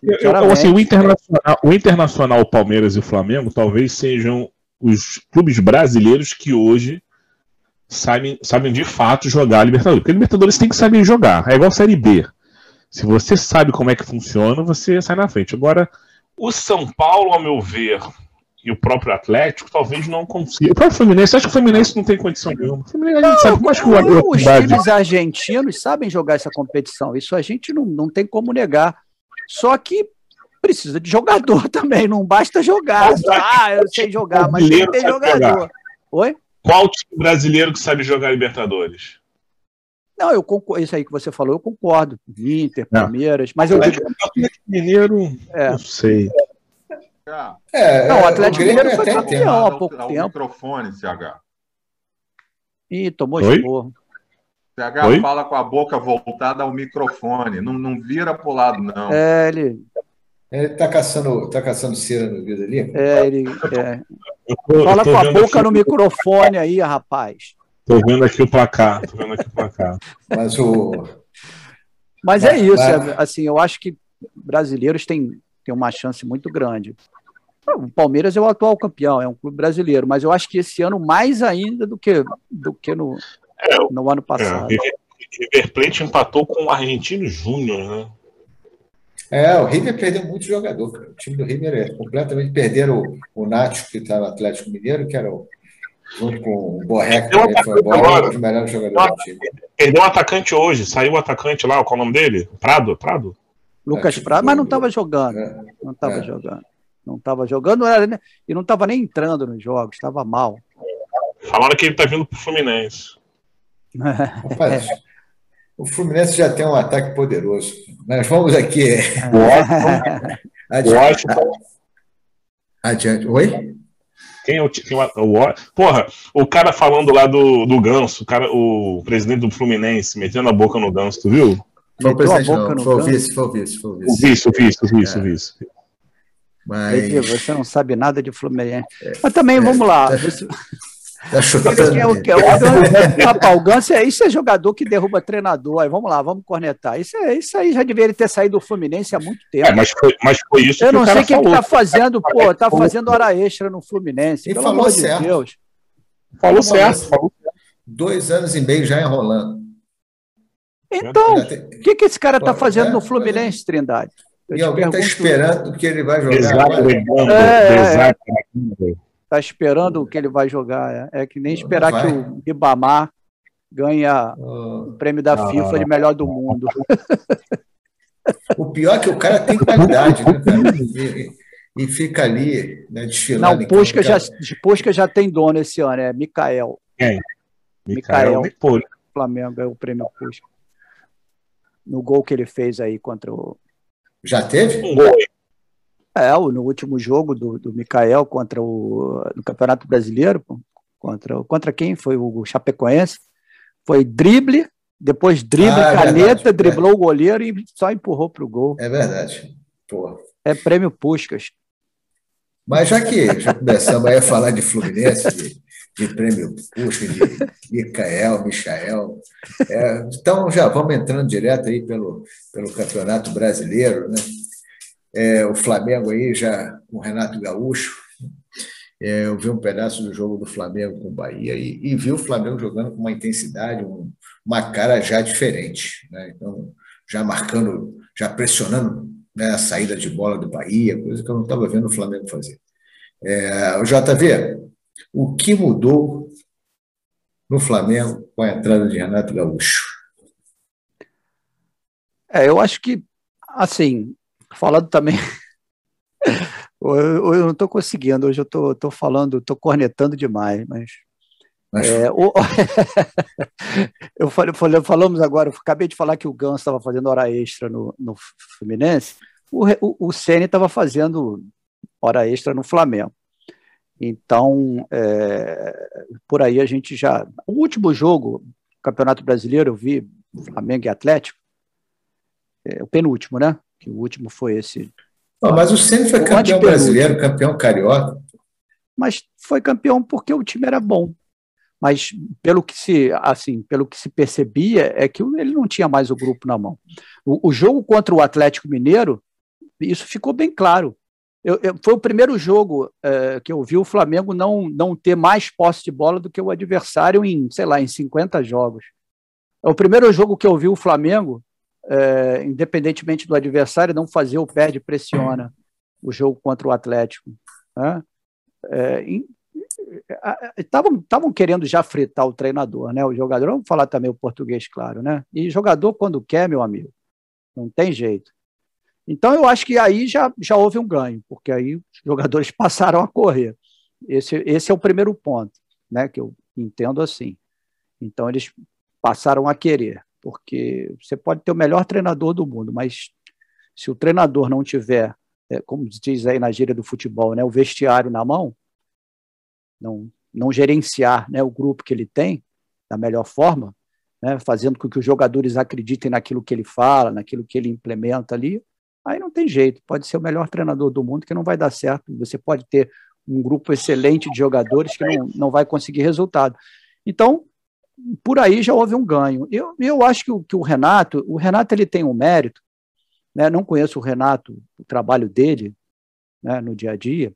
Eu, 0.03 0.53
assim, 0.53 0.69
o 0.69 0.79
internacional, 0.79 1.59
o 1.63 1.73
internacional, 1.73 2.41
o 2.41 2.51
Palmeiras 2.51 2.97
e 2.97 2.99
o 2.99 3.03
Flamengo 3.03 3.51
talvez 3.53 3.93
sejam 3.93 4.51
os 4.81 5.21
clubes 5.33 5.59
brasileiros 5.59 6.35
que 6.35 6.53
hoje 6.53 7.03
sabem, 7.89 8.39
sabem 8.43 8.73
de 8.73 8.85
fato 8.85 9.29
jogar 9.29 9.61
a 9.61 9.65
Libertadores. 9.65 10.01
Porque 10.01 10.11
a 10.11 10.15
Libertadores 10.15 10.59
tem 10.59 10.69
que 10.69 10.77
saber 10.77 11.05
jogar. 11.05 11.49
É 11.49 11.55
igual 11.55 11.69
a 11.69 11.73
Série 11.73 11.97
B. 11.97 12.27
Se 12.91 13.05
você 13.05 13.37
sabe 13.37 13.73
como 13.73 13.91
é 13.91 13.97
que 13.97 14.05
funciona, 14.05 14.63
você 14.63 15.01
sai 15.01 15.17
na 15.17 15.29
frente. 15.29 15.55
Agora, 15.55 15.89
O 16.37 16.53
São 16.53 16.87
Paulo, 16.93 17.33
ao 17.33 17.43
meu 17.43 17.61
ver, 17.61 18.01
e 18.67 18.71
o 18.71 18.77
próprio 18.77 19.15
Atlético 19.15 19.71
talvez 19.71 20.09
não 20.09 20.27
consiga. 20.27 20.73
O 20.73 20.75
próprio 20.75 20.97
Fluminense, 20.97 21.37
acho 21.37 21.47
que 21.47 21.51
o 21.51 21.53
Fluminense 21.53 21.97
não 21.97 22.03
tem 22.05 22.17
condição 22.17 22.53
nenhuma. 22.53 22.83
O 22.85 22.89
Fluminense, 22.89 23.23
não, 23.23 23.39
sabe, 23.39 23.63
mais 23.63 23.81
que 23.81 23.89
o 23.89 24.31
os 24.31 24.43
times 24.43 24.89
argentinos 24.89 25.81
sabem 25.81 26.11
jogar 26.11 26.35
essa 26.35 26.51
competição, 26.53 27.17
isso 27.17 27.37
a 27.37 27.43
gente 27.43 27.73
não, 27.73 27.87
não 27.87 28.11
tem 28.11 28.27
como 28.27 28.53
negar. 28.53 29.06
Só 29.49 29.77
que 29.79 30.09
precisa 30.61 31.01
de 31.01 31.11
jogador 31.11 31.69
também, 31.71 32.09
não 32.09 32.25
basta 32.25 32.63
jogar. 32.63 33.15
Ah, 33.31 33.73
eu 33.75 33.89
sei 33.89 34.11
jogar, 34.11 34.51
mas 34.51 34.69
tem 34.69 34.85
que 34.85 34.93
ter 34.93 35.01
jogador. 35.03 35.49
Jogar. 35.49 35.71
Oi? 36.13 36.37
Qual 36.63 36.89
time 36.91 37.19
brasileiro 37.19 37.73
que 37.73 37.79
sabe 37.79 38.03
jogar 38.03 38.31
Libertadores? 38.33 39.21
Não, 40.19 40.33
eu 40.33 40.43
concordo. 40.43 40.83
Isso 40.83 40.97
aí 40.97 41.05
que 41.05 41.13
você 41.13 41.31
falou, 41.31 41.55
eu 41.55 41.61
concordo. 41.61 42.19
Inter, 42.37 42.87
Palmeiras, 42.87 43.53
mas 43.55 43.71
eu 43.71 43.79
digo. 43.79 44.03
Mineiro, 44.67 45.17
é. 45.51 45.71
não 45.71 45.79
sei. 45.79 46.31
É, 47.73 48.09
não, 48.09 48.23
o 48.23 48.27
Atlético 48.27 48.65
o 48.65 48.67
Mineiro 48.67 48.91
foi 48.97 49.05
campeão 49.05 49.67
há 49.67 49.79
pouco 49.79 49.97
tempo. 49.97 50.21
O 50.21 50.25
microfone, 50.25 50.93
CH. 50.93 51.41
Ih, 52.91 53.11
tomou 53.11 53.41
esporro. 53.41 53.93
CH 54.79 55.07
Oi? 55.07 55.21
fala 55.21 55.43
com 55.43 55.55
a 55.55 55.65
boca 55.65 55.99
voltada 55.99 56.63
ao 56.63 56.71
microfone, 56.71 57.63
não, 57.63 57.73
não 57.73 57.99
vira 57.99 58.35
pro 58.35 58.53
lado, 58.53 58.83
não. 58.83 59.11
É, 59.11 59.49
ele. 59.49 59.83
Ele 60.53 60.69
tá 60.69 60.87
caçando, 60.87 61.49
tá 61.49 61.63
caçando 61.63 61.97
cera 61.97 62.29
no 62.29 62.45
vídeo 62.45 62.65
ali? 62.65 62.93
É, 62.95 63.27
ele. 63.27 63.45
É. 63.73 64.01
Tô, 64.69 64.85
fala 64.85 65.03
com 65.03 65.17
a 65.17 65.33
boca 65.33 65.59
aqui... 65.59 65.63
no 65.63 65.71
microfone 65.73 66.59
aí, 66.59 66.79
rapaz. 66.79 67.55
Tô 67.87 67.99
vendo 68.07 68.25
aqui 68.25 68.43
o 68.43 68.51
placar, 68.51 69.01
tô 69.07 69.17
vendo 69.17 69.33
aqui 69.33 69.49
o 69.49 69.51
placar. 69.51 69.97
Mas 70.29 70.59
o. 70.59 71.09
Mas 72.23 72.45
é 72.45 72.59
isso, 72.59 72.77
mas... 72.77 73.19
assim, 73.19 73.43
eu 73.43 73.59
acho 73.59 73.81
que 73.81 73.97
brasileiros 74.35 75.07
têm, 75.07 75.41
têm 75.65 75.75
uma 75.75 75.91
chance 75.91 76.27
muito 76.27 76.53
grande. 76.53 76.95
O 77.67 77.89
Palmeiras 77.89 78.37
é 78.37 78.41
o 78.41 78.47
atual 78.47 78.77
campeão, 78.77 79.23
é 79.23 79.27
um 79.27 79.35
clube 79.35 79.57
brasileiro, 79.57 80.07
mas 80.07 80.23
eu 80.23 80.31
acho 80.31 80.49
que 80.49 80.59
esse 80.59 80.83
ano 80.83 81.01
mais 81.01 81.43
ainda 81.43 81.87
do 81.87 81.97
que, 81.97 82.23
do 82.51 82.73
que 82.73 82.95
no, 82.95 83.17
é, 83.61 83.77
no 83.91 84.11
ano 84.11 84.23
passado. 84.23 84.73
É, 84.73 84.77
o 84.77 85.55
River 85.55 85.73
Plate 85.73 86.03
empatou 86.05 86.47
com 86.47 86.65
o 86.65 86.71
Argentino 86.71 87.27
Júnior, 87.27 87.79
né? 87.89 88.09
É, 89.31 89.59
o 89.59 89.65
River 89.65 89.99
perdeu 89.99 90.25
muito 90.25 90.45
jogador, 90.45 90.93
cara. 90.93 91.11
O 91.11 91.15
time 91.15 91.37
do 91.37 91.45
River 91.45 91.75
é 91.75 91.89
completamente 91.95 92.53
perderam 92.53 93.03
o, 93.03 93.43
o 93.43 93.47
Nacho, 93.47 93.91
que 93.91 93.99
está 93.99 94.19
no 94.19 94.27
Atlético 94.27 94.71
Mineiro, 94.71 95.07
que 95.09 95.17
era 95.17 95.33
o, 95.33 95.49
junto 96.19 96.41
com 96.41 96.79
o 96.79 96.85
Borré, 96.87 97.23
que 97.23 97.37
também 97.37 97.65
foi 97.65 97.81
embora, 97.81 98.27
um 98.27 98.31
dos 98.31 98.41
melhores 98.41 98.71
jogadores 98.71 99.11
do 99.11 99.17
time. 99.17 99.39
Perdeu 99.77 100.03
um 100.03 100.07
atacante 100.07 100.55
hoje, 100.55 100.87
saiu 100.87 101.13
o 101.13 101.17
atacante 101.17 101.67
lá, 101.67 101.83
qual 101.83 101.99
é 101.99 102.03
o 102.03 102.05
nome 102.05 102.13
dele? 102.13 102.49
Prado? 102.61 102.97
Prado? 102.97 103.37
Lucas 103.85 104.17
é, 104.17 104.21
Prado, 104.21 104.45
mas 104.45 104.57
não 104.57 104.65
estava 104.65 104.89
jogando. 104.91 105.39
É, 105.39 105.61
não 105.83 105.93
estava 105.93 106.15
é. 106.15 106.23
jogando. 106.23 106.63
Não 107.05 107.17
estava 107.17 107.47
jogando 107.47 107.81
não 107.81 107.87
era, 107.87 108.21
e 108.49 108.55
não 108.55 108.63
estava 108.63 108.87
nem 108.87 109.03
entrando 109.03 109.47
nos 109.47 109.63
jogos, 109.63 109.95
estava 109.95 110.25
mal. 110.25 110.59
Falaram 111.43 111.77
que 111.77 111.87
ele 111.87 111.95
está 111.95 112.05
vindo 112.05 112.27
para 112.27 112.37
o 112.37 112.41
Fluminense. 112.41 113.17
Rapaz, 113.99 114.87
o 115.77 115.87
Fluminense 115.87 116.37
já 116.37 116.53
tem 116.53 116.67
um 116.67 116.75
ataque 116.75 117.15
poderoso. 117.15 117.75
Nós 118.07 118.27
vamos 118.27 118.55
aqui. 118.55 118.97
adiante. 120.71 121.25
adiante. 122.83 123.27
Oi? 123.27 123.77
Quem 124.45 124.59
é 124.59 124.63
o, 124.63 124.71
quem 124.71 124.99
é 124.99 125.05
o, 125.05 125.55
Porra, 125.75 126.07
o 126.33 126.47
cara 126.47 126.73
falando 126.73 127.13
lá 127.13 127.27
do, 127.27 127.67
do 127.67 127.81
Ganso, 127.81 128.23
o, 128.23 128.27
cara, 128.27 128.49
o 128.51 129.03
presidente 129.05 129.41
do 129.41 129.51
Fluminense, 129.51 130.19
metendo 130.19 130.49
a 130.49 130.53
boca 130.53 130.79
no 130.79 130.93
Ganso, 130.93 131.23
tu 131.23 131.31
viu? 131.31 131.59
Foi 132.01 132.13
o 132.13 132.17
presidente, 132.17 132.49
não. 132.49 132.79
Foi 132.79 132.95
o 132.95 133.03
vice, 133.03 133.35
foi 133.35 133.45
o 133.45 133.53
vice, 133.53 133.79
foi 133.79 133.91
o 133.91 133.99
vice. 133.99 134.13
O 134.13 134.29
vice, 134.29 134.49
o 134.49 134.53
vice, 134.53 134.79
o 134.83 134.89
vice, 134.89 135.17
é. 135.17 135.21
o 135.21 135.23
vice. 135.25 135.55
Mas... 136.65 137.29
Você 137.29 137.53
não 137.53 137.65
sabe 137.65 137.97
nada 137.97 138.23
de 138.23 138.31
Fluminense. 138.31 138.87
Mas 139.23 139.33
também, 139.33 139.57
é, 139.57 139.61
vamos 139.61 139.87
lá. 139.87 140.11
Tá, 141.31 141.37
tá 141.37 141.43
chutando. 141.43 141.99
É 141.99 142.07
o, 142.07 142.23
que, 142.23 142.31
é 142.31 142.37
o, 142.37 142.41
o 142.41 142.43
é, 143.95 144.05
isso 144.05 144.25
é 144.25 144.31
jogador 144.31 144.73
que 144.75 144.85
derruba 144.85 145.21
treinador. 145.21 145.81
Aí, 145.81 145.89
vamos 145.89 146.11
lá, 146.11 146.23
vamos 146.23 146.45
cornetar. 146.45 147.01
Isso, 147.01 147.17
é, 147.17 147.35
isso 147.35 147.57
aí 147.59 147.73
já 147.73 147.83
deveria 147.83 148.15
ter 148.15 148.29
saído 148.29 148.59
do 148.59 148.65
Fluminense 148.65 149.15
há 149.17 149.21
muito 149.21 149.41
tempo. 149.51 149.67
É, 149.67 149.75
mas, 149.75 149.91
foi, 149.91 150.15
mas 150.23 150.39
foi 150.49 150.63
isso 150.63 150.85
Eu 150.85 150.93
não 150.93 151.05
sei 151.05 151.23
o 151.23 151.27
que 151.27 151.35
ele 151.35 151.47
está 151.47 151.63
fazendo, 151.63 152.21
pô, 152.21 152.55
tá 152.55 152.71
fazendo 152.71 153.11
hora 153.11 153.35
extra 153.35 153.69
no 153.69 153.83
Fluminense. 153.83 154.49
E 154.49 154.55
pelo 154.55 154.65
falou 154.65 154.81
amor 154.81 154.91
certo. 154.91 155.19
de 155.19 155.25
Deus. 155.25 155.57
Falou 156.41 156.63
certo, 156.63 157.09
falou 157.09 157.33
Dois 157.87 158.31
anos 158.33 158.55
e 158.57 158.61
meio 158.61 158.85
já 158.85 159.01
enrolando. 159.01 159.61
Então, 160.93 161.37
o 161.37 161.81
que, 161.81 161.95
que 161.95 162.05
esse 162.05 162.19
cara 162.19 162.39
está 162.39 162.55
fazendo 162.55 162.91
no 162.91 163.01
Fluminense, 163.01 163.65
Trindade? 163.65 164.11
Eu 164.49 164.57
e 164.57 164.63
alguém 164.63 164.87
está 164.87 164.99
esperando 164.99 165.77
que 165.77 165.87
ele 165.87 166.03
vai 166.03 166.23
jogar. 166.23 166.37
Exato, 166.37 166.91
é, 167.31 168.13
Está 169.27 169.41
esperando 169.41 170.07
que 170.07 170.17
ele 170.17 170.29
vai 170.29 170.49
jogar. 170.49 171.11
É, 171.13 171.23
é 171.23 171.27
que 171.27 171.41
nem 171.41 171.53
esperar 171.53 171.93
que 172.01 172.07
o 172.07 172.43
Ribamar 172.47 173.11
ganhe 173.71 174.07
o 174.39 174.93
prêmio 174.99 175.23
da 175.23 175.35
ah, 175.35 175.51
FIFA 175.51 175.79
de 175.79 175.85
melhor 175.85 176.15
do 176.15 176.27
mundo. 176.27 176.67
O 178.57 178.71
pior 178.73 178.97
é 178.97 178.99
que 178.99 179.09
o 179.09 179.17
cara 179.17 179.39
tem 179.41 179.57
qualidade, 179.57 180.25
né, 180.25 180.43
cara? 180.45 180.77
E, 180.77 181.31
e 181.79 181.87
fica 181.87 182.25
ali, 182.25 182.87
né, 182.91 183.07
desfilando. 183.07 183.61
Não, 183.61 183.69
Pusca 183.69 184.03
já, 184.03 184.17
Pusca 184.63 184.93
já 184.93 185.07
tem 185.07 185.31
dono 185.31 185.61
esse 185.61 185.81
ano, 185.81 186.03
é 186.03 186.13
Mikael. 186.13 186.81
Quem? 186.99 187.21
Mikael. 187.87 188.43
Mikael. 188.43 188.83
Flamengo 189.13 189.61
é 189.61 189.67
o 189.67 189.77
prêmio 189.77 190.09
Pusca. 190.19 190.47
No 191.87 192.03
gol 192.03 192.23
que 192.23 192.35
ele 192.35 192.47
fez 192.47 192.81
aí 192.81 192.99
contra 192.99 193.33
o 193.33 193.57
já 194.27 194.43
teve? 194.43 194.83
É, 196.17 196.33
no 196.33 196.63
último 196.63 196.99
jogo 196.99 197.35
do, 197.35 197.59
do 197.59 197.75
Mikael 197.75 198.25
contra 198.25 198.63
o 198.63 199.23
no 199.37 199.43
Campeonato 199.43 199.87
Brasileiro, 199.87 200.43
contra, 200.99 201.45
contra 201.45 201.73
quem? 201.73 201.95
Foi 201.95 202.17
o 202.17 202.43
Chapecoense. 202.45 203.19
Foi 203.87 204.03
drible, 204.03 204.67
depois 204.99 205.43
drible, 205.43 205.81
ah, 205.81 205.93
é 205.93 205.95
caneta, 205.95 206.35
verdade, 206.35 206.57
driblou 206.57 206.91
é. 206.91 206.95
o 206.95 206.97
goleiro 206.97 207.45
e 207.45 207.65
só 207.75 207.91
empurrou 207.91 208.31
para 208.31 208.45
o 208.45 208.49
gol. 208.49 208.77
É 208.81 208.89
verdade. 208.89 209.55
Pô. 209.87 210.19
É 210.43 210.55
prêmio 210.55 210.91
Puscas. 210.91 211.51
Mas 212.67 212.89
já 212.89 213.01
que 213.01 213.39
já 213.39 213.53
começamos 213.53 214.11
a 214.11 214.23
falar 214.23 214.51
de 214.53 214.63
Fluminense, 214.63 215.29
de, 215.37 215.63
de 215.99 216.15
prêmio 216.15 216.57
Puscas, 216.75 217.11
de 217.11 217.49
Micael, 217.71 218.43
Michael, 218.43 219.21
é, 219.69 220.09
então 220.13 220.51
já 220.51 220.67
vamos 220.69 220.95
entrando 220.95 221.29
direto 221.29 221.69
aí 221.69 221.87
pelo, 221.87 222.25
pelo 222.53 222.73
Campeonato 222.73 223.31
Brasileiro, 223.33 224.09
né? 224.09 224.17
É, 225.17 225.47
o 225.47 225.55
Flamengo 225.55 226.11
aí 226.11 226.35
já 226.35 226.79
com 226.91 226.99
o 226.99 227.01
Renato 227.01 227.41
Gaúcho, 227.41 227.97
é, 229.01 229.25
eu 229.25 229.39
vi 229.39 229.49
um 229.49 229.57
pedaço 229.57 230.03
do 230.03 230.13
jogo 230.13 230.37
do 230.37 230.45
Flamengo 230.45 231.01
com 231.01 231.09
o 231.09 231.13
Bahia 231.13 231.55
e, 231.55 231.81
e 231.83 231.97
vi 231.97 232.13
o 232.13 232.19
Flamengo 232.19 232.59
jogando 232.59 232.91
com 232.91 232.99
uma 232.99 233.13
intensidade, 233.13 233.83
um, 233.83 234.13
uma 234.45 234.71
cara 234.73 235.01
já 235.01 235.23
diferente, 235.23 236.07
né? 236.11 236.35
Então 236.37 236.71
já 237.09 237.25
marcando, 237.25 237.99
já 238.15 238.29
pressionando 238.29 239.11
né, 239.35 239.53
a 239.53 239.59
saída 239.59 239.97
de 239.97 240.11
bola 240.11 240.37
do 240.37 240.51
Bahia, 240.51 241.01
coisa 241.01 241.23
que 241.23 241.31
eu 241.31 241.35
não 241.35 241.43
estava 241.45 241.67
vendo 241.67 241.87
o 241.87 241.93
Flamengo 241.93 242.29
fazer. 242.29 242.61
É, 243.25 243.79
o 243.79 243.85
JV, 243.85 244.61
o 245.15 245.35
que 245.35 245.55
mudou 245.55 246.29
no 247.49 247.59
Flamengo 247.59 248.31
com 248.37 248.43
a 248.43 248.51
entrada 248.51 248.87
de 248.87 248.99
Renato 248.99 249.33
Gaúcho? 249.33 249.83
É, 252.29 252.47
eu 252.49 252.61
acho 252.61 252.83
que, 252.83 253.03
assim, 253.49 254.15
falando 254.55 254.89
também. 254.89 255.17
eu, 256.81 257.35
eu 257.35 257.41
não 257.41 257.51
estou 257.51 257.69
conseguindo, 257.69 258.27
hoje 258.27 258.41
eu 258.41 258.73
estou 258.73 258.91
falando, 258.91 259.39
estou 259.39 259.57
cornetando 259.57 260.17
demais, 260.17 260.65
mas 260.69 260.91
é, 261.75 262.11
o... 262.11 262.33
eu 264.19 264.31
falei, 264.31 264.81
falamos 264.83 265.21
agora, 265.21 265.51
acabei 265.51 265.89
de 265.89 265.97
falar 265.97 266.17
que 266.17 266.29
o 266.29 266.33
Ganso 266.33 266.57
estava 266.57 266.81
fazendo 266.81 267.09
hora 267.09 267.31
extra 267.31 267.69
no, 267.69 267.95
no 267.99 268.15
Fluminense, 268.59 269.17
o, 269.51 269.67
o, 269.81 270.09
o 270.09 270.13
Ceni 270.13 270.45
estava 270.45 270.69
fazendo 270.69 271.43
hora 272.01 272.29
extra 272.29 272.55
no 272.55 272.63
Flamengo. 272.63 273.13
Então, 274.01 274.87
é, 274.91 275.89
por 276.29 276.43
aí 276.43 276.61
a 276.61 276.67
gente 276.67 276.95
já. 276.97 277.27
O 277.47 277.53
último 277.53 277.95
jogo, 277.95 278.45
Campeonato 278.83 279.25
Brasileiro, 279.25 279.71
eu 279.71 279.75
vi 279.75 280.07
Flamengo 280.45 280.85
e 280.85 280.89
Atlético, 280.89 281.39
é, 282.65 282.83
o 282.83 282.87
penúltimo, 282.87 283.39
né? 283.39 283.59
Que 283.79 283.91
o 283.91 283.95
último 283.95 284.31
foi 284.31 284.57
esse. 284.57 284.93
Não, 285.43 285.53
mas 285.53 285.71
o 285.71 285.77
Ceni 285.77 286.09
foi 286.09 286.25
campeão 286.25 286.59
brasileiro, 286.59 287.19
campeão 287.19 287.57
carioca. 287.57 288.21
Mas 288.97 289.23
foi 289.37 289.61
campeão 289.61 290.03
porque 290.03 290.33
o 290.33 290.43
time 290.43 290.67
era 290.67 290.81
bom 290.81 291.13
mas 291.81 292.11
pelo 292.43 292.63
que 292.63 292.75
se 292.77 293.13
assim 293.21 293.63
pelo 293.63 293.87
que 293.87 293.99
se 293.99 294.09
percebia 294.09 294.95
é 294.97 295.07
que 295.07 295.23
ele 295.23 295.53
não 295.53 295.69
tinha 295.69 295.87
mais 295.87 296.11
o 296.11 296.17
grupo 296.17 296.49
na 296.49 296.57
mão. 296.57 296.79
O, 297.25 297.49
o 297.49 297.53
jogo 297.53 297.85
contra 297.85 298.15
o 298.15 298.21
Atlético 298.21 298.67
Mineiro 298.69 299.23
isso 299.81 300.07
ficou 300.07 300.33
bem 300.33 300.51
claro. 300.51 300.97
Eu, 301.45 301.61
eu, 301.63 301.77
foi 301.85 301.95
o 301.95 302.01
primeiro 302.01 302.37
jogo 302.39 302.93
é, 303.03 303.41
que 303.41 303.53
eu 303.53 303.63
vi 303.63 303.77
o 303.77 303.85
Flamengo 303.85 304.35
não, 304.35 304.69
não 304.69 304.97
ter 304.97 305.15
mais 305.15 305.51
posse 305.51 305.85
de 305.85 305.93
bola 305.93 306.19
do 306.19 306.31
que 306.31 306.41
o 306.41 306.51
adversário 306.51 307.25
em, 307.25 307.49
sei 307.51 307.65
lá, 307.65 307.81
em 307.81 307.87
50 307.87 308.43
jogos. 308.43 308.85
É 309.65 309.69
o 309.69 309.75
primeiro 309.75 310.13
jogo 310.13 310.37
que 310.37 310.47
eu 310.47 310.57
vi 310.57 310.67
o 310.67 310.75
Flamengo, 310.75 311.43
é, 311.89 312.45
independentemente 312.45 313.27
do 313.27 313.35
adversário, 313.35 313.95
não 313.95 314.07
fazer 314.07 314.39
o 314.39 314.47
pé 314.47 314.71
de 314.71 314.81
pressiona. 314.81 315.53
o 316.03 316.13
jogo 316.13 316.39
contra 316.41 316.69
o 316.69 316.71
Atlético. 316.71 317.31
Né? 317.77 318.03
Estavam 320.57 321.31
é, 321.31 321.33
querendo 321.35 321.67
já 321.67 321.83
fritar 321.83 322.27
o 322.27 322.33
treinador, 322.33 322.93
né? 322.93 323.05
O 323.05 323.15
jogador, 323.15 323.47
vamos 323.47 323.67
falar 323.67 323.87
também 323.87 324.11
o 324.11 324.15
português, 324.15 324.69
claro, 324.69 325.03
né? 325.03 325.25
E 325.33 325.51
jogador, 325.51 325.95
quando 325.95 326.21
quer, 326.21 326.49
meu 326.49 326.63
amigo, 326.63 326.93
não 327.55 327.69
tem 327.71 327.93
jeito. 327.93 328.33
Então, 329.07 329.35
eu 329.35 329.47
acho 329.47 329.65
que 329.65 329.79
aí 329.79 330.07
já, 330.07 330.33
já 330.39 330.57
houve 330.57 330.79
um 330.79 330.87
ganho, 330.87 331.23
porque 331.29 331.53
aí 331.53 331.77
os 331.77 331.83
jogadores 332.05 332.51
passaram 332.53 333.01
a 333.01 333.09
correr. 333.09 333.57
Esse, 334.09 334.37
esse 334.47 334.71
é 334.71 334.75
o 334.75 334.79
primeiro 334.79 335.15
ponto, 335.15 335.53
né? 335.91 336.09
Que 336.09 336.21
eu 336.21 336.35
entendo 336.57 337.01
assim. 337.01 337.37
Então, 338.01 338.29
eles 338.29 338.53
passaram 339.01 339.49
a 339.49 339.55
querer, 339.55 340.05
porque 340.27 340.93
você 341.01 341.17
pode 341.17 341.43
ter 341.43 341.53
o 341.53 341.55
melhor 341.55 341.85
treinador 341.85 342.35
do 342.35 342.45
mundo, 342.45 342.73
mas 342.73 343.13
se 343.77 343.93
o 343.93 343.95
treinador 343.95 344.49
não 344.49 344.65
tiver, 344.65 345.15
é, 345.49 345.61
como 345.61 345.89
diz 345.89 346.27
aí 346.27 346.41
na 346.41 346.51
gíria 346.51 346.75
do 346.75 346.83
futebol, 346.83 347.33
né, 347.37 347.45
o 347.45 347.49
vestiário 347.49 348.11
na 348.11 348.25
mão, 348.25 348.53
não, 349.81 350.11
não 350.35 350.51
gerenciar 350.51 351.31
né, 351.31 351.45
o 351.45 351.49
grupo 351.49 351.85
que 351.85 351.95
ele 351.95 352.07
tem 352.07 352.43
da 352.91 352.99
melhor 352.99 353.25
forma, 353.25 353.73
né, 354.21 354.37
fazendo 354.45 354.77
com 354.81 354.89
que 354.89 354.99
os 354.99 355.05
jogadores 355.05 355.57
acreditem 355.57 356.11
naquilo 356.11 356.43
que 356.43 356.53
ele 356.53 356.65
fala, 356.65 357.13
naquilo 357.13 357.45
que 357.45 357.57
ele 357.57 357.69
implementa 357.69 358.35
ali, 358.35 358.61
aí 359.05 359.21
não 359.21 359.31
tem 359.31 359.47
jeito. 359.47 359.81
Pode 359.87 360.09
ser 360.09 360.17
o 360.17 360.21
melhor 360.21 360.49
treinador 360.49 360.91
do 360.91 361.05
mundo 361.05 361.25
que 361.25 361.35
não 361.35 361.45
vai 361.45 361.57
dar 361.57 361.71
certo. 361.71 362.13
Você 362.19 362.37
pode 362.37 362.67
ter 362.69 362.91
um 363.29 363.41
grupo 363.41 363.73
excelente 363.73 364.29
de 364.29 364.39
jogadores 364.39 364.97
que 364.97 365.05
não, 365.05 365.31
não 365.37 365.51
vai 365.53 365.65
conseguir 365.65 366.03
resultado. 366.03 366.59
Então, 367.07 367.45
por 368.23 368.39
aí 368.39 368.63
já 368.63 368.75
houve 368.75 368.95
um 368.95 369.05
ganho. 369.05 369.49
Eu, 369.51 369.75
eu 369.79 370.03
acho 370.03 370.25
que 370.25 370.31
o, 370.31 370.43
que 370.43 370.57
o 370.57 370.63
Renato, 370.63 371.25
o 371.27 371.37
Renato 371.37 371.75
ele 371.75 371.87
tem 371.87 372.05
um 372.05 372.15
mérito, 372.15 372.61
né? 373.35 373.49
não 373.51 373.65
conheço 373.65 373.99
o 373.99 374.03
Renato, 374.03 374.61
o 374.79 374.85
trabalho 374.85 375.29
dele 375.29 375.75
né, 376.43 376.61
no 376.61 376.75
dia 376.75 376.93
a 376.93 376.97
dia, 376.97 377.33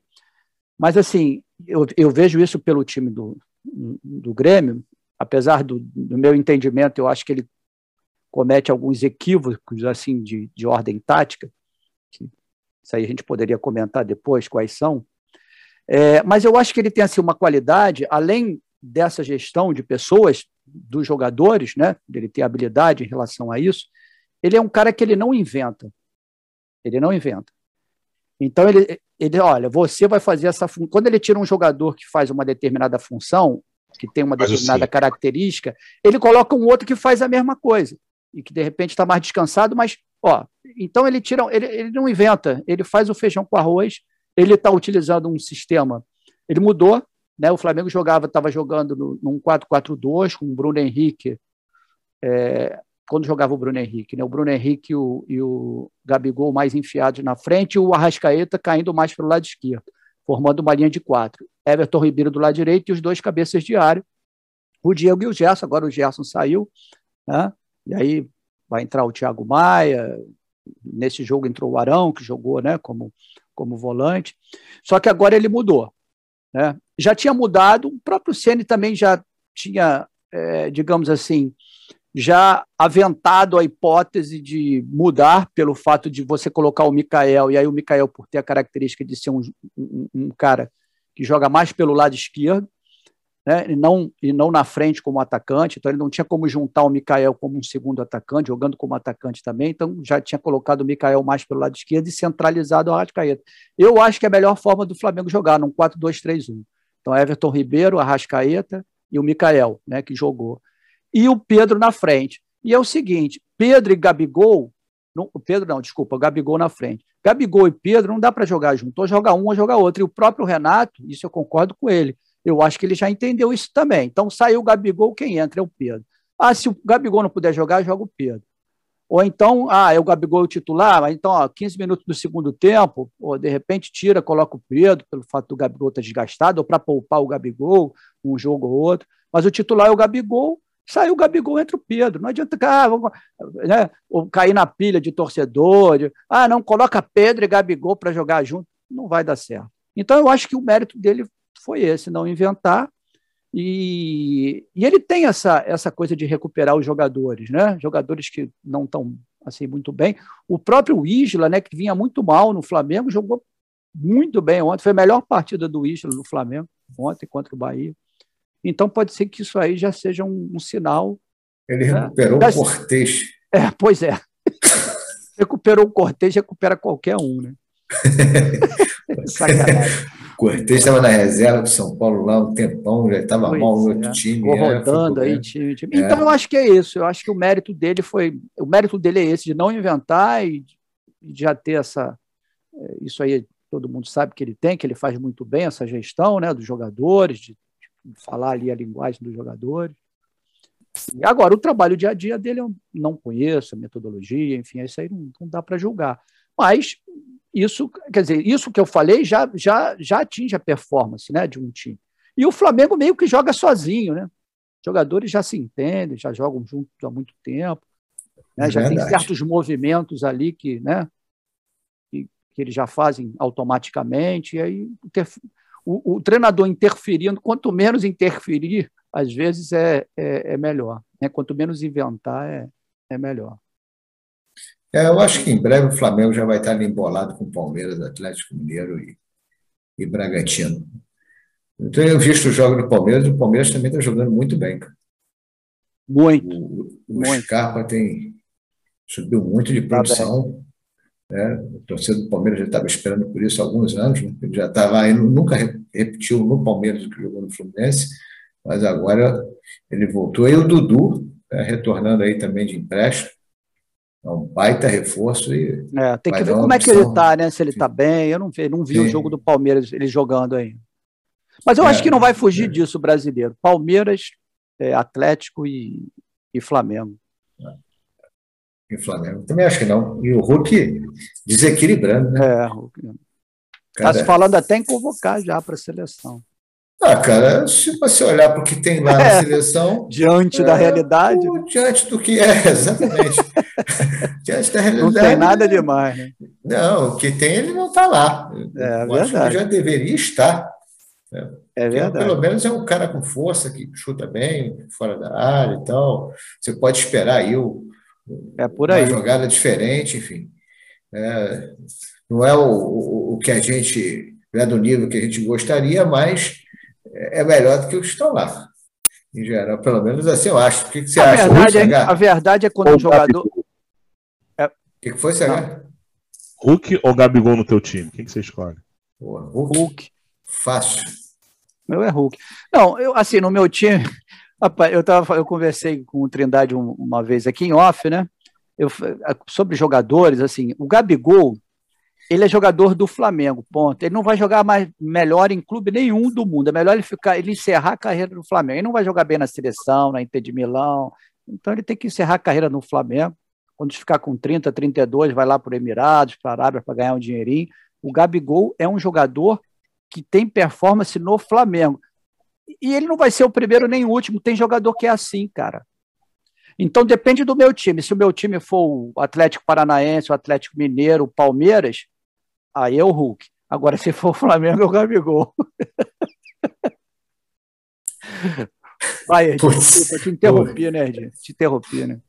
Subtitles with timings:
[0.79, 4.85] mas assim, eu, eu vejo isso pelo time do, do Grêmio,
[5.19, 7.49] apesar do, do meu entendimento, eu acho que ele
[8.31, 11.51] comete alguns equívocos assim de, de ordem tática,
[12.11, 12.31] que
[12.83, 15.05] isso aí a gente poderia comentar depois quais são,
[15.87, 20.45] é, mas eu acho que ele tem assim, uma qualidade, além dessa gestão de pessoas,
[20.67, 23.87] dos jogadores, né, dele ter habilidade em relação a isso,
[24.43, 25.93] ele é um cara que ele não inventa.
[26.85, 27.53] Ele não inventa.
[28.41, 30.89] Então ele, ele olha, você vai fazer essa função.
[30.89, 33.63] Quando ele tira um jogador que faz uma determinada função,
[33.99, 34.91] que tem uma determinada assim.
[34.91, 37.99] característica, ele coloca um outro que faz a mesma coisa
[38.33, 42.09] e que de repente está mais descansado, mas ó, então ele tira, ele, ele não
[42.09, 44.01] inventa, ele faz o feijão com arroz,
[44.37, 46.05] ele está utilizando um sistema,
[46.49, 47.03] ele mudou,
[47.41, 47.51] né?
[47.51, 51.39] O Flamengo jogava, estava jogando no, num 4-4-2 com o Bruno Henrique,
[52.23, 54.23] é, quando jogava o Bruno Henrique, né?
[54.23, 58.59] O Bruno Henrique e o, e o Gabigol mais enfiados na frente e o Arrascaeta
[58.59, 59.85] caindo mais pelo lado esquerdo,
[60.27, 61.49] formando uma linha de quatro.
[61.65, 64.05] Everton Ribeiro do lado direito e os dois cabeças de área,
[64.83, 65.65] o Diego e o Gerson.
[65.65, 66.71] Agora o Gerson saiu,
[67.27, 67.51] né?
[67.87, 68.29] E aí
[68.69, 70.15] vai entrar o Thiago Maia.
[70.85, 72.77] Nesse jogo entrou o Arão, que jogou, né?
[72.77, 73.11] Como
[73.55, 74.35] como volante.
[74.83, 75.93] Só que agora ele mudou,
[76.53, 76.77] né?
[76.99, 77.89] Já tinha mudado.
[77.89, 79.23] O próprio Ceni também já
[79.55, 81.55] tinha, é, digamos assim,
[82.15, 87.67] já aventado a hipótese de mudar pelo fato de você colocar o Mikael, e aí
[87.67, 89.41] o Mikael, por ter a característica de ser um,
[89.77, 90.71] um, um cara
[91.15, 92.69] que joga mais pelo lado esquerdo,
[93.47, 96.83] né, e, não, e não na frente como atacante, então ele não tinha como juntar
[96.83, 100.85] o Mikael como um segundo atacante, jogando como atacante também, então já tinha colocado o
[100.85, 103.43] Mikael mais pelo lado esquerdo e centralizado o Arrascaeta.
[103.79, 106.63] Eu acho que é a melhor forma do Flamengo jogar, num 4-2-3-1.
[107.01, 110.61] Então, Everton Ribeiro, Arrascaeta e o Mikael, né, que jogou
[111.13, 112.41] e o Pedro na frente.
[112.63, 114.73] E é o seguinte: Pedro e Gabigol,
[115.15, 117.05] não, Pedro não, desculpa, Gabigol na frente.
[117.23, 120.03] Gabigol e Pedro não dá para jogar junto, ou joga um ou joga outro.
[120.03, 122.17] E o próprio Renato, isso eu concordo com ele.
[122.45, 124.07] Eu acho que ele já entendeu isso também.
[124.07, 126.05] Então saiu o Gabigol, quem entra é o Pedro.
[126.39, 128.43] Ah, se o Gabigol não puder jogar, joga o Pedro.
[129.09, 132.53] Ou então, ah, é o Gabigol o titular, mas então, ó, 15 minutos do segundo
[132.53, 136.65] tempo, ou de repente tira, coloca o Pedro, pelo fato do Gabigol estar desgastado, ou
[136.65, 137.93] para poupar o Gabigol,
[138.25, 139.09] um jogo ou outro.
[139.33, 142.21] Mas o titular é o Gabigol, Saiu o Gabigol entre o Pedro.
[142.21, 143.13] Não adianta ah, vamos,
[143.55, 143.89] né,
[144.33, 145.99] cair na pilha de torcedor.
[145.99, 148.67] De, ah, não, coloca Pedro e Gabigol para jogar junto.
[148.91, 149.71] Não vai dar certo.
[149.95, 151.25] Então, eu acho que o mérito dele
[151.65, 152.91] foi esse, não inventar.
[153.53, 157.77] E, e ele tem essa, essa coisa de recuperar os jogadores, né?
[157.81, 160.17] Jogadores que não estão assim muito bem.
[160.47, 163.43] O próprio Isla, né, que vinha muito mal no Flamengo, jogou
[163.95, 164.83] muito bem ontem.
[164.83, 166.69] Foi a melhor partida do Isla no Flamengo
[166.99, 167.93] ontem contra o Bahia.
[168.63, 171.19] Então, pode ser que isso aí já seja um, um sinal.
[171.69, 172.01] Ele né?
[172.01, 173.23] recuperou o Cortez.
[173.53, 174.21] É, pois é.
[175.39, 177.55] recuperou o Cortez, recupera qualquer um, né?
[179.27, 180.20] Sacanagem.
[180.41, 184.09] Cortez estava na reserva do São Paulo lá um tempão, já estava mal no outro
[184.09, 184.11] é.
[184.11, 184.37] time.
[184.37, 185.95] Ficou é, rodando aí, time, time.
[185.95, 185.99] É.
[185.99, 186.99] Então, eu acho que é isso.
[186.99, 188.41] Eu acho que o mérito dele foi.
[188.59, 190.65] O mérito dele é esse, de não inventar e
[191.21, 192.19] de já ter essa.
[192.75, 195.87] É, isso aí todo mundo sabe que ele tem, que ele faz muito bem essa
[195.87, 197.55] gestão né, dos jogadores, de
[198.15, 199.95] falar ali a linguagem dos jogadores.
[201.15, 205.03] E agora, o trabalho dia a dia dele eu não conheço, a metodologia, enfim, isso
[205.03, 206.19] aí não, não dá para julgar.
[206.57, 206.97] Mas
[207.53, 211.59] isso, quer dizer, isso que eu falei já, já, já atinge a performance né, de
[211.59, 211.99] um time.
[212.37, 214.25] E o Flamengo meio que joga sozinho, né?
[214.25, 217.83] Os jogadores já se entendem, já jogam juntos há muito tempo,
[218.57, 218.71] né?
[218.71, 221.07] já tem certos movimentos ali que, né,
[222.11, 224.89] que, que eles já fazem automaticamente, e aí
[225.85, 231.03] o, o, treinador interferindo, quanto menos interferir, às vezes é, é, é melhor.
[231.21, 231.29] Né?
[231.29, 232.69] Quanto menos inventar, é,
[233.11, 233.59] é melhor.
[234.93, 238.01] É, eu acho que em breve o Flamengo já vai estar ali embolado com Palmeiras,
[238.01, 239.17] Atlético Mineiro e,
[239.99, 240.87] e Bragantino.
[241.79, 244.79] Então, eu visto o jogo do Palmeiras, o Palmeiras também está jogando muito bem.
[244.79, 244.93] Cara.
[246.09, 246.57] Muito.
[246.57, 247.43] O, o muito.
[247.43, 248.35] Scarpa tem,
[249.09, 250.65] subiu muito de tá produção.
[251.31, 251.55] Né?
[251.55, 254.21] O torcedor do Palmeiras já estava esperando por isso há alguns anos.
[254.21, 254.35] Né?
[254.43, 255.57] Ele já estava indo, nunca
[255.95, 258.09] repetiu no Palmeiras o que jogou no Fluminense,
[258.65, 259.41] mas agora
[259.91, 260.49] ele voltou.
[260.49, 263.31] E o Dudu, né, retornando aí também de empréstimo,
[264.25, 265.55] é um baita reforço.
[265.55, 267.51] E é, tem que ver como é que ele está, né?
[267.51, 268.29] Se ele está bem.
[268.29, 270.77] Eu não vi, não vi o jogo do Palmeiras ele jogando aí.
[271.65, 272.69] Mas eu é, acho que não vai fugir é.
[272.69, 273.57] disso o brasileiro.
[273.61, 274.31] Palmeiras,
[274.79, 276.09] é, Atlético e,
[276.53, 277.17] e Flamengo.
[278.91, 279.45] E Flamengo.
[279.45, 280.25] Também acho que não.
[280.25, 281.03] E o Hulk
[281.47, 282.65] desequilibrando, né?
[282.65, 283.01] É, Hulk.
[283.97, 286.43] Está se falando até em convocar já para a seleção.
[287.03, 290.07] Ah, cara, se você olhar para o que tem lá na é, seleção.
[290.11, 291.49] diante é, da realidade.
[291.49, 293.39] O, diante do que é, exatamente.
[294.45, 295.15] diante da realidade.
[295.15, 296.33] Não tem nada demais, né?
[296.63, 298.53] Não, o que tem, ele não está lá.
[298.77, 299.37] É, Eu verdade.
[299.37, 300.71] Acho que já deveria estar.
[301.33, 301.51] Né?
[301.75, 302.25] É verdade.
[302.27, 306.35] Pelo menos é um cara com força, que chuta bem, fora da área e tal.
[306.61, 307.83] Você pode esperar aí o,
[308.59, 309.05] é por aí.
[309.05, 310.51] uma jogada diferente, enfim.
[311.15, 311.71] É,
[312.29, 314.35] não é o, o, o que a gente.
[314.53, 316.61] Não é do nível que a gente gostaria, mas
[317.13, 318.69] é melhor do que os que estão lá.
[319.35, 320.87] Em geral, pelo menos assim eu acho.
[320.87, 321.49] O que, você a acha?
[321.49, 323.49] Verdade é, a verdade é quando o jogador.
[324.59, 324.67] É...
[324.67, 324.71] O
[325.01, 325.83] que, foi, CH?
[326.63, 328.11] Hulk ou Gabigol no teu time?
[328.11, 328.77] Quem que você escolhe?
[329.19, 329.79] Boa, Hulk.
[329.79, 330.11] Hulk.
[330.45, 331.05] Fácil.
[331.89, 332.37] Meu é Hulk.
[332.73, 334.05] Não, eu, assim, no meu time.
[334.63, 338.29] Rapaz, eu, tava, eu conversei com o Trindade uma vez aqui em off, né?
[338.77, 338.89] Eu,
[339.49, 341.57] sobre jogadores, assim, o Gabigol,
[342.31, 344.01] ele é jogador do Flamengo, ponto.
[344.05, 346.69] Ele não vai jogar mais melhor em clube nenhum do mundo.
[346.69, 348.79] É melhor ele ficar, ele encerrar a carreira no Flamengo.
[348.79, 351.13] Ele não vai jogar bem na seleção, na Inter de Milão.
[351.49, 353.37] Então ele tem que encerrar a carreira no Flamengo.
[353.77, 357.15] Quando ficar com 30, 32, vai lá para o Emirados, para a Arábia para ganhar
[357.15, 357.67] um dinheirinho.
[358.01, 359.61] O Gabigol é um jogador
[360.09, 362.01] que tem performance no Flamengo.
[362.81, 364.41] E ele não vai ser o primeiro nem o último.
[364.41, 365.85] Tem jogador que é assim, cara.
[366.79, 368.01] Então depende do meu time.
[368.01, 372.07] Se o meu time for o Atlético Paranaense, o Atlético Mineiro, o Palmeiras,
[372.75, 373.47] aí é o Hulk.
[373.69, 375.55] Agora, se for o Flamengo, é o Gabigol.
[379.27, 381.31] Vai, Ed, desculpa, te interrompi, né, Ed?
[381.41, 382.21] Te interrompi, né?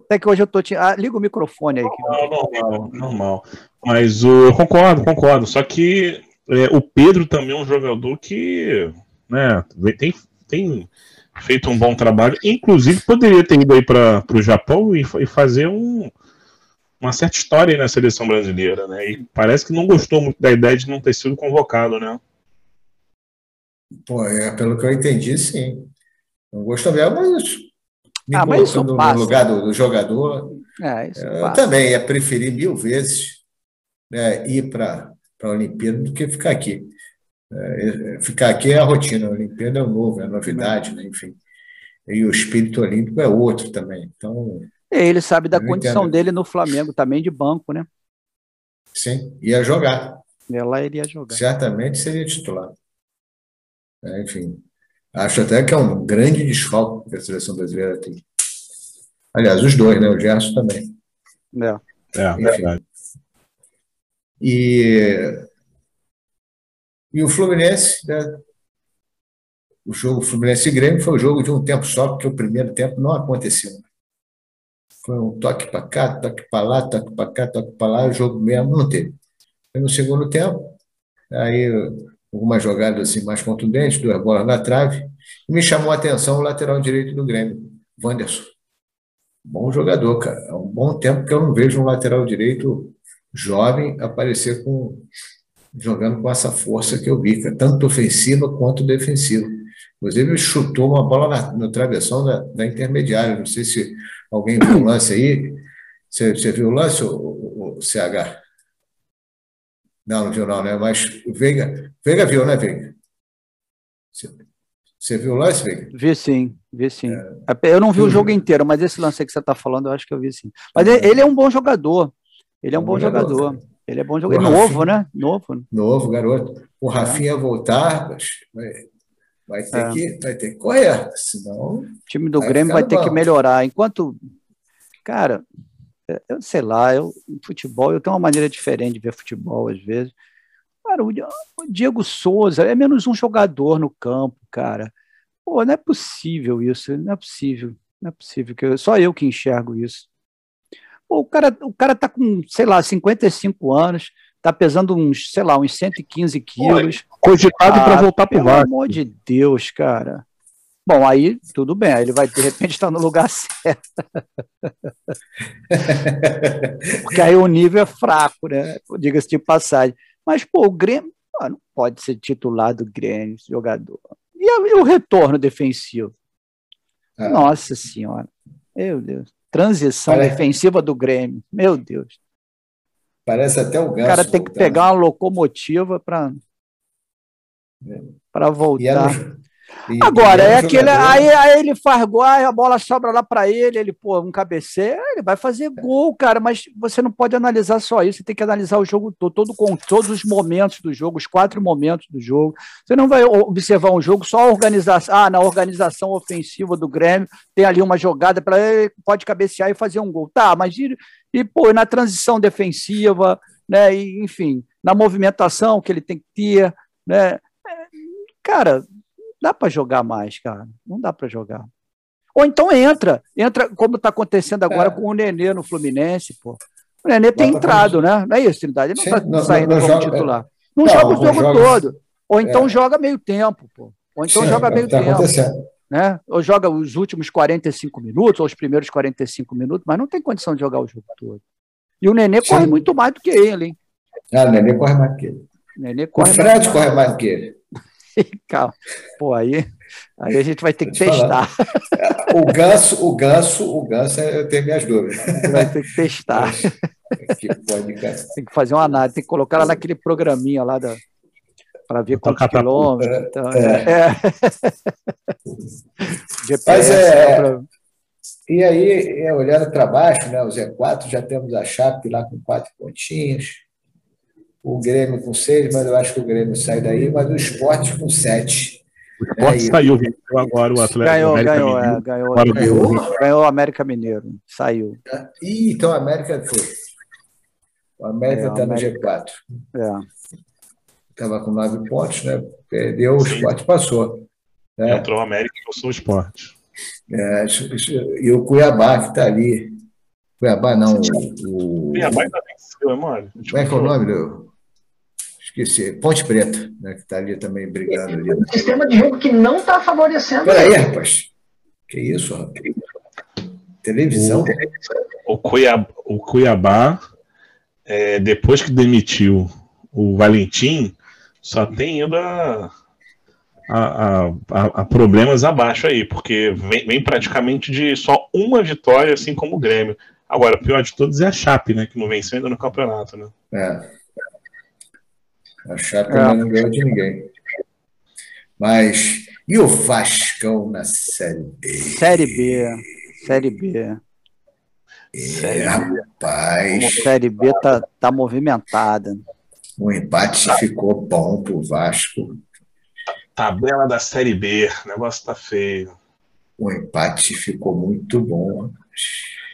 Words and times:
Até 0.00 0.18
que 0.18 0.28
hoje 0.28 0.42
eu 0.42 0.46
tô 0.46 0.62
te. 0.62 0.74
Ah, 0.74 0.96
liga 0.96 1.16
o 1.16 1.20
microfone 1.20 1.80
aí. 1.80 1.84
Não, 1.84 2.30
normal, 2.30 2.90
normal. 2.92 3.44
Mas 3.84 4.24
uh, 4.24 4.46
eu 4.46 4.54
concordo, 4.54 5.04
concordo. 5.04 5.46
Só 5.46 5.62
que 5.62 6.22
é, 6.48 6.74
o 6.74 6.80
Pedro 6.80 7.26
também 7.26 7.50
é 7.50 7.60
um 7.60 7.66
jogador 7.66 8.16
que 8.16 8.90
né, 9.28 9.62
tem, 9.98 10.14
tem 10.48 10.88
feito 11.42 11.68
um 11.68 11.78
bom 11.78 11.94
trabalho. 11.94 12.38
Inclusive, 12.42 13.02
poderia 13.02 13.44
ter 13.44 13.60
ido 13.60 13.74
aí 13.74 13.84
para 13.84 14.24
o 14.32 14.42
Japão 14.42 14.96
e, 14.96 15.02
e 15.02 15.26
fazer 15.26 15.68
um, 15.68 16.10
uma 17.00 17.12
certa 17.12 17.36
história 17.36 17.74
aí 17.74 17.78
na 17.78 17.88
seleção 17.88 18.26
brasileira, 18.26 18.86
né? 18.88 19.10
E 19.10 19.24
parece 19.32 19.66
que 19.66 19.72
não 19.72 19.86
gostou 19.86 20.20
muito 20.20 20.40
da 20.40 20.50
ideia 20.50 20.76
de 20.76 20.88
não 20.88 21.00
ter 21.00 21.14
sido 21.14 21.36
convocado, 21.36 22.00
né? 22.00 22.18
Pô, 24.06 24.24
é, 24.24 24.54
pelo 24.54 24.76
que 24.76 24.84
eu 24.84 24.92
entendi, 24.92 25.38
sim. 25.38 25.88
Não 26.52 26.64
gostou 26.64 26.92
mesmo, 26.92 27.14
mas 27.14 27.56
me 28.26 28.36
ah, 28.36 28.44
mas 28.44 28.74
no 28.74 29.14
lugar 29.14 29.44
do, 29.44 29.62
do 29.62 29.72
jogador, 29.72 30.52
é, 30.82 31.08
eu 31.08 31.40
passa. 31.40 31.62
também 31.62 31.90
ia 31.90 32.04
preferir 32.04 32.52
mil 32.52 32.76
vezes 32.76 33.38
né, 34.10 34.46
ir 34.46 34.68
para 34.68 35.12
a 35.42 35.48
Olimpíada 35.48 35.98
do 35.98 36.12
que 36.12 36.28
ficar 36.28 36.50
aqui. 36.50 36.86
É, 37.50 38.16
é, 38.16 38.20
ficar 38.20 38.50
aqui 38.50 38.72
é 38.72 38.78
a 38.78 38.84
rotina, 38.84 39.26
a 39.26 39.30
Olimpíada 39.30 39.78
é 39.78 39.82
o 39.82 39.88
novo, 39.88 40.20
é 40.20 40.24
a 40.24 40.28
novidade, 40.28 40.94
né? 40.94 41.04
enfim. 41.04 41.34
E 42.06 42.24
o 42.24 42.30
espírito 42.30 42.82
olímpico 42.82 43.20
é 43.20 43.28
outro 43.28 43.70
também. 43.70 44.10
Então, 44.16 44.60
ele 44.90 45.20
sabe 45.20 45.48
da 45.48 45.60
condição 45.60 46.02
entendo. 46.02 46.12
dele 46.12 46.32
no 46.32 46.44
Flamengo 46.44 46.92
também 46.92 47.22
de 47.22 47.30
banco, 47.30 47.72
né? 47.72 47.86
Sim, 48.94 49.38
ia 49.40 49.62
jogar. 49.62 50.18
Ela 50.50 50.82
iria 50.82 51.04
jogar. 51.04 51.36
Certamente 51.36 51.98
seria 51.98 52.24
titular. 52.24 52.72
É, 54.02 54.22
enfim, 54.22 54.62
acho 55.14 55.42
até 55.42 55.62
que 55.62 55.74
é 55.74 55.76
um 55.76 56.06
grande 56.06 56.44
desfalque 56.44 57.10
que 57.10 57.16
a 57.16 57.20
seleção 57.20 57.54
brasileira 57.56 58.00
tem. 58.00 58.24
Aliás, 59.34 59.62
os 59.62 59.76
dois, 59.76 60.00
né? 60.00 60.08
O 60.08 60.18
Gerson 60.18 60.54
também. 60.54 60.96
É, 62.16 62.20
é 62.20 62.34
verdade. 62.34 62.84
E, 64.40 65.46
e 67.12 67.22
o 67.22 67.28
Fluminense, 67.28 68.06
né? 68.06 68.18
O 69.84 69.92
jogo 69.92 70.20
Fluminense 70.20 70.68
e 70.68 70.72
Grêmio 70.72 71.00
foi 71.00 71.14
o 71.14 71.18
jogo 71.18 71.42
de 71.42 71.50
um 71.50 71.64
tempo 71.64 71.84
só, 71.84 72.08
porque 72.08 72.26
o 72.26 72.36
primeiro 72.36 72.74
tempo 72.74 73.00
não 73.00 73.12
aconteceu. 73.12 73.70
Foi 75.08 75.18
um 75.18 75.40
toque 75.40 75.70
para 75.70 75.80
cá, 75.88 76.20
toque 76.20 76.44
para 76.50 76.68
lá, 76.68 76.86
toque 76.86 77.14
para 77.14 77.32
cá, 77.32 77.46
toque 77.46 77.72
para 77.78 77.86
lá, 77.90 78.06
o 78.08 78.12
jogo 78.12 78.38
mesmo 78.38 78.76
não 78.76 78.86
teve. 78.86 79.14
Foi 79.72 79.80
no 79.80 79.88
segundo 79.88 80.28
tempo, 80.28 80.62
aí 81.32 81.66
algumas 82.30 82.62
jogadas 82.62 83.08
assim 83.08 83.24
mais 83.24 83.40
contundentes, 83.40 84.02
duas 84.02 84.22
bolas 84.22 84.46
na 84.46 84.58
trave, 84.58 85.02
e 85.48 85.52
me 85.54 85.62
chamou 85.62 85.90
a 85.90 85.94
atenção 85.94 86.38
o 86.38 86.42
lateral 86.42 86.78
direito 86.78 87.14
do 87.14 87.24
Grêmio, 87.24 87.58
Wanderson. 88.04 88.42
Bom 89.42 89.72
jogador, 89.72 90.18
cara. 90.18 90.46
Há 90.50 90.56
um 90.58 90.68
bom 90.68 90.98
tempo 90.98 91.24
que 91.24 91.32
eu 91.32 91.40
não 91.40 91.54
vejo 91.54 91.80
um 91.80 91.84
lateral 91.86 92.26
direito 92.26 92.94
jovem 93.32 93.98
aparecer 94.02 94.62
com 94.62 95.02
jogando 95.74 96.20
com 96.20 96.30
essa 96.30 96.52
força 96.52 96.98
que 96.98 97.08
eu 97.08 97.18
vi, 97.18 97.40
tanto 97.56 97.86
ofensiva 97.86 98.54
quanto 98.58 98.84
defensiva. 98.84 99.48
Inclusive, 99.96 100.36
chutou 100.36 100.90
uma 100.90 101.08
bola 101.08 101.28
na, 101.28 101.52
no 101.52 101.72
travessão 101.72 102.26
da, 102.26 102.40
da 102.54 102.66
intermediária. 102.66 103.38
Não 103.38 103.46
sei 103.46 103.64
se 103.64 103.96
alguém 104.30 104.58
viu 104.58 104.78
o 104.78 104.84
lance 104.84 105.12
aí. 105.12 105.54
Você, 106.08 106.34
você 106.34 106.52
viu 106.52 106.68
o 106.68 106.70
lance, 106.70 107.02
o, 107.04 107.76
o, 107.76 107.82
CH? 107.82 108.40
Não, 110.06 110.24
não 110.24 110.32
viu 110.32 110.46
não, 110.46 110.62
né? 110.62 110.76
Mas 110.76 111.22
o 111.26 111.34
Veiga, 111.34 111.92
Veiga 112.04 112.24
viu, 112.24 112.46
né, 112.46 112.56
Veiga? 112.56 112.94
Você, 114.12 114.28
você 114.98 115.18
viu 115.18 115.34
o 115.34 115.36
lance, 115.36 115.62
Veiga? 115.62 115.90
Vi 115.92 116.14
sim, 116.14 116.56
vi 116.72 116.90
sim. 116.90 117.10
É... 117.12 117.70
Eu 117.70 117.80
não 117.80 117.92
vi 117.92 118.00
o 118.00 118.10
jogo 118.10 118.30
inteiro, 118.30 118.64
mas 118.64 118.80
esse 118.80 119.00
lance 119.00 119.24
que 119.24 119.32
você 119.32 119.38
está 119.38 119.54
falando, 119.54 119.88
eu 119.88 119.92
acho 119.92 120.06
que 120.06 120.14
eu 120.14 120.20
vi 120.20 120.32
sim. 120.32 120.50
Mas 120.74 120.86
ele 120.86 121.20
é 121.20 121.24
um 121.24 121.34
bom 121.34 121.50
jogador. 121.50 122.12
Ele 122.62 122.74
é 122.74 122.78
um, 122.78 122.82
é 122.82 122.84
um 122.84 122.86
bom 122.86 122.98
jogador. 122.98 123.28
jogador. 123.28 123.68
Ele 123.86 124.00
é 124.00 124.04
bom 124.04 124.20
jogador. 124.20 124.42
Novo, 124.42 124.84
né? 124.84 125.06
Novo. 125.14 125.64
Novo, 125.72 126.10
garoto. 126.10 126.62
O 126.78 126.88
Rafinha 126.88 127.32
é. 127.32 127.36
voltar, 127.36 128.16
Vai 129.48 129.62
ter, 129.62 129.78
é. 129.78 129.92
que, 129.92 130.18
vai 130.22 130.34
ter 130.34 130.50
que 130.50 130.56
correr, 130.56 131.10
senão. 131.14 131.80
O 131.80 131.86
time 132.06 132.28
do 132.28 132.38
Grêmio 132.40 132.74
vai 132.74 132.86
ter 132.86 132.96
banco. 132.96 133.08
que 133.08 133.14
melhorar. 133.14 133.64
Enquanto. 133.64 134.14
Cara, 135.02 135.42
eu 136.28 136.42
sei 136.42 136.60
lá, 136.60 136.94
eu, 136.94 137.10
futebol, 137.42 137.92
eu 137.92 138.00
tenho 138.00 138.12
uma 138.12 138.20
maneira 138.20 138.48
diferente 138.48 138.94
de 138.94 138.98
ver 139.00 139.14
futebol 139.14 139.68
às 139.68 139.82
vezes. 139.82 140.12
Cara, 140.84 141.02
o, 141.02 141.12
Diego 141.68 142.04
Souza 142.04 142.62
é 142.62 142.74
menos 142.74 143.06
um 143.06 143.14
jogador 143.14 143.78
no 143.78 143.88
campo, 143.88 144.36
cara. 144.50 144.92
Pô, 145.44 145.64
não 145.64 145.72
é 145.74 145.76
possível 145.78 146.62
isso, 146.62 146.96
não 146.98 147.14
é 147.14 147.16
possível. 147.16 147.74
Não 148.00 148.08
é 148.10 148.12
possível, 148.12 148.54
que 148.54 148.66
eu, 148.66 148.78
só 148.78 148.98
eu 148.98 149.14
que 149.14 149.26
enxergo 149.26 149.74
isso. 149.74 150.08
Pô, 151.08 151.20
o, 151.20 151.24
cara, 151.24 151.56
o 151.62 151.72
cara 151.72 151.94
tá 151.94 152.08
com, 152.08 152.42
sei 152.48 152.66
lá, 152.66 152.82
55 152.82 153.72
anos, 153.72 154.10
tá 154.42 154.52
pesando 154.52 154.96
uns, 154.96 155.30
sei 155.30 155.42
lá, 155.42 155.58
uns 155.58 155.76
115 155.76 156.40
quilos. 156.40 157.04
Cogitado 157.20 157.80
ah, 157.80 157.84
para 157.84 158.00
voltar 158.00 158.26
pro 158.26 158.42
Vasco. 158.42 158.62
Pelo 158.64 158.74
amor 158.74 158.88
de 158.88 159.04
Deus, 159.04 159.70
cara. 159.70 160.26
Bom, 160.86 161.06
aí 161.06 161.38
tudo 161.52 161.74
bem, 161.74 161.92
aí 161.92 162.02
ele 162.02 162.12
vai 162.12 162.26
de 162.26 162.40
repente 162.40 162.70
estar 162.70 162.90
no 162.90 162.98
lugar 162.98 163.28
certo. 163.30 163.90
Porque 167.02 167.20
aí 167.20 167.36
o 167.36 167.46
nível 167.46 167.82
é 167.82 167.86
fraco, 167.86 168.48
né? 168.48 168.78
Diga-se 168.98 169.28
de 169.28 169.38
passagem. 169.38 169.94
Mas, 170.24 170.44
pô, 170.44 170.64
o 170.66 170.70
Grêmio 170.70 171.12
não 171.42 171.58
pode 171.74 172.02
ser 172.02 172.16
titular 172.16 172.74
do 172.74 172.86
Grêmio, 172.86 173.36
jogador. 173.46 174.00
E, 174.34 174.74
o 174.76 174.82
retorno 174.82 175.38
defensivo? 175.38 176.14
É. 177.18 177.28
Nossa 177.28 177.74
Senhora. 177.74 178.28
Meu 178.74 179.00
Deus. 179.00 179.30
Transição 179.50 180.14
Parece... 180.14 180.30
defensiva 180.30 180.80
do 180.80 180.94
Grêmio. 180.94 181.42
Meu 181.52 181.76
Deus. 181.76 182.18
Parece 183.28 183.60
até 183.60 183.78
o 183.78 183.90
ganso. 183.90 184.04
O 184.04 184.06
cara 184.06 184.24
tem 184.24 184.42
que 184.42 184.50
pegar 184.50 184.84
uma 184.84 185.00
locomotiva 185.00 186.00
para 186.00 186.32
é. 187.86 188.50
voltar. 188.50 189.12
E, 189.12 189.47
Agora, 190.02 190.42
é 190.42 190.56
aquele. 190.56 190.88
Aí, 190.88 191.28
aí, 191.28 191.60
ele 191.60 191.74
faz 191.74 192.04
gol, 192.04 192.22
a 192.22 192.50
bola 192.52 192.78
sobra 192.78 193.10
lá 193.10 193.22
para 193.22 193.48
ele, 193.48 193.78
ele, 193.78 193.92
pô, 193.92 194.20
um 194.20 194.30
cabeceio, 194.30 195.00
ele 195.12 195.22
vai 195.22 195.36
fazer 195.36 195.70
gol, 195.70 196.14
cara, 196.14 196.40
mas 196.40 196.64
você 196.76 197.02
não 197.02 197.10
pode 197.10 197.36
analisar 197.36 197.80
só 197.80 198.02
isso, 198.02 198.18
você 198.18 198.24
tem 198.24 198.34
que 198.34 198.42
analisar 198.42 198.78
o 198.78 198.84
jogo 198.84 199.12
todo, 199.12 199.32
todo 199.32 199.54
com 199.54 199.76
todos 199.76 200.10
os 200.10 200.24
momentos 200.24 200.80
do 200.80 200.92
jogo, 200.92 201.18
os 201.18 201.26
quatro 201.26 201.60
momentos 201.60 202.06
do 202.10 202.20
jogo. 202.20 202.54
Você 202.84 202.96
não 202.96 203.08
vai 203.08 203.24
observar 203.24 203.92
um 203.92 204.00
jogo 204.00 204.24
só 204.24 204.40
a 204.40 204.52
organização. 204.52 205.14
Ah, 205.14 205.30
na 205.30 205.40
organização 205.40 206.10
ofensiva 206.10 206.76
do 206.76 206.88
Grêmio, 206.88 207.28
tem 207.54 207.64
ali 207.64 207.82
uma 207.82 207.96
jogada 207.96 208.40
para 208.40 208.58
ele, 208.58 208.92
pode 209.04 209.24
cabecear 209.24 209.70
e 209.70 209.74
fazer 209.74 210.00
um 210.00 210.10
gol. 210.10 210.30
Tá, 210.32 210.56
mas 210.56 210.76
e, 210.76 210.96
e 211.32 211.44
pô, 211.44 211.72
na 211.72 211.84
transição 211.86 212.40
defensiva, 212.40 213.38
né? 213.68 213.94
E, 213.94 214.22
enfim, 214.24 214.64
na 214.82 214.94
movimentação 214.94 215.80
que 215.80 215.92
ele 215.92 216.00
tem 216.00 216.18
que 216.18 216.24
ter, 216.34 216.74
né? 217.06 217.32
É, 217.34 217.40
cara, 218.42 218.84
dá 219.40 219.54
para 219.54 219.68
jogar 219.68 220.02
mais, 220.02 220.38
cara. 220.38 220.66
Não 220.86 221.00
dá 221.00 221.12
para 221.12 221.28
jogar. 221.28 221.64
Ou 222.34 222.44
então 222.44 222.70
entra, 222.70 223.22
entra 223.36 223.68
como 223.68 223.96
está 223.96 224.10
acontecendo 224.10 224.62
agora 224.62 224.88
é. 224.88 224.92
com 224.92 225.02
o 225.02 225.12
Nenê 225.12 225.52
no 225.52 225.62
Fluminense, 225.62 226.38
pô. 226.40 226.56
O 227.04 227.08
Nenê 227.08 227.32
tem 227.32 227.50
entrado, 227.50 228.00
né? 228.00 228.24
Não 228.26 228.36
é 228.36 228.40
isso, 228.40 228.60
Trindade? 228.60 228.92
Ele 228.92 229.10
não 229.26 229.40
está 229.40 229.54
saindo 229.54 229.70
não, 229.70 229.80
não 229.80 229.86
como 229.86 230.00
joga, 230.00 230.10
titular. 230.10 230.46
Não, 230.76 230.84
não 230.84 230.92
joga 230.92 231.06
o 231.06 231.16
jogo 231.16 231.34
joga, 231.34 231.60
todo. 231.60 231.96
Ou 232.28 232.40
então 232.40 232.66
é. 232.66 232.68
joga 232.68 232.98
meio 232.98 233.18
tempo, 233.18 233.68
pô. 233.74 233.92
Ou 234.14 234.24
então 234.24 234.42
Sim, 234.42 234.48
joga 234.48 234.70
meio 234.70 234.88
tá 234.88 235.00
tempo. 235.00 235.22
Né? 235.90 236.20
Ou 236.28 236.42
joga 236.42 236.68
os 236.68 236.96
últimos 236.96 237.30
45 237.30 238.00
minutos, 238.00 238.40
ou 238.40 238.46
os 238.46 238.54
primeiros 238.54 238.90
45 238.90 239.54
minutos, 239.54 239.84
mas 239.86 239.96
não 239.96 240.06
tem 240.06 240.20
condição 240.20 240.54
de 240.54 240.60
jogar 240.60 240.80
o 240.80 240.86
jogo 240.86 241.06
todo. 241.16 241.40
E 242.00 242.08
o 242.08 242.14
Nenê 242.14 242.40
Sim. 242.42 242.48
corre 242.48 242.66
muito 242.66 242.94
mais 242.94 243.12
do 243.14 243.20
que 243.20 243.30
ele, 243.30 243.66
hein? 243.66 243.78
Ah, 244.34 244.44
o 244.44 244.50
Nenê 244.50 244.74
corre 244.74 244.94
mais 244.94 245.10
do 245.12 245.16
que 245.16 245.26
ele. 245.26 245.48
O, 245.76 245.80
Nenê 245.80 246.06
corre 246.06 246.30
o 246.30 246.34
Fred 246.34 246.48
mais 246.48 246.66
corre 246.68 246.90
mais 246.90 247.10
do 247.12 247.16
que 247.16 247.26
ele. 247.26 247.56
Calma. 248.48 248.74
Pô, 249.18 249.34
aí, 249.34 249.66
aí 250.20 250.36
a 250.36 250.42
gente 250.42 250.62
vai 250.62 250.72
ter 250.72 250.86
que 250.86 250.98
testar. 250.98 251.48
O 252.34 252.44
ganso, 252.52 253.06
o 253.06 253.16
ganso, 253.16 253.76
o 253.76 253.86
ganso, 253.86 254.20
eu 254.20 254.48
tenho 254.48 254.64
minhas 254.64 254.84
dúvidas. 254.84 255.18
Vai 255.50 255.70
ter 255.70 255.82
que 255.82 255.94
testar. 255.94 256.52
Que 257.38 257.48
pode, 257.54 257.94
tem 258.34 258.44
que 258.44 258.54
fazer 258.54 258.74
uma 258.74 258.84
análise, 258.84 259.14
tem 259.14 259.22
que 259.22 259.28
colocar 259.28 259.58
lá 259.58 259.66
naquele 259.66 259.94
programinha 259.94 260.62
lá 260.62 260.78
da, 260.78 260.94
para 261.86 262.02
ver 262.02 262.18
quantos 262.18 262.46
quilômetros. 262.46 263.16
É, 263.16 263.20
então, 263.20 263.50
é. 263.50 263.84
É. 263.88 264.14
GPS, 266.46 266.66
Mas 266.66 266.90
é, 266.90 267.36
pra... 267.36 267.62
E 268.48 268.62
aí, 268.62 269.22
é, 269.22 269.32
olhando 269.32 269.70
para 269.70 269.86
baixo, 269.86 270.28
né, 270.28 270.42
o 270.42 270.48
Z4, 270.48 271.08
já 271.08 271.22
temos 271.22 271.54
a 271.54 271.64
Chape 271.64 272.08
lá 272.10 272.24
com 272.24 272.40
quatro 272.40 272.70
pontinhos 272.78 273.67
o 274.68 274.78
Grêmio 274.80 275.22
com 275.22 275.32
seis, 275.32 275.74
mas 275.74 275.86
eu 275.86 275.96
acho 275.96 276.12
que 276.12 276.20
o 276.20 276.24
Grêmio 276.24 276.54
sai 276.54 276.82
daí, 276.82 277.10
mas 277.10 277.26
o 277.30 277.34
esporte 277.34 277.98
com 277.98 278.06
sete. 278.06 278.84
O 279.18 279.24
esporte 279.24 279.66
é, 279.66 279.70
saiu, 279.70 279.96
venceu 279.96 280.38
agora 280.38 280.74
o 280.74 280.80
Atlético. 280.80 281.04
Ganhou, 281.04 281.32
América 281.32 281.54
ganhou, 281.54 281.78
é, 281.78 282.00
ganhou, 282.02 282.34
ganhou, 282.34 283.18
ganhou 283.18 283.40
o 283.40 283.44
América 283.44 283.82
Mineiro, 283.82 284.34
saiu. 284.46 284.94
Ih, 285.42 285.72
então 285.72 285.90
o 285.90 285.94
América 285.94 286.44
foi. 286.44 286.62
O 287.98 288.06
América 288.06 288.48
está 288.48 288.62
é, 288.62 288.66
no 288.66 288.74
G4. 288.74 289.26
É. 289.74 290.38
Estava 291.10 291.42
com 291.42 291.50
nove 291.50 291.88
pontos, 291.88 292.22
né? 292.24 292.44
Perdeu, 292.68 293.14
o 293.14 293.26
esporte 293.26 293.64
passou. 293.64 294.28
Né? 294.76 294.98
Entrou 294.98 295.18
o 295.18 295.22
América 295.22 295.54
e 295.62 295.64
passou 295.64 295.88
o 295.88 295.90
esporte. 295.90 296.58
É, 297.10 297.46
e 298.20 298.30
o 298.30 298.44
Cuiabá, 298.44 298.98
que 298.98 299.08
está 299.08 299.24
ali. 299.24 299.72
Cuiabá 300.38 300.76
não. 300.76 301.00
O, 301.00 301.90
Cuiabá 301.90 302.22
ainda 302.22 302.40
venceu, 302.46 302.90
é 302.90 302.94
mole. 302.94 303.30
Como 303.32 303.58
é 303.58 303.66
que 303.66 303.74
é 303.74 303.76
o 303.76 303.82
nome 303.82 304.06
do 304.06 304.47
esqueci, 305.62 305.92
Ponte 305.94 306.24
Preta, 306.24 306.70
né, 306.80 306.94
que 306.94 307.00
está 307.00 307.18
ali 307.18 307.36
também 307.36 307.70
brigando. 307.70 308.12
Ali. 308.12 308.34
Um 308.34 308.46
sistema 308.46 308.86
de 308.86 308.98
jogo 308.98 309.18
que 309.18 309.32
não 309.32 309.56
está 309.56 309.80
favorecendo. 309.80 310.44
Peraí, 310.44 310.72
rapaz. 310.72 311.30
Que 311.88 312.00
isso, 312.00 312.34
rapaz? 312.34 312.74
Televisão. 313.82 314.44
O, 315.26 315.34
o 315.34 315.38
Cuiabá, 315.38 315.88
o 316.04 316.18
Cuiabá 316.18 317.00
é, 317.84 318.18
depois 318.18 318.62
que 318.62 318.70
demitiu 318.70 319.50
o 319.90 320.16
Valentim, 320.16 320.94
só 321.40 321.64
tem 321.64 322.02
ido 322.02 322.14
a, 322.14 322.70
a, 323.70 324.26
a, 324.50 324.64
a 324.66 324.84
problemas 324.84 325.44
abaixo 325.44 325.86
aí, 325.86 326.04
porque 326.04 326.52
vem, 326.54 326.86
vem, 326.86 327.02
praticamente 327.02 327.72
de 327.72 327.96
só 327.96 328.28
uma 328.34 328.62
vitória, 328.62 329.14
assim 329.14 329.34
como 329.34 329.56
o 329.56 329.58
Grêmio. 329.58 329.96
Agora, 330.28 330.56
o 330.56 330.62
pior 330.62 330.82
de 330.82 330.94
todos 330.94 331.20
é 331.22 331.26
a 331.26 331.32
Chape, 331.32 331.72
né? 331.72 331.86
Que 331.86 331.98
não 331.98 332.06
venceu 332.06 332.36
ainda 332.36 332.50
no 332.50 332.58
campeonato, 332.58 333.16
né? 333.16 333.28
É. 333.54 333.97
A 335.68 335.76
Chape 335.76 336.12
é. 336.12 336.34
não 336.34 336.48
ganhou 336.48 336.70
de 336.70 336.84
ninguém. 336.84 337.30
Mas 338.58 339.26
e 339.46 339.58
o 339.58 339.66
Vascão 339.66 340.68
na 340.70 340.84
Série 340.84 341.44
B? 341.58 341.68
Série 341.72 342.26
B. 342.26 342.76
Série 343.24 343.50
B. 343.50 343.96
É, 345.14 345.64
rapaz. 345.64 346.84
A 346.84 347.02
Série 347.02 347.30
B 347.30 347.52
tá, 347.62 347.82
tá 347.98 348.12
movimentada. 348.12 349.16
O 349.78 349.92
empate 349.92 350.52
ficou 350.58 351.00
bom 351.02 351.42
pro 351.42 351.62
Vasco. 351.62 352.36
Tabela 353.34 353.86
da 353.86 353.98
Série 353.98 354.34
B, 354.34 354.68
o 354.84 354.88
negócio 354.88 355.24
tá 355.24 355.34
feio. 355.34 355.96
O 356.58 356.72
empate 356.72 357.34
ficou 357.34 357.74
muito 357.74 358.20
bom. 358.20 358.70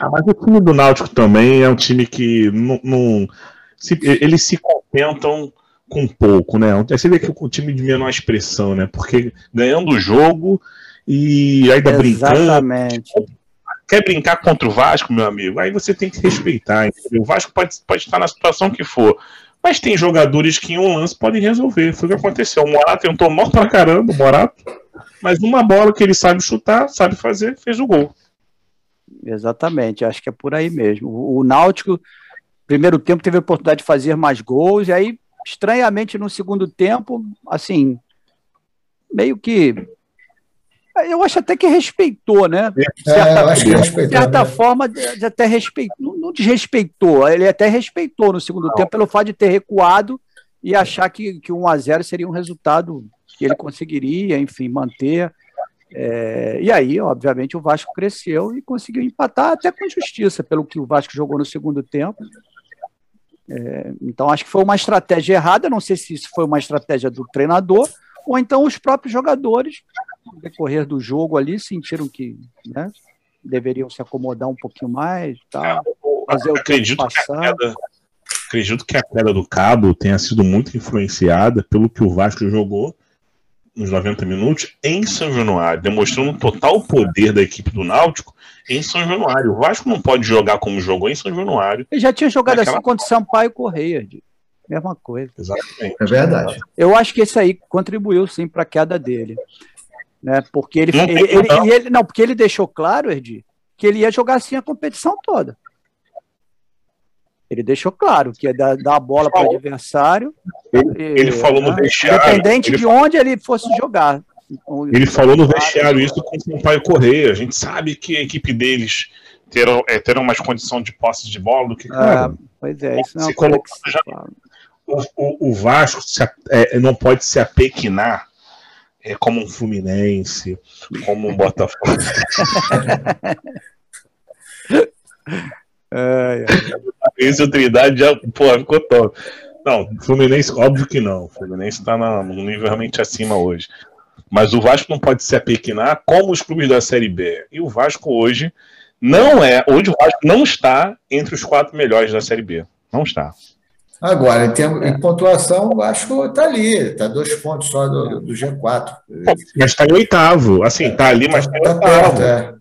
Ah, 0.00 0.08
mas 0.10 0.22
o 0.26 0.32
time 0.32 0.60
do 0.60 0.72
Náutico 0.72 1.08
também 1.08 1.62
é 1.62 1.68
um 1.68 1.76
time 1.76 2.06
que 2.06 2.50
não, 2.50 2.80
não 2.82 3.28
se, 3.76 3.98
eles 4.02 4.42
se 4.42 4.56
contentam 4.56 5.52
com 5.88 6.06
pouco, 6.06 6.58
né? 6.58 6.72
Aí 6.74 6.84
você 6.98 7.08
vê 7.08 7.18
que 7.18 7.32
o 7.34 7.48
time 7.48 7.72
de 7.72 7.82
menor 7.82 8.08
expressão, 8.08 8.74
né? 8.74 8.88
Porque 8.90 9.32
ganhando 9.52 9.90
o 9.90 10.00
jogo 10.00 10.60
e 11.06 11.70
ainda 11.70 11.90
Exatamente. 12.02 13.12
brincando. 13.14 13.38
Quer 13.86 14.02
brincar 14.02 14.36
contra 14.38 14.66
o 14.66 14.70
Vasco, 14.70 15.12
meu 15.12 15.26
amigo? 15.26 15.60
Aí 15.60 15.70
você 15.70 15.92
tem 15.92 16.08
que 16.08 16.20
respeitar. 16.20 16.86
Entendeu? 16.86 17.20
O 17.20 17.24
Vasco 17.24 17.52
pode, 17.52 17.76
pode 17.86 18.02
estar 18.02 18.18
na 18.18 18.26
situação 18.26 18.70
que 18.70 18.82
for. 18.82 19.16
Mas 19.62 19.78
tem 19.78 19.96
jogadores 19.96 20.58
que 20.58 20.74
em 20.74 20.78
um 20.78 20.96
lance 20.96 21.18
podem 21.18 21.40
resolver. 21.40 21.92
Foi 21.92 22.06
o 22.06 22.12
que 22.12 22.18
aconteceu. 22.18 22.64
O 22.64 22.70
Morato 22.70 23.06
tentou 23.06 23.30
mal 23.30 23.50
pra 23.50 23.68
caramba, 23.68 24.12
o 24.12 24.16
Morato. 24.16 24.62
Mas 25.22 25.38
numa 25.40 25.62
bola 25.62 25.92
que 25.92 26.02
ele 26.02 26.14
sabe 26.14 26.42
chutar, 26.42 26.88
sabe 26.88 27.14
fazer, 27.16 27.58
fez 27.58 27.78
o 27.78 27.86
gol. 27.86 28.14
Exatamente, 29.24 30.04
acho 30.04 30.22
que 30.22 30.28
é 30.28 30.32
por 30.32 30.54
aí 30.54 30.68
mesmo. 30.68 31.08
O 31.08 31.42
Náutico, 31.42 31.98
primeiro 32.66 32.98
tempo, 32.98 33.22
teve 33.22 33.38
a 33.38 33.40
oportunidade 33.40 33.78
de 33.78 33.84
fazer 33.84 34.16
mais 34.16 34.40
gols, 34.42 34.88
e 34.88 34.92
aí 34.92 35.18
estranhamente 35.44 36.18
no 36.18 36.30
segundo 36.30 36.66
tempo, 36.66 37.24
assim, 37.48 37.98
meio 39.12 39.36
que. 39.36 39.74
Eu 41.06 41.24
acho 41.24 41.40
até 41.40 41.56
que 41.56 41.66
respeitou, 41.66 42.48
né? 42.48 42.70
De 42.70 42.84
certa, 43.02 43.40
é, 43.40 43.54
de 43.54 44.08
certa 44.08 44.44
né? 44.44 44.44
forma, 44.44 44.88
até 45.24 45.44
respeitou, 45.44 46.16
não 46.16 46.32
desrespeitou, 46.32 47.28
ele 47.28 47.48
até 47.48 47.66
respeitou 47.66 48.32
no 48.32 48.40
segundo 48.40 48.68
não. 48.68 48.74
tempo 48.74 48.90
pelo 48.90 49.06
fato 49.06 49.26
de 49.26 49.32
ter 49.32 49.48
recuado 49.48 50.20
e 50.62 50.74
achar 50.74 51.08
que, 51.10 51.40
que 51.40 51.52
1 51.52 51.68
a 51.68 51.76
0 51.76 52.04
seria 52.04 52.28
um 52.28 52.32
resultado 52.32 53.04
que 53.36 53.44
ele 53.44 53.56
conseguiria, 53.56 54.38
enfim, 54.38 54.68
manter. 54.68 55.34
É, 55.92 56.58
e 56.60 56.72
aí, 56.72 57.00
obviamente, 57.00 57.56
o 57.56 57.60
Vasco 57.60 57.92
cresceu 57.92 58.56
e 58.56 58.62
conseguiu 58.62 59.02
empatar 59.02 59.52
até 59.52 59.70
com 59.70 59.88
justiça, 59.88 60.42
pelo 60.42 60.64
que 60.64 60.78
o 60.78 60.86
Vasco 60.86 61.12
jogou 61.12 61.38
no 61.38 61.44
segundo 61.44 61.82
tempo. 61.82 62.24
É, 63.48 63.92
então, 64.00 64.30
acho 64.30 64.44
que 64.44 64.50
foi 64.50 64.62
uma 64.62 64.76
estratégia 64.76 65.34
errada. 65.34 65.68
Não 65.68 65.80
sei 65.80 65.96
se 65.96 66.14
isso 66.14 66.28
foi 66.34 66.44
uma 66.44 66.58
estratégia 66.58 67.10
do 67.10 67.26
treinador 67.32 67.88
ou 68.26 68.38
então 68.38 68.64
os 68.64 68.78
próprios 68.78 69.12
jogadores, 69.12 69.82
no 70.24 70.40
decorrer 70.40 70.86
do 70.86 70.98
jogo 70.98 71.36
ali, 71.36 71.60
sentiram 71.60 72.08
que 72.08 72.38
né, 72.66 72.90
deveriam 73.42 73.90
se 73.90 74.00
acomodar 74.00 74.48
um 74.48 74.56
pouquinho 74.56 74.90
mais. 74.90 75.38
Tal, 75.50 75.82
fazer 76.26 76.50
o 76.50 76.56
acredito, 76.56 77.06
queda, 77.06 77.74
acredito 78.46 78.86
que 78.86 78.96
a 78.96 79.02
queda 79.02 79.32
do 79.32 79.46
Cabo 79.46 79.94
tenha 79.94 80.18
sido 80.18 80.42
muito 80.42 80.76
influenciada 80.76 81.62
pelo 81.62 81.90
que 81.90 82.02
o 82.02 82.10
Vasco 82.10 82.48
jogou 82.48 82.96
nos 83.76 83.90
90 83.90 84.24
minutos 84.24 84.76
em 84.82 85.04
São 85.04 85.32
Januário, 85.32 85.82
demonstrando 85.82 86.30
o 86.30 86.38
total 86.38 86.80
poder 86.80 87.32
da 87.32 87.42
equipe 87.42 87.70
do 87.70 87.82
Náutico 87.82 88.34
em 88.68 88.82
São 88.82 89.02
Januário. 89.02 89.52
O 89.52 89.56
Vasco 89.56 89.88
não 89.88 90.00
pode 90.00 90.24
jogar 90.24 90.58
como 90.58 90.80
jogou 90.80 91.08
em 91.08 91.14
São 91.14 91.34
Januário. 91.34 91.86
Ele 91.90 92.00
já 92.00 92.12
tinha 92.12 92.30
jogado 92.30 92.58
naquela... 92.58 92.76
assim 92.76 92.84
contra 92.84 93.04
o 93.04 93.08
Sampaio 93.08 93.50
Correia. 93.50 94.06
Mesma 94.68 94.94
coisa. 94.94 95.30
Exatamente. 95.38 95.96
É 96.00 96.04
verdade. 96.04 96.58
Eu 96.76 96.96
acho 96.96 97.12
que 97.12 97.20
esse 97.20 97.38
aí 97.38 97.54
contribuiu 97.68 98.26
sim 98.26 98.48
para 98.48 98.62
a 98.62 98.66
queda 98.66 98.98
dele. 98.98 99.36
Né? 100.22 100.42
Porque 100.52 100.80
ele, 100.80 100.96
não, 100.96 101.04
ele, 101.04 101.20
ele, 101.20 101.48
não. 101.48 101.66
ele, 101.66 101.90
não, 101.90 102.04
porque 102.04 102.22
ele 102.22 102.34
deixou 102.34 102.66
claro, 102.66 103.10
Erdi, 103.10 103.44
que 103.76 103.86
ele 103.86 103.98
ia 103.98 104.10
jogar 104.10 104.36
assim 104.36 104.56
a 104.56 104.62
competição 104.62 105.18
toda. 105.22 105.58
Ele 107.50 107.62
deixou 107.62 107.92
claro 107.92 108.32
que 108.32 108.46
ia 108.46 108.54
dar, 108.54 108.76
dar 108.76 108.96
a 108.96 109.00
bola 109.00 109.30
para 109.30 109.46
o 109.46 109.54
adversário. 109.54 110.34
Ele, 110.72 110.92
e, 110.98 111.20
ele 111.20 111.32
falou 111.32 111.60
no 111.60 111.70
né? 111.70 111.76
vestiário. 111.82 112.34
Independente 112.34 112.70
de 112.70 112.86
onde 112.86 113.16
ele 113.16 113.36
fosse 113.36 113.68
jogar. 113.76 114.22
Ele 114.92 115.06
falou 115.06 115.36
no 115.36 115.46
vestiário 115.46 116.00
isso 116.00 116.14
com 116.14 116.36
o 116.36 116.40
Sampaio 116.40 116.82
Correia. 116.82 117.30
A 117.30 117.34
gente 117.34 117.54
sabe 117.54 117.94
que 117.94 118.16
a 118.16 118.22
equipe 118.22 118.52
deles 118.52 119.10
terão, 119.50 119.82
é, 119.88 119.98
terão 119.98 120.24
mais 120.24 120.38
condição 120.38 120.82
de 120.82 120.92
posse 120.92 121.30
de 121.30 121.38
bola 121.38 121.68
do 121.68 121.76
que. 121.76 121.88
Cara, 121.88 122.26
ah, 122.26 122.32
pois 122.60 122.82
é, 122.82 123.00
isso 123.00 123.16
não 123.16 123.30
é 123.30 123.34
uma 123.46 123.62
já, 123.86 124.00
o, 124.86 125.02
o, 125.16 125.50
o, 125.50 125.54
Vasco 125.54 126.02
se, 126.02 126.22
é, 126.50 126.78
não 126.78 126.94
pode 126.94 127.24
se 127.24 127.40
apequinar 127.40 128.28
é, 129.02 129.14
como 129.14 129.42
um 129.42 129.48
Fluminense, 129.48 130.58
como 131.06 131.28
um 131.28 131.36
Botafogo. 131.36 131.84
É, 135.96 136.44
Esse 137.16 137.42
o 137.42 137.48
Trindade 137.48 138.00
já, 138.00 138.16
pô, 138.34 138.50
ficou 138.58 138.80
top. 138.80 139.16
Não, 139.64 139.88
Fluminense, 140.02 140.52
óbvio 140.52 140.86
que 140.86 141.00
não. 141.00 141.24
O 141.24 141.28
Fluminense 141.28 141.78
está 141.78 141.96
num 141.96 142.44
nível 142.44 142.64
realmente 142.64 143.00
acima 143.00 143.36
hoje. 143.36 143.68
Mas 144.30 144.52
o 144.52 144.60
Vasco 144.60 144.90
não 144.90 144.98
pode 144.98 145.22
se 145.22 145.36
apequinar 145.36 146.02
como 146.04 146.32
os 146.32 146.42
clubes 146.42 146.68
da 146.68 146.80
Série 146.80 147.08
B. 147.08 147.46
E 147.52 147.60
o 147.60 147.68
Vasco 147.68 148.12
hoje 148.12 148.52
não 149.00 149.42
é. 149.44 149.64
Hoje 149.68 149.90
o 149.90 149.96
Vasco 149.98 150.20
não 150.24 150.42
está 150.42 150.96
entre 151.10 151.34
os 151.34 151.44
quatro 151.44 151.76
melhores 151.76 152.12
da 152.12 152.20
Série 152.20 152.42
B. 152.42 152.64
Não 152.92 153.04
está. 153.04 153.32
Agora, 154.02 154.44
em, 154.44 154.50
termos, 154.50 154.84
em 154.84 155.00
pontuação, 155.00 155.70
o 155.70 155.76
Vasco 155.76 156.26
está 156.26 156.44
ali, 156.44 156.74
está 156.74 157.08
dois 157.08 157.34
pontos 157.36 157.68
só 157.68 157.88
do, 157.88 158.20
do 158.20 158.32
G4. 158.34 158.96
Mas 159.56 159.70
está 159.70 159.86
em 159.86 159.92
oitavo. 159.92 160.62
Assim, 160.62 160.86
está 160.86 161.08
ali, 161.08 161.28
mas 161.28 161.46
está 161.46 161.58
tá, 161.60 161.74
tá 161.74 161.80
perto, 161.80 162.22
é. 162.22 162.53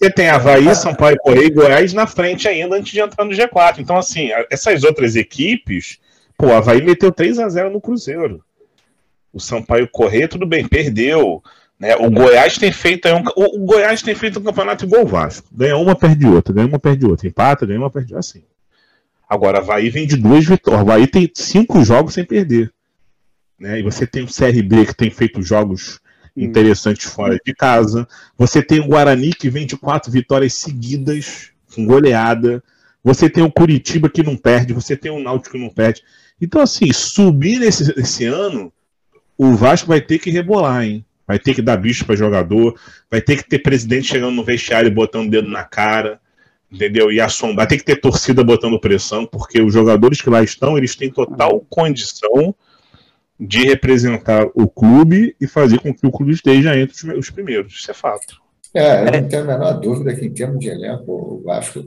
Você 0.00 0.10
tem 0.10 0.30
Havaí, 0.30 0.74
São 0.74 0.94
Paulo, 0.94 1.14
Correia 1.18 1.46
e 1.46 1.50
Goiás 1.50 1.92
na 1.92 2.06
frente 2.06 2.48
ainda 2.48 2.74
antes 2.74 2.90
de 2.90 3.00
entrar 3.00 3.22
no 3.22 3.32
G4. 3.32 3.80
Então, 3.80 3.98
assim, 3.98 4.30
essas 4.50 4.82
outras 4.82 5.14
equipes, 5.14 5.98
pô, 6.38 6.46
o 6.46 6.54
Havaí 6.54 6.82
meteu 6.82 7.12
3 7.12 7.38
a 7.38 7.46
0 7.50 7.68
no 7.68 7.82
Cruzeiro. 7.82 8.42
O 9.30 9.38
Sampaio 9.38 9.86
Correia, 9.92 10.26
tudo 10.26 10.46
bem, 10.46 10.66
perdeu. 10.66 11.42
Né? 11.78 11.94
O 11.96 12.10
Goiás 12.10 12.56
tem 12.56 12.72
feito 12.72 13.08
um, 13.08 13.22
o, 13.36 13.58
Goiás 13.66 14.00
tem 14.00 14.14
feito 14.14 14.40
um 14.40 14.42
campeonato 14.42 14.86
igual 14.86 15.02
o 15.02 15.06
Vasco. 15.06 15.46
Ganha 15.52 15.76
uma, 15.76 15.94
perde 15.94 16.26
outra, 16.26 16.54
ganha 16.54 16.66
uma, 16.66 16.78
perde 16.78 17.04
outra. 17.04 17.28
Empata, 17.28 17.66
ganha 17.66 17.78
uma, 17.78 17.90
perde. 17.90 18.16
Assim. 18.16 18.42
Agora, 19.28 19.58
Havaí 19.58 19.90
vem 19.90 20.06
de 20.06 20.16
duas 20.16 20.46
vitórias. 20.46 20.80
Havaí 20.80 21.06
tem 21.06 21.30
cinco 21.34 21.84
jogos 21.84 22.14
sem 22.14 22.24
perder. 22.24 22.72
Né? 23.58 23.80
E 23.80 23.82
você 23.82 24.06
tem 24.06 24.24
o 24.24 24.26
CRB 24.26 24.86
que 24.86 24.94
tem 24.94 25.10
feito 25.10 25.42
jogos 25.42 26.00
interessantes 26.44 27.06
fora 27.06 27.38
de 27.44 27.54
casa. 27.54 28.06
Você 28.36 28.62
tem 28.62 28.80
o 28.80 28.88
Guarani 28.88 29.32
que 29.32 29.50
vem 29.50 29.66
de 29.66 29.76
quatro 29.76 30.10
vitórias 30.10 30.54
seguidas, 30.54 31.50
com 31.74 31.86
goleada. 31.86 32.62
Você 33.02 33.28
tem 33.28 33.42
o 33.42 33.52
Curitiba 33.52 34.08
que 34.08 34.22
não 34.22 34.36
perde, 34.36 34.72
você 34.72 34.96
tem 34.96 35.10
o 35.10 35.20
Náutico 35.20 35.56
que 35.56 35.62
não 35.62 35.70
perde. 35.70 36.02
Então, 36.40 36.60
assim, 36.60 36.92
subir 36.92 37.58
nesse, 37.58 37.92
esse 37.98 38.24
ano, 38.24 38.72
o 39.36 39.54
Vasco 39.54 39.88
vai 39.88 40.00
ter 40.00 40.18
que 40.18 40.30
rebolar, 40.30 40.84
hein? 40.84 41.04
Vai 41.26 41.38
ter 41.38 41.54
que 41.54 41.62
dar 41.62 41.76
bicho 41.76 42.04
para 42.04 42.16
jogador, 42.16 42.78
vai 43.10 43.20
ter 43.20 43.36
que 43.36 43.48
ter 43.48 43.60
presidente 43.60 44.08
chegando 44.08 44.34
no 44.34 44.44
vestiário 44.44 44.88
e 44.88 44.90
botando 44.90 45.28
o 45.28 45.30
dedo 45.30 45.48
na 45.48 45.62
cara, 45.62 46.20
entendeu? 46.72 47.12
E 47.12 47.20
assombrar, 47.20 47.68
ter 47.68 47.76
que 47.76 47.84
ter 47.84 47.96
torcida 47.96 48.42
botando 48.42 48.80
pressão, 48.80 49.24
porque 49.26 49.62
os 49.62 49.72
jogadores 49.72 50.20
que 50.20 50.30
lá 50.30 50.42
estão, 50.42 50.76
eles 50.76 50.96
têm 50.96 51.10
total 51.10 51.64
condição 51.68 52.54
de 53.40 53.64
representar 53.64 54.46
o 54.54 54.68
clube 54.68 55.34
e 55.40 55.46
fazer 55.46 55.80
com 55.80 55.94
que 55.94 56.06
o 56.06 56.12
clube 56.12 56.32
esteja 56.32 56.78
entre 56.78 57.16
os 57.16 57.30
primeiros. 57.30 57.72
Isso 57.72 57.90
é 57.90 57.94
fato. 57.94 58.38
É, 58.74 59.00
eu 59.00 59.22
não 59.22 59.28
tenho 59.28 59.42
a 59.42 59.46
menor 59.46 59.72
dúvida 59.80 60.14
que, 60.14 60.26
em 60.26 60.32
termos 60.32 60.60
de 60.60 60.68
elenco, 60.68 61.10
o 61.10 61.42
Vasco 61.42 61.82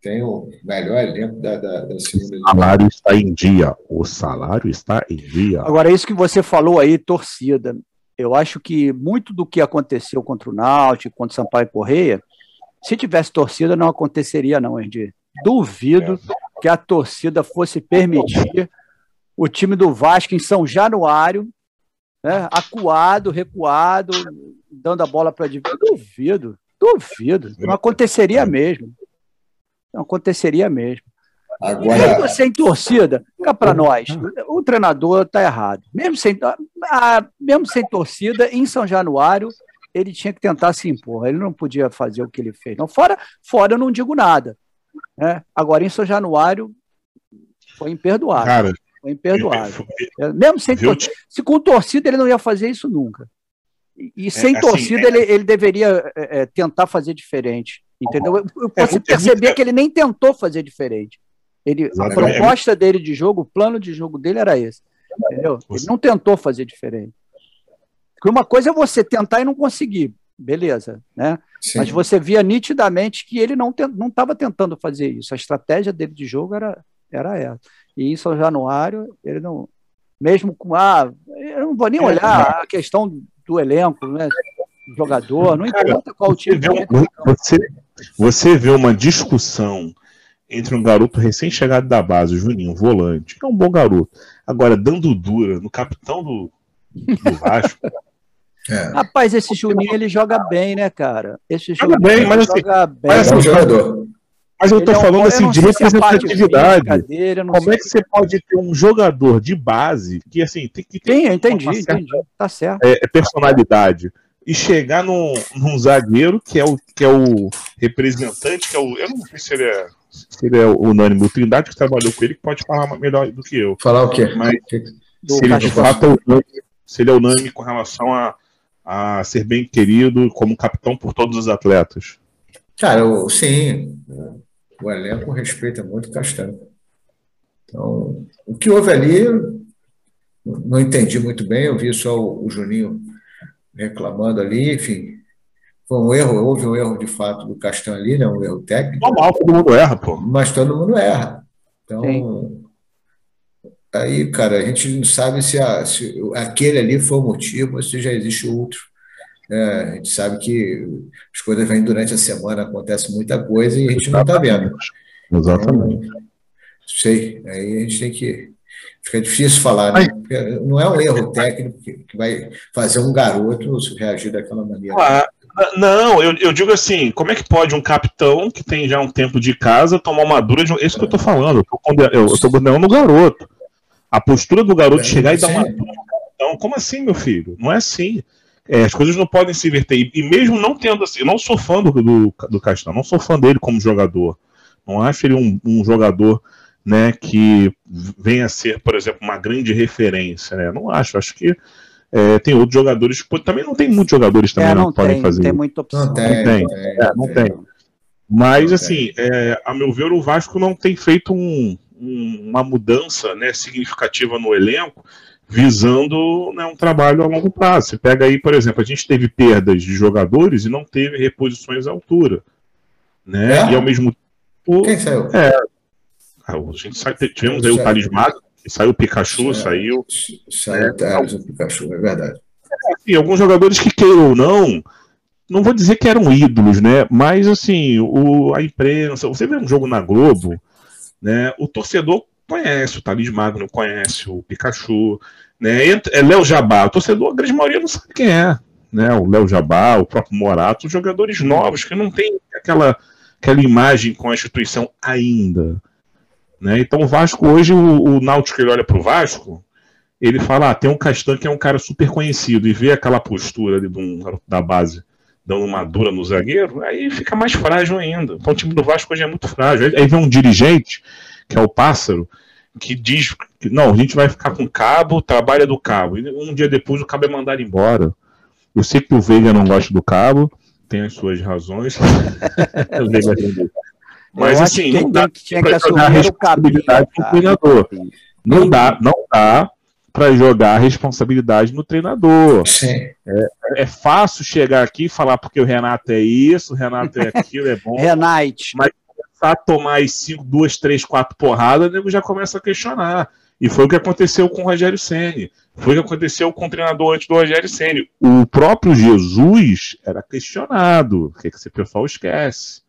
tem 0.00 0.22
o 0.22 0.48
melhor 0.62 1.02
elenco 1.02 1.40
da, 1.40 1.56
da, 1.56 1.80
da 1.86 1.98
segunda 1.98 2.36
O 2.36 2.48
salário 2.48 2.86
está 2.86 3.14
em 3.16 3.34
dia. 3.34 3.76
O 3.88 4.04
salário 4.04 4.70
está 4.70 5.04
em 5.10 5.16
dia. 5.16 5.60
Agora, 5.62 5.90
isso 5.90 6.06
que 6.06 6.14
você 6.14 6.42
falou 6.42 6.78
aí, 6.78 6.96
torcida. 6.96 7.76
Eu 8.16 8.34
acho 8.34 8.60
que 8.60 8.92
muito 8.92 9.34
do 9.34 9.44
que 9.44 9.60
aconteceu 9.60 10.22
contra 10.22 10.48
o 10.48 10.54
Náutico, 10.54 11.16
contra 11.16 11.32
o 11.32 11.34
Sampaio 11.34 11.68
Correia, 11.68 12.22
se 12.82 12.96
tivesse 12.96 13.32
torcida, 13.32 13.74
não 13.74 13.88
aconteceria, 13.88 14.60
não, 14.60 14.80
Endi. 14.80 15.12
Duvido 15.44 16.14
é. 16.14 16.62
que 16.62 16.68
a 16.68 16.76
torcida 16.76 17.42
fosse 17.42 17.80
permitir 17.80 18.70
o 19.36 19.48
time 19.48 19.76
do 19.76 19.92
Vasco 19.92 20.34
em 20.34 20.38
São 20.38 20.66
Januário, 20.66 21.48
né, 22.24 22.48
acuado, 22.50 23.30
recuado, 23.30 24.12
dando 24.70 25.02
a 25.02 25.06
bola 25.06 25.30
para 25.30 25.46
a 25.46 25.48
Duvido, 25.48 26.58
duvido. 26.80 27.54
Não 27.58 27.74
aconteceria 27.74 28.46
mesmo. 28.46 28.92
Não 29.92 30.02
aconteceria 30.02 30.68
mesmo. 30.70 31.04
Agora... 31.60 32.20
você 32.20 32.44
em 32.44 32.52
torcida, 32.52 33.24
cá 33.42 33.54
para 33.54 33.72
nós, 33.72 34.08
o 34.46 34.62
treinador 34.62 35.22
está 35.22 35.42
errado. 35.42 35.82
Mesmo 35.92 36.16
sem, 36.16 36.38
ah, 36.84 37.26
mesmo 37.40 37.66
sem 37.66 37.86
torcida, 37.88 38.48
em 38.52 38.66
São 38.66 38.86
Januário, 38.86 39.48
ele 39.94 40.12
tinha 40.12 40.32
que 40.32 40.40
tentar 40.40 40.72
se 40.74 40.88
impor. 40.88 41.26
Ele 41.26 41.38
não 41.38 41.52
podia 41.52 41.88
fazer 41.88 42.22
o 42.22 42.28
que 42.28 42.40
ele 42.40 42.52
fez. 42.52 42.76
Não, 42.76 42.86
fora, 42.86 43.18
fora 43.42 43.74
eu 43.74 43.78
não 43.78 43.90
digo 43.90 44.14
nada. 44.14 44.58
Né? 45.16 45.42
Agora, 45.54 45.84
em 45.84 45.88
São 45.88 46.04
Januário, 46.04 46.74
foi 47.78 47.90
imperdoável. 47.90 48.46
Cara, 48.46 48.72
foi 49.00 49.12
imperdoável. 49.12 49.86
É, 50.20 50.32
mesmo 50.32 50.58
sem 50.58 50.76
torcida. 50.76 51.14
Se 51.28 51.42
com 51.42 51.60
torcida 51.60 52.08
ele 52.08 52.16
não 52.16 52.28
ia 52.28 52.38
fazer 52.38 52.68
isso 52.68 52.88
nunca. 52.88 53.28
E, 53.96 54.26
é, 54.26 54.30
sem 54.30 54.54
é, 54.54 54.58
assim, 54.58 54.68
torcida 54.68 55.02
é... 55.02 55.08
ele, 55.08 55.18
ele 55.32 55.44
deveria 55.44 56.12
é, 56.16 56.40
é, 56.40 56.46
tentar 56.46 56.86
fazer 56.86 57.14
diferente. 57.14 57.82
Entendeu? 58.00 58.36
Eu, 58.36 58.46
eu 58.62 58.68
posso 58.68 59.00
perceber 59.00 59.54
que 59.54 59.62
ele 59.62 59.72
nem 59.72 59.88
tentou 59.88 60.34
fazer 60.34 60.62
diferente. 60.62 61.18
Ele, 61.64 61.90
a 61.98 62.08
proposta 62.10 62.76
dele 62.76 62.98
de 62.98 63.14
jogo, 63.14 63.40
o 63.40 63.44
plano 63.44 63.80
de 63.80 63.92
jogo 63.92 64.18
dele 64.18 64.38
era 64.38 64.56
esse. 64.56 64.82
Entendeu? 65.18 65.58
Ele 65.70 65.86
não 65.86 65.98
tentou 65.98 66.36
fazer 66.36 66.64
diferente. 66.64 67.14
Porque 68.14 68.30
uma 68.30 68.44
coisa 68.44 68.70
é 68.70 68.72
você 68.72 69.02
tentar 69.02 69.40
e 69.40 69.44
não 69.44 69.54
conseguir, 69.54 70.14
beleza, 70.38 71.02
né? 71.14 71.38
Mas 71.74 71.90
você 71.90 72.20
via 72.20 72.42
nitidamente 72.42 73.26
que 73.26 73.38
ele 73.38 73.56
não 73.56 73.70
estava 73.70 74.34
tentando 74.34 74.76
fazer 74.76 75.08
isso. 75.08 75.34
A 75.34 75.36
estratégia 75.36 75.92
dele 75.92 76.12
de 76.12 76.26
jogo 76.26 76.54
era, 76.54 76.84
era 77.10 77.38
essa. 77.38 77.60
E 77.96 78.12
em 78.12 78.16
São 78.16 78.36
Januário, 78.36 79.16
ele 79.24 79.40
não. 79.40 79.68
Mesmo 80.20 80.54
com. 80.54 80.74
Ah, 80.74 81.10
eu 81.28 81.60
não 81.60 81.76
vou 81.76 81.88
nem 81.88 82.00
é, 82.00 82.04
olhar 82.04 82.60
a 82.62 82.66
questão 82.66 83.20
do 83.46 83.60
elenco, 83.60 84.06
né? 84.06 84.28
Jogador, 84.96 85.56
não 85.56 85.66
Cara, 85.70 85.90
importa 85.90 86.14
qual 86.14 86.34
time. 86.34 86.60
Você, 87.26 87.56
você 88.16 88.56
vê 88.56 88.70
uma 88.70 88.94
discussão 88.94 89.92
entre 90.48 90.74
um 90.74 90.82
garoto 90.82 91.18
recém-chegado 91.18 91.88
da 91.88 92.02
base, 92.02 92.34
o 92.34 92.38
Juninho, 92.38 92.74
volante, 92.74 93.36
que 93.38 93.44
é 93.44 93.48
um 93.48 93.56
bom 93.56 93.70
garoto, 93.70 94.10
agora 94.46 94.76
dando 94.76 95.12
dura 95.14 95.58
no 95.58 95.68
capitão 95.68 96.22
do, 96.22 96.52
do 96.92 97.32
Vasco. 97.32 97.80
É. 98.68 98.88
Rapaz, 98.94 99.32
esse 99.32 99.54
Juninho 99.54 99.94
ele 99.94 100.08
joga 100.08 100.40
bem, 100.48 100.74
né, 100.74 100.90
cara? 100.90 101.38
Esse 101.48 101.72
joga 101.72 101.96
bem, 102.00 102.26
mas 102.26 102.40
assim, 102.40 102.58
joga 102.58 102.84
bem. 102.84 102.98
Mas, 103.04 103.30
assim, 103.32 103.40
jogador. 103.40 104.08
Mas 104.60 104.72
eu 104.72 104.78
estou 104.78 104.94
é 104.94 104.98
falando 104.98 105.26
assim 105.26 105.50
de 105.50 105.60
representatividade. 105.60 107.02
Dele, 107.02 107.44
Como 107.44 107.72
é 107.72 107.76
que 107.76 107.84
você 107.84 108.02
pode 108.02 108.40
ter 108.40 108.56
um 108.56 108.74
jogador 108.74 109.40
de 109.40 109.54
base 109.54 110.20
que 110.30 110.42
assim 110.42 110.66
tem 110.68 110.84
que 110.88 110.98
ter 110.98 111.12
Sim, 111.12 111.26
entendi, 111.28 111.68
entendi. 111.68 112.06
Tá 112.38 112.48
certo. 112.48 112.82
É, 112.82 112.92
é, 112.92 113.06
personalidade 113.06 114.10
e 114.46 114.54
chegar 114.54 115.04
num, 115.04 115.34
num, 115.56 115.78
zagueiro 115.78 116.40
que 116.40 116.58
é 116.58 116.64
o 116.64 116.78
que 116.94 117.04
é 117.04 117.08
o 117.08 117.50
representante, 117.76 118.70
que 118.70 118.76
é 118.76 118.78
o 118.78 118.96
eu 118.96 119.10
não 119.10 119.18
sei 119.18 119.38
se 119.38 119.54
ele 119.54 119.64
é, 119.64 119.86
se 120.08 120.46
ele 120.46 120.58
é 120.58 120.66
unânime, 120.66 121.26
o 121.26 121.28
Trindade 121.28 121.68
que 121.68 121.76
trabalhou 121.76 122.12
com 122.12 122.24
ele 122.24 122.34
que 122.34 122.40
pode 122.40 122.62
falar 122.66 122.98
melhor 122.98 123.30
do 123.30 123.42
que 123.42 123.58
eu. 123.58 123.76
Falar 123.82 124.04
o 124.04 124.08
quê? 124.08 124.32
Mas 124.36 124.54
se 124.70 125.44
ele 125.44 125.58
de 125.58 125.70
fato 125.70 126.06
é 126.06 126.08
unânime, 126.08 126.62
se 126.86 127.02
ele 127.02 127.10
é 127.10 127.14
unânime 127.14 127.50
com 127.50 127.62
relação 127.62 128.14
a, 128.14 128.34
a 128.82 129.22
ser 129.22 129.44
bem 129.44 129.64
querido 129.66 130.30
como 130.30 130.56
capitão 130.56 130.96
por 130.96 131.12
todos 131.12 131.36
os 131.36 131.48
atletas. 131.48 132.18
Cara, 132.78 133.00
eu, 133.00 133.28
sim 133.28 133.98
o 134.82 134.90
elenco 134.90 135.30
respeita 135.32 135.82
muito 135.82 136.08
o 136.08 136.12
Castanho. 136.12 136.58
Então, 137.64 138.26
o 138.46 138.56
que 138.56 138.70
houve 138.70 138.92
ali, 138.92 139.24
não 140.44 140.80
entendi 140.80 141.18
muito 141.18 141.46
bem, 141.46 141.64
eu 141.64 141.76
vi 141.76 141.92
só 141.92 142.18
o, 142.18 142.46
o 142.46 142.50
Juninho 142.50 143.00
reclamando 143.74 144.40
ali, 144.40 144.74
enfim. 144.74 145.16
Foi 145.88 145.98
um 145.98 146.14
erro, 146.14 146.44
houve 146.44 146.66
um 146.66 146.74
erro 146.74 146.98
de 146.98 147.06
fato 147.06 147.46
do 147.46 147.56
Castanho 147.56 147.96
ali, 147.96 148.18
né? 148.18 148.26
um 148.26 148.42
erro 148.42 148.62
técnico. 148.62 149.06
Normal, 149.06 149.32
todo 149.32 149.52
mundo 149.52 149.74
erra, 149.74 149.96
pô. 149.96 150.16
Mas 150.16 150.52
todo 150.52 150.76
mundo 150.76 150.96
erra. 150.96 151.46
Então, 151.84 152.02
Sim. 152.02 152.64
aí, 153.92 154.30
cara, 154.30 154.58
a 154.58 154.62
gente 154.62 154.88
não 154.88 155.04
sabe 155.04 155.42
se, 155.42 155.58
a, 155.58 155.84
se 155.84 156.20
aquele 156.34 156.78
ali 156.78 156.98
foi 156.98 157.18
o 157.18 157.22
motivo 157.22 157.76
ou 157.76 157.82
se 157.82 158.00
já 158.00 158.12
existe 158.12 158.48
outro. 158.48 158.80
É, 159.50 159.62
a 159.62 159.94
gente 159.94 160.08
sabe 160.10 160.38
que 160.38 160.86
as 161.34 161.40
coisas 161.40 161.68
vêm 161.68 161.82
durante 161.82 162.12
a 162.12 162.18
semana, 162.18 162.62
acontece 162.62 163.12
muita 163.12 163.42
coisa 163.42 163.78
e 163.78 163.88
a 163.88 163.92
gente 163.92 164.10
não 164.10 164.20
está 164.20 164.38
vendo. 164.38 164.74
Exatamente. 165.32 166.06
Então, 166.06 166.20
sei, 166.86 167.42
aí 167.46 167.76
a 167.76 167.80
gente 167.80 167.98
tem 167.98 168.10
que. 168.10 168.50
Fica 169.02 169.20
difícil 169.20 169.62
falar, 169.62 169.92
né? 169.92 170.08
Porque 170.08 170.40
não 170.60 170.80
é 170.80 170.88
um 170.88 171.00
erro 171.00 171.30
técnico 171.32 171.78
que, 171.80 172.04
vai 172.16 172.50
fazer 172.74 172.98
um 172.98 173.12
garoto 173.12 173.78
reagir 173.96 174.32
daquela 174.32 174.64
maneira. 174.64 174.96
Ah, 174.98 175.28
não, 175.76 176.22
eu, 176.22 176.36
eu, 176.38 176.52
digo 176.52 176.72
assim, 176.72 177.10
como 177.12 177.30
é 177.30 177.34
que 177.34 177.48
pode 177.48 177.74
um 177.74 177.80
capitão 177.80 178.50
que 178.50 178.64
tem 178.64 178.88
já 178.88 179.00
um 179.00 179.10
tempo 179.10 179.40
de 179.40 179.56
casa 179.56 179.98
tomar 179.98 180.24
uma 180.24 180.40
dura 180.40 180.64
de 180.64 180.72
um... 180.72 180.76
Isso 180.76 180.98
que 180.98 181.04
eu 181.04 181.08
tô 181.08 181.18
falando, 181.18 181.58
eu 181.58 181.64
tô 181.64 181.78
condenando 182.50 182.84
o 182.84 182.90
garoto. 182.90 183.48
A 184.10 184.20
postura 184.20 184.62
do 184.62 184.74
garoto 184.74 185.00
é, 185.00 185.04
chegar 185.04 185.34
e 185.34 185.38
dar 185.38 185.48
uma 185.48 185.62
dura 185.62 185.92
no 185.92 186.06
capitão, 186.06 186.58
como 186.58 186.74
assim, 186.74 187.02
meu 187.02 187.14
filho? 187.14 187.56
Não 187.58 187.72
é 187.72 187.76
assim. 187.76 188.22
É, 188.68 188.84
as 188.84 188.94
coisas 188.94 189.16
não 189.16 189.26
podem 189.26 189.54
se 189.54 189.68
inverter. 189.68 190.10
E, 190.12 190.22
mesmo 190.28 190.60
não 190.60 190.76
tendo 190.76 191.04
assim, 191.04 191.20
eu 191.20 191.26
não 191.26 191.38
sou 191.38 191.56
fã 191.56 191.82
do, 191.82 191.90
do, 191.90 192.34
do 192.50 192.60
Castão, 192.60 192.92
não 192.92 193.04
sou 193.04 193.18
fã 193.18 193.38
dele 193.38 193.58
como 193.58 193.80
jogador. 193.80 194.38
Não 194.86 195.02
acho 195.02 195.26
ele 195.26 195.34
um, 195.34 195.60
um 195.64 195.84
jogador 195.84 196.42
né, 196.84 197.12
que 197.12 197.72
venha 198.18 198.46
a 198.46 198.48
ser, 198.48 198.80
por 198.80 198.94
exemplo, 198.94 199.20
uma 199.22 199.36
grande 199.36 199.72
referência. 199.72 200.56
Né? 200.56 200.70
Não 200.72 200.90
acho. 200.90 201.18
Acho 201.18 201.34
que 201.34 201.56
é, 202.12 202.38
tem 202.38 202.54
outros 202.54 202.74
jogadores, 202.74 203.24
também 203.44 203.64
não 203.64 203.74
tem 203.74 203.88
muitos 203.88 204.10
jogadores 204.10 204.52
também 204.52 204.70
é, 204.70 204.74
não, 204.74 204.90
que 204.90 204.96
podem 204.96 205.20
fazer. 205.20 205.42
Tem 205.42 205.52
muita 205.52 205.80
opção. 205.80 206.06
Não 206.06 206.14
tem, 206.14 206.36
não 206.36 206.44
tem. 206.44 206.66
É, 206.72 207.12
não 207.16 207.28
tem. 207.28 207.52
Mas, 208.28 208.72
assim, 208.72 209.12
é, 209.16 209.60
a 209.64 209.72
meu 209.74 209.92
ver, 209.92 210.10
o 210.12 210.20
Vasco 210.20 210.58
não 210.58 210.74
tem 210.74 210.96
feito 210.96 211.32
um, 211.32 211.78
um, 212.00 212.48
uma 212.48 212.62
mudança 212.62 213.34
né, 213.34 213.52
significativa 213.52 214.38
no 214.38 214.54
elenco, 214.54 215.04
visando 215.48 216.52
né, 216.54 216.64
um 216.66 216.76
trabalho 216.76 217.22
a 217.22 217.26
longo 217.26 217.50
prazo. 217.50 217.88
Você 217.88 217.98
pega 217.98 218.24
aí, 218.24 218.38
por 218.38 218.54
exemplo, 218.54 218.82
a 218.82 218.84
gente 218.84 219.06
teve 219.06 219.28
perdas 219.28 219.82
de 219.82 219.94
jogadores 219.94 220.64
e 220.64 220.68
não 220.68 220.84
teve 220.84 221.16
reposições 221.18 221.86
à 221.86 221.90
altura. 221.90 222.42
Né? 223.24 223.58
É? 223.58 223.72
E 223.72 223.74
ao 223.74 223.82
mesmo 223.82 224.14
tempo. 224.64 224.82
Quem 224.82 224.98
saiu? 224.98 225.28
É, 225.32 225.56
a 226.46 226.56
gente 226.72 227.34
tivemos 227.34 227.64
aí 227.64 227.72
o 227.72 228.12
Magno, 228.12 228.42
Saiu 228.68 228.90
o 228.90 228.94
Pikachu, 228.94 229.54
saiu. 229.54 230.04
Saiu 230.50 230.94
é, 231.00 231.18
o 231.18 231.44
Pikachu, 231.44 231.84
é 231.94 231.98
verdade. 231.98 232.40
Assim, 232.94 233.14
alguns 233.14 233.38
jogadores 233.38 233.78
que 233.78 233.90
queiram 233.90 234.30
ou 234.30 234.36
não, 234.36 234.82
não 235.48 235.62
vou 235.62 235.72
dizer 235.72 235.96
que 235.96 236.08
eram 236.08 236.32
ídolos, 236.32 236.80
né? 236.80 237.06
Mas 237.10 237.46
assim, 237.46 238.00
o, 238.00 238.54
a 238.54 238.62
imprensa, 238.62 239.28
você 239.28 239.46
vê 239.46 239.56
um 239.56 239.68
jogo 239.68 239.86
na 239.86 240.00
Globo, 240.00 240.60
né? 241.22 241.52
O 241.58 241.68
torcedor 241.68 242.24
conhece 242.48 242.98
o 242.98 243.02
Thales 243.02 243.28
Magno, 243.30 243.68
conhece 243.68 244.28
o 244.28 244.42
Pikachu, 244.42 245.20
né? 245.60 245.88
É 246.12 246.22
Léo 246.22 246.44
Jabá, 246.44 246.84
o 246.84 246.90
torcedor, 246.90 247.32
a 247.32 247.34
grande 247.34 247.52
maioria 247.52 247.80
não 247.80 247.88
sabe 247.88 248.14
quem 248.14 248.30
é, 248.30 248.58
né? 248.92 249.12
O 249.14 249.28
Léo 249.28 249.48
Jabá, 249.48 249.96
o 249.96 250.06
próprio 250.06 250.38
Morato, 250.38 250.88
jogadores 250.88 251.40
novos 251.40 251.84
que 251.84 251.94
não 251.94 252.10
tem 252.10 252.38
aquela, 252.54 252.96
aquela 253.40 253.62
imagem 253.62 254.14
com 254.14 254.30
a 254.30 254.34
instituição 254.34 254.88
ainda. 255.02 255.80
Né? 256.60 256.78
Então 256.80 257.00
o 257.00 257.06
Vasco 257.06 257.46
hoje, 257.46 257.72
o, 257.72 258.02
o 258.02 258.20
Náutico 258.20 258.60
ele 258.60 258.70
olha 258.70 258.84
para 258.84 258.96
o 258.96 259.02
Vasco, 259.02 259.62
ele 260.20 260.40
fala, 260.40 260.70
ah, 260.70 260.74
tem 260.74 260.88
um 260.88 260.96
Castan 260.96 261.36
que 261.36 261.46
é 261.46 261.50
um 261.50 261.58
cara 261.58 261.78
super 261.78 262.08
conhecido, 262.08 262.66
e 262.66 262.72
vê 262.72 262.92
aquela 262.92 263.20
postura 263.20 263.76
ali 263.76 263.88
um, 263.88 264.38
da 264.48 264.62
base 264.62 265.04
dando 265.44 265.64
uma 265.64 265.84
dura 265.84 266.10
no 266.10 266.24
zagueiro, 266.24 266.82
aí 266.82 267.08
fica 267.08 267.36
mais 267.36 267.52
frágil 267.52 267.98
ainda. 267.98 268.34
Então 268.34 268.52
o 268.52 268.56
time 268.56 268.74
do 268.74 268.82
Vasco 268.82 269.12
hoje 269.12 269.22
é 269.22 269.26
muito 269.26 269.46
frágil. 269.46 269.92
Aí 269.96 270.06
vem 270.08 270.18
um 270.18 270.28
dirigente, 270.28 271.04
que 271.48 271.56
é 271.56 271.60
o 271.60 271.68
Pássaro, 271.68 272.28
que 272.78 272.94
diz 272.94 273.34
que 273.58 273.70
não, 273.70 273.92
a 273.92 273.96
gente 273.96 274.14
vai 274.14 274.28
ficar 274.28 274.50
com 274.50 274.68
cabo, 274.68 275.22
trabalha 275.22 275.66
do 275.66 275.78
cabo. 275.78 276.18
E 276.18 276.28
um 276.30 276.54
dia 276.54 276.68
depois 276.68 277.00
o 277.00 277.06
cabo 277.06 277.26
é 277.26 277.28
mandado 277.28 277.62
embora. 277.62 278.12
Eu 278.74 278.84
sei 278.84 279.00
que 279.00 279.14
o 279.14 279.20
Veiga 279.20 279.52
não 279.52 279.64
gosta 279.64 279.92
do 279.92 280.02
cabo, 280.02 280.52
tem 280.88 281.00
as 281.00 281.14
suas 281.14 281.40
razões. 281.40 281.96
o 283.00 283.10
Veiga 283.10 283.34
mas 284.36 284.60
assim, 284.60 284.92
não 284.92 285.10
dá 285.10 285.26
para 285.28 285.78
jogar 285.78 286.06
a 286.06 286.08
responsabilidade 286.08 287.08
no 287.16 287.30
treinador. 287.30 287.88
Não 288.44 288.68
dá, 288.68 288.98
não 289.00 289.14
dá 289.32 289.70
para 290.12 290.34
jogar 290.36 290.76
a 290.76 290.78
responsabilidade 290.78 291.72
no 291.72 291.82
treinador. 291.82 292.62
É, 292.82 293.14
é, 293.76 293.86
fácil 293.86 294.44
chegar 294.44 294.82
aqui 294.82 295.06
e 295.06 295.08
falar 295.08 295.38
porque 295.38 295.60
o 295.60 295.64
Renato 295.64 296.12
é 296.12 296.20
isso, 296.20 296.74
o 296.74 296.76
Renato 296.76 297.18
é 297.18 297.30
aquilo, 297.34 297.68
é 297.68 297.76
bom. 297.76 297.96
Renate. 298.00 298.72
Mas 298.76 298.90
começar 299.36 299.52
a 299.52 299.56
tomar 299.56 300.02
as 300.02 300.12
cinco, 300.12 300.42
duas, 300.42 300.76
três, 300.78 301.04
quatro 301.04 301.36
porradas, 301.36 301.88
o 301.88 301.92
nego 301.92 302.10
já 302.10 302.22
começa 302.22 302.58
a 302.58 302.60
questionar. 302.60 303.28
E 303.60 303.68
foi 303.68 303.84
o 303.84 303.88
que 303.88 303.96
aconteceu 303.96 304.48
com 304.48 304.62
o 304.62 304.64
Rogério 304.64 304.98
Ceni. 304.98 305.50
Foi 305.74 305.96
o 305.98 306.02
que 306.02 306.06
aconteceu 306.06 306.52
com 306.52 306.66
o 306.66 306.70
treinador 306.70 307.14
antes 307.14 307.26
do 307.26 307.34
Rogério 307.34 307.68
Ceni. 307.68 308.10
O 308.20 308.46
próprio 308.46 308.94
Jesus 308.94 309.96
era 310.04 310.22
questionado. 310.22 311.26
O 311.26 311.32
que, 311.32 311.50
que 311.50 311.56
esse 311.56 311.70
pessoal 311.70 312.04
esquece? 312.04 312.82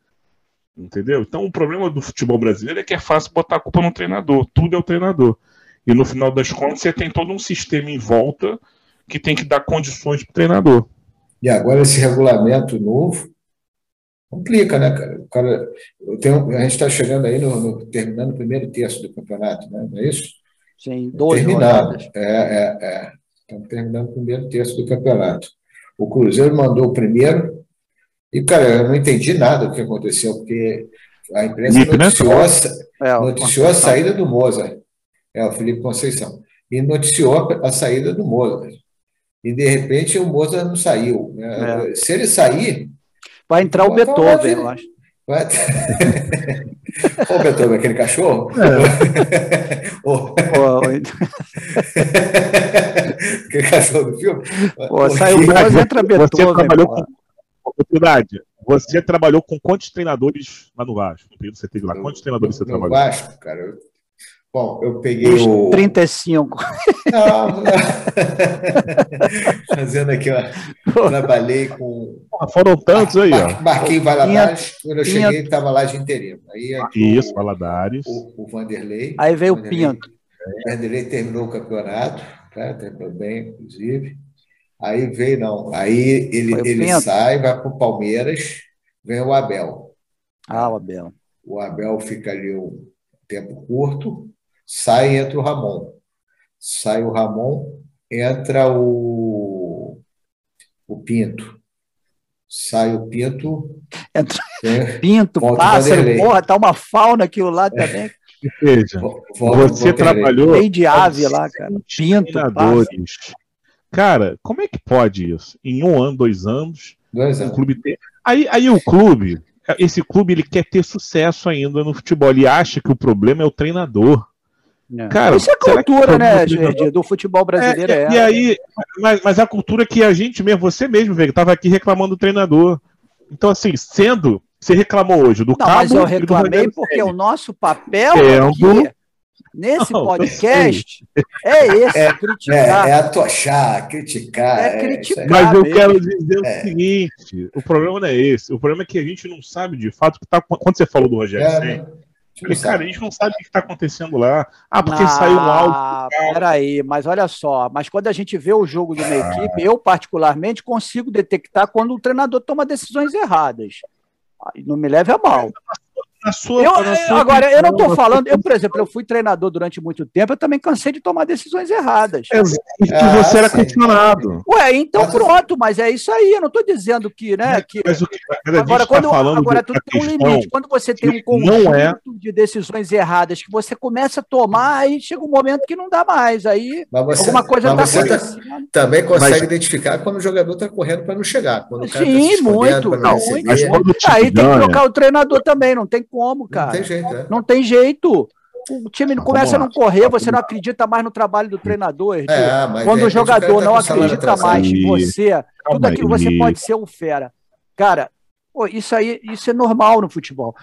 Entendeu? 0.78 1.22
Então 1.22 1.46
o 1.46 1.52
problema 1.52 1.90
do 1.90 2.02
futebol 2.02 2.38
brasileiro 2.38 2.80
é 2.80 2.84
que 2.84 2.94
é 2.94 3.00
fácil 3.00 3.32
botar 3.34 3.58
a 3.58 3.60
culpa 3.60 3.82
no 3.82 3.92
treinador. 3.92 4.46
Tudo 4.54 4.76
é 4.76 4.80
o 4.80 4.84
treinador. 4.84 5.38
E 5.86 5.94
no 5.94 6.04
final 6.04 6.32
das 6.32 6.52
contas 6.52 6.82
você 6.82 6.92
tem 6.92 7.10
todo 7.10 7.32
um 7.32 7.40
sistema 7.40 7.90
em 7.90 7.98
volta 7.98 8.60
que 9.08 9.20
tem 9.20 9.36
que 9.36 9.46
dar 9.46 9.62
condições 9.62 10.24
para 10.24 10.32
o 10.32 10.34
treinador. 10.34 10.86
E 11.42 11.50
agora 11.50 11.82
esse 11.82 11.98
regulamento 12.00 12.78
novo 12.78 13.30
complica, 14.30 14.78
né, 14.78 14.92
cara? 14.92 15.20
O 15.20 15.28
cara 15.28 15.70
tenho, 16.22 16.50
a 16.50 16.62
gente 16.62 16.72
está 16.72 16.90
chegando 16.90 17.26
aí 17.26 17.40
no, 17.40 17.60
no, 17.60 17.86
terminando 17.86 18.32
o 18.32 18.38
primeiro 18.38 18.70
terço 18.70 19.02
do 19.02 19.14
campeonato, 19.14 19.70
né? 19.72 19.88
não 19.90 19.98
é 19.98 20.08
isso? 20.08 20.34
Sim, 20.78 21.10
dois 21.14 21.44
Terminado. 21.44 21.98
É, 22.14 22.22
é, 22.22 22.78
é. 22.82 23.12
Estamos 23.42 23.68
terminando 23.70 24.10
o 24.10 24.14
primeiro 24.14 24.50
terço 24.50 24.76
do 24.76 24.86
campeonato. 24.86 25.48
O 25.98 26.10
Cruzeiro 26.10 26.56
mandou 26.56 26.88
o 26.88 26.94
primeiro, 26.94 27.66
e, 28.32 28.44
cara, 28.44 28.68
eu 28.68 28.88
não 28.90 28.96
entendi 28.96 29.34
nada 29.38 29.68
do 29.68 29.74
que 29.74 29.82
aconteceu, 29.82 30.36
porque 30.36 30.88
a 31.34 31.46
imprensa 31.46 31.80
noticiou, 31.80 32.34
a, 32.34 33.08
é, 33.08 33.20
noticiou 33.20 33.68
a 33.68 33.74
saída 33.74 34.14
do 34.14 34.26
Mozart. 34.26 34.78
É, 35.34 35.46
o 35.46 35.52
Felipe 35.52 35.82
Conceição. 35.82 36.42
E 36.70 36.82
noticiou 36.82 37.50
a 37.64 37.72
saída 37.72 38.14
do 38.14 38.26
Mozart. 38.26 38.76
E, 39.44 39.54
de 39.54 39.68
repente, 39.68 40.20
o 40.20 40.26
Mozart 40.26 40.68
não 40.68 40.76
saiu. 40.76 41.34
Né? 41.36 41.92
É. 41.92 41.96
Se 41.96 42.14
ele 42.14 42.28
sair. 42.28 42.90
Vai 43.50 43.64
entrar 43.64 43.86
o 43.86 43.96
Beethoven, 43.96 44.52
eu 44.52 44.68
acho. 44.68 44.84
Vai... 45.26 45.46
Ô, 47.30 47.40
Beethoven, 47.44 47.78
aquele 47.78 47.94
cachorro? 47.94 48.52
É. 48.60 48.64
oh. 50.04 50.36
aquele 53.46 53.70
cachorro 53.70 54.12
do 54.12 54.18
filme? 54.18 54.44
Pô, 54.88 55.10
saiu 55.10 55.38
o 55.38 55.42
Mozart, 55.46 55.76
entra 55.76 56.04
Beethoven. 56.04 56.28
Você 56.30 56.54
trabalhou 56.54 56.88
com 56.88 57.06
oportunidade. 57.64 58.42
Você 58.68 59.02
trabalhou 59.02 59.42
com 59.42 59.58
quantos 59.60 59.92
treinadores 59.92 60.72
lá 60.78 60.84
no 60.86 60.94
Vasco? 60.94 61.30
No 61.32 61.38
período 61.38 61.58
você 61.58 61.68
teve 61.70 61.86
lá, 61.86 61.96
quantos 61.96 62.22
treinadores 62.22 62.56
no, 62.56 62.60
você 62.60 62.66
trabalhou? 62.66 62.90
No 62.90 63.04
Vasco, 63.04 63.40
cara. 63.40 63.60
Eu... 63.60 63.78
Bom, 64.58 64.80
eu 64.82 65.00
peguei 65.02 65.32
Os 65.32 65.46
o. 65.46 65.70
35. 65.70 66.58
Não, 67.12 67.48
não. 67.48 67.64
Fazendo 69.76 70.10
aqui, 70.10 70.32
ó. 70.32 70.42
Trabalhei 71.10 71.68
com. 71.68 72.26
foram 72.52 72.76
tantos 72.76 73.18
aí, 73.18 73.30
ó. 73.34 73.62
Marquei 73.62 74.00
Valadares. 74.00 74.74
Quando 74.82 74.98
eu 74.98 75.06
cheguei, 75.06 75.42
estava 75.42 75.70
lá 75.70 75.86
de 75.86 75.96
interino. 75.96 76.40
Aí 76.52 76.74
aqui, 76.74 77.18
Isso, 77.18 77.34
o, 77.34 77.36
Valadares. 77.36 78.04
O, 78.08 78.46
o 78.46 78.48
Vanderlei. 78.48 79.14
Aí 79.20 79.36
veio 79.36 79.54
o, 79.54 79.58
Vanderlei, 79.58 79.90
Pinto. 79.90 80.10
O 80.10 80.72
Vanderlei 80.72 81.06
terminou 81.06 81.46
o 81.46 81.52
campeonato, 81.52 82.24
tá? 82.56 82.74
terminou 82.74 83.12
bem, 83.12 83.50
inclusive. 83.50 84.18
Aí 84.82 85.06
veio, 85.06 85.40
não. 85.40 85.72
Aí 85.72 86.32
ele, 86.34 86.68
ele 86.68 87.00
sai, 87.00 87.40
vai 87.40 87.62
para 87.62 87.70
o 87.70 87.78
Palmeiras, 87.78 88.64
vem 89.06 89.22
o 89.22 89.34
Abel. 89.34 89.94
Ah, 90.48 90.68
o 90.68 90.78
Abel. 90.78 91.14
O 91.46 91.60
Abel 91.60 92.00
fica 92.00 92.32
ali 92.32 92.56
um 92.56 92.88
tempo 93.28 93.68
curto, 93.68 94.27
sai 94.68 95.14
e 95.14 95.18
entra 95.18 95.40
o 95.40 95.42
Ramon. 95.42 95.94
Sai 96.60 97.02
o 97.02 97.12
Ramon, 97.12 97.82
entra 98.12 98.70
o, 98.70 100.02
o 100.86 101.00
Pinto. 101.04 101.58
Sai 102.50 102.94
o 102.94 103.08
Pinto. 103.08 103.82
Entra... 104.14 104.44
É, 104.64 104.98
Pinto, 105.00 105.40
pássaro, 105.56 106.18
porra, 106.18 106.42
tá 106.42 106.56
uma 106.58 106.74
fauna 106.74 107.24
aquilo 107.24 107.50
lá 107.50 107.70
também. 107.70 108.12
Veja, 108.62 109.02
você 109.40 109.94
trabalhou. 109.94 110.54
Tem 110.54 110.70
de 110.70 110.86
ave 110.86 111.28
lá, 111.28 111.50
cara. 111.50 111.74
Pinto, 111.98 112.34
pássaro. 112.54 112.88
Cara, 113.92 114.38
como 114.44 114.62
é 114.62 114.68
que 114.68 114.80
pode 114.80 115.32
isso? 115.32 115.58
Em 115.64 115.84
um 115.84 116.02
ano, 116.02 116.18
dois 116.18 116.46
anos, 116.46 116.98
dois 117.12 117.40
anos. 117.40 117.54
o 117.54 117.56
clube 117.56 117.76
tem. 117.76 117.98
Aí, 118.24 118.48
aí 118.50 118.70
o 118.70 118.82
clube, 118.82 119.42
esse 119.80 120.04
clube, 120.04 120.34
ele 120.34 120.44
quer 120.44 120.66
ter 120.66 120.84
sucesso 120.84 121.50
ainda 121.50 121.84
no 121.84 121.94
futebol. 121.94 122.30
Ele 122.30 122.46
acha 122.46 122.82
que 122.82 122.92
o 122.92 122.96
problema 122.96 123.44
é 123.44 123.46
o 123.46 123.52
treinador. 123.52 124.28
É. 124.96 125.08
Cara, 125.10 125.36
Isso 125.36 125.52
é 125.52 125.56
cultura, 125.56 126.14
é 126.14 126.18
né, 126.18 126.92
do 126.92 127.04
futebol 127.04 127.44
brasileiro. 127.44 127.92
É, 127.92 128.04
é, 128.04 128.12
e 128.12 128.20
aí, 128.20 128.58
mas, 129.00 129.22
mas, 129.22 129.40
a 129.40 129.46
cultura 129.46 129.86
que 129.86 130.02
a 130.02 130.14
gente 130.14 130.42
mesmo, 130.42 130.62
você 130.62 130.88
mesmo, 130.88 131.14
velho, 131.14 131.32
estava 131.32 131.52
aqui 131.52 131.68
reclamando 131.68 132.16
do 132.16 132.20
treinador. 132.20 132.80
Então, 133.30 133.50
assim, 133.50 133.76
sendo, 133.76 134.42
você 134.60 134.74
reclamou 134.74 135.28
hoje 135.28 135.44
do 135.44 135.52
Não, 135.52 135.58
Cabo 135.58 135.74
mas 135.74 135.92
eu 135.92 136.06
reclamei 136.06 136.70
porque 136.72 137.04
o 137.04 137.12
nosso 137.12 137.54
papel. 137.54 138.14
Sendo, 138.14 138.48
aqui 138.48 138.98
nesse 139.54 139.92
não, 139.92 140.06
podcast 140.06 141.04
é 141.44 141.68
esse, 141.68 141.98
é, 141.98 142.14
criticar. 142.14 142.88
É, 142.88 142.92
é 142.92 142.94
atochar, 142.94 143.88
criticar. 143.90 144.60
É, 144.60 144.68
é 144.68 144.80
criticar. 144.80 145.28
Mas 145.28 145.54
eu 145.54 145.64
mesmo. 145.64 145.76
quero 145.76 146.00
dizer 146.00 146.40
o 146.40 146.46
é. 146.46 146.62
seguinte: 146.62 147.50
o 147.56 147.62
problema 147.62 148.00
não 148.00 148.08
é 148.08 148.16
esse. 148.16 148.54
O 148.54 148.60
problema 148.60 148.84
é 148.84 148.86
que 148.86 149.00
a 149.00 149.04
gente 149.04 149.28
não 149.28 149.42
sabe 149.42 149.76
de 149.76 149.92
fato 149.92 150.18
o 150.18 150.20
que 150.20 150.28
tá. 150.28 150.40
Quando 150.42 150.78
você 150.78 150.86
falou 150.86 151.10
do 151.10 151.16
Rogério 151.16 151.46
é, 151.46 151.86
Falei, 152.40 152.58
cara, 152.58 152.84
a 152.84 152.86
gente 152.86 153.02
não 153.02 153.10
sabe 153.10 153.34
o 153.34 153.38
que 153.38 153.44
está 153.44 153.60
acontecendo 153.60 154.18
lá. 154.18 154.48
Ah, 154.70 154.84
porque 154.84 155.02
ah, 155.02 155.08
saiu 155.08 155.38
um 155.38 155.40
áudio. 155.40 156.10
Peraí, 156.34 156.84
mas 156.84 157.06
olha 157.06 157.28
só. 157.28 157.70
Mas 157.70 157.90
quando 157.90 158.08
a 158.08 158.12
gente 158.12 158.38
vê 158.38 158.54
o 158.54 158.66
jogo 158.66 158.96
de 158.96 159.02
uma 159.02 159.10
ah. 159.10 159.32
equipe, 159.32 159.64
eu, 159.64 159.78
particularmente, 159.78 160.64
consigo 160.64 161.10
detectar 161.10 161.68
quando 161.68 161.94
o 161.94 162.00
treinador 162.00 162.42
toma 162.42 162.66
decisões 162.66 163.14
erradas. 163.14 163.82
Não 164.66 164.78
me 164.78 164.88
leve 164.88 165.12
a 165.12 165.18
mal. 165.18 165.52
Na 166.28 166.34
sua, 166.34 166.62
eu, 166.62 166.84
na 166.84 166.96
sua 166.96 167.22
agora, 167.22 167.50
eu 167.50 167.62
não 167.62 167.70
estou 167.70 167.96
falando, 167.96 168.28
eu, 168.28 168.38
por 168.38 168.52
exemplo, 168.52 168.78
eu 168.82 168.86
fui 168.86 169.06
treinador 169.06 169.50
durante 169.50 169.80
muito 169.80 170.06
tempo, 170.06 170.34
eu 170.34 170.38
também 170.38 170.60
cansei 170.60 170.92
de 170.92 171.00
tomar 171.00 171.24
decisões 171.24 171.70
erradas. 171.70 172.28
É, 172.34 172.40
e 172.40 172.94
ah, 172.94 173.24
você 173.24 173.38
era 173.38 173.50
questionado. 173.50 174.44
Ué, 174.50 174.76
então 174.76 175.04
mas, 175.04 175.14
pronto, 175.14 175.58
mas 175.58 175.80
é 175.80 175.90
isso 175.90 176.12
aí, 176.12 176.34
eu 176.34 176.42
não 176.42 176.50
estou 176.50 176.66
dizendo 176.66 177.10
que, 177.10 177.38
né, 177.38 177.62
que... 177.62 177.82
Mas 177.86 178.02
o 178.02 178.08
que 178.08 178.20
agora, 178.58 178.86
tá 178.86 178.88
quando, 178.88 179.04
tá 179.06 179.10
falando 179.10 179.38
agora 179.38 179.64
tudo 179.64 179.80
tem 179.86 180.02
um 180.02 180.06
limite, 180.06 180.50
quando 180.50 180.68
você 180.68 180.94
tem 180.94 181.10
um 181.10 181.24
conjunto 181.24 181.74
é... 181.74 181.94
de 182.20 182.32
decisões 182.34 182.92
erradas 182.92 183.42
que 183.42 183.50
você 183.50 183.74
começa 183.74 184.20
a 184.20 184.24
tomar, 184.24 184.80
aí 184.80 185.00
chega 185.00 185.24
um 185.24 185.30
momento 185.30 185.62
que 185.66 185.78
não 185.78 185.88
dá 185.88 186.04
mais, 186.04 186.46
aí 186.46 186.86
você, 186.92 187.22
alguma 187.22 187.44
coisa 187.44 187.70
está 187.70 187.84
acontecendo. 187.84 188.42
Tá, 188.42 188.62
também 188.74 189.06
consegue 189.06 189.32
mas, 189.32 189.44
identificar 189.44 189.98
quando 190.00 190.18
o 190.18 190.22
jogador 190.22 190.52
está 190.52 190.68
correndo 190.68 191.04
para 191.06 191.16
não 191.16 191.24
chegar, 191.24 191.70
quando 191.70 191.86
o 191.86 191.90
cara 191.90 192.04
tá 192.04 192.12
Sim, 192.12 192.36
tá 192.36 192.44
muito, 192.44 192.90
não, 192.98 193.18
muito. 193.18 193.50
Aí 194.08 194.30
tem 194.30 194.46
que 194.46 194.58
trocar 194.58 194.84
o 194.84 194.92
treinador 194.92 195.42
também, 195.42 195.74
não 195.74 195.88
tem 195.88 196.04
como, 196.04 196.17
cara. 196.48 196.68
Não 196.68 196.74
tem 196.74 196.84
jeito, 196.84 197.16
é. 197.16 197.28
Não 197.30 197.44
tem 197.44 197.64
jeito. 197.64 198.30
O 198.70 198.90
time 198.90 199.16
não 199.16 199.24
começa 199.24 199.56
a 199.56 199.60
não 199.60 199.70
correr, 199.70 200.10
você 200.10 200.30
não 200.30 200.40
acredita 200.40 200.86
mais 200.86 201.04
no 201.04 201.12
trabalho 201.12 201.50
do 201.50 201.58
treinador. 201.58 202.18
É, 202.18 202.84
Quando 202.84 203.04
o 203.04 203.10
jogador 203.10 203.62
não 203.62 203.76
acredita 203.76 204.36
mais 204.36 204.68
em 204.68 204.86
você, 204.86 205.44
tudo 205.70 205.86
aquilo 205.86 206.10
você 206.10 206.38
pode 206.38 206.60
ser 206.60 206.76
um 206.76 206.86
fera. 206.86 207.32
Cara, 207.76 208.10
pô, 208.54 208.68
isso 208.68 208.94
aí, 208.94 209.22
isso 209.24 209.50
é 209.50 209.54
normal 209.54 210.02
no 210.02 210.10
futebol. 210.10 210.54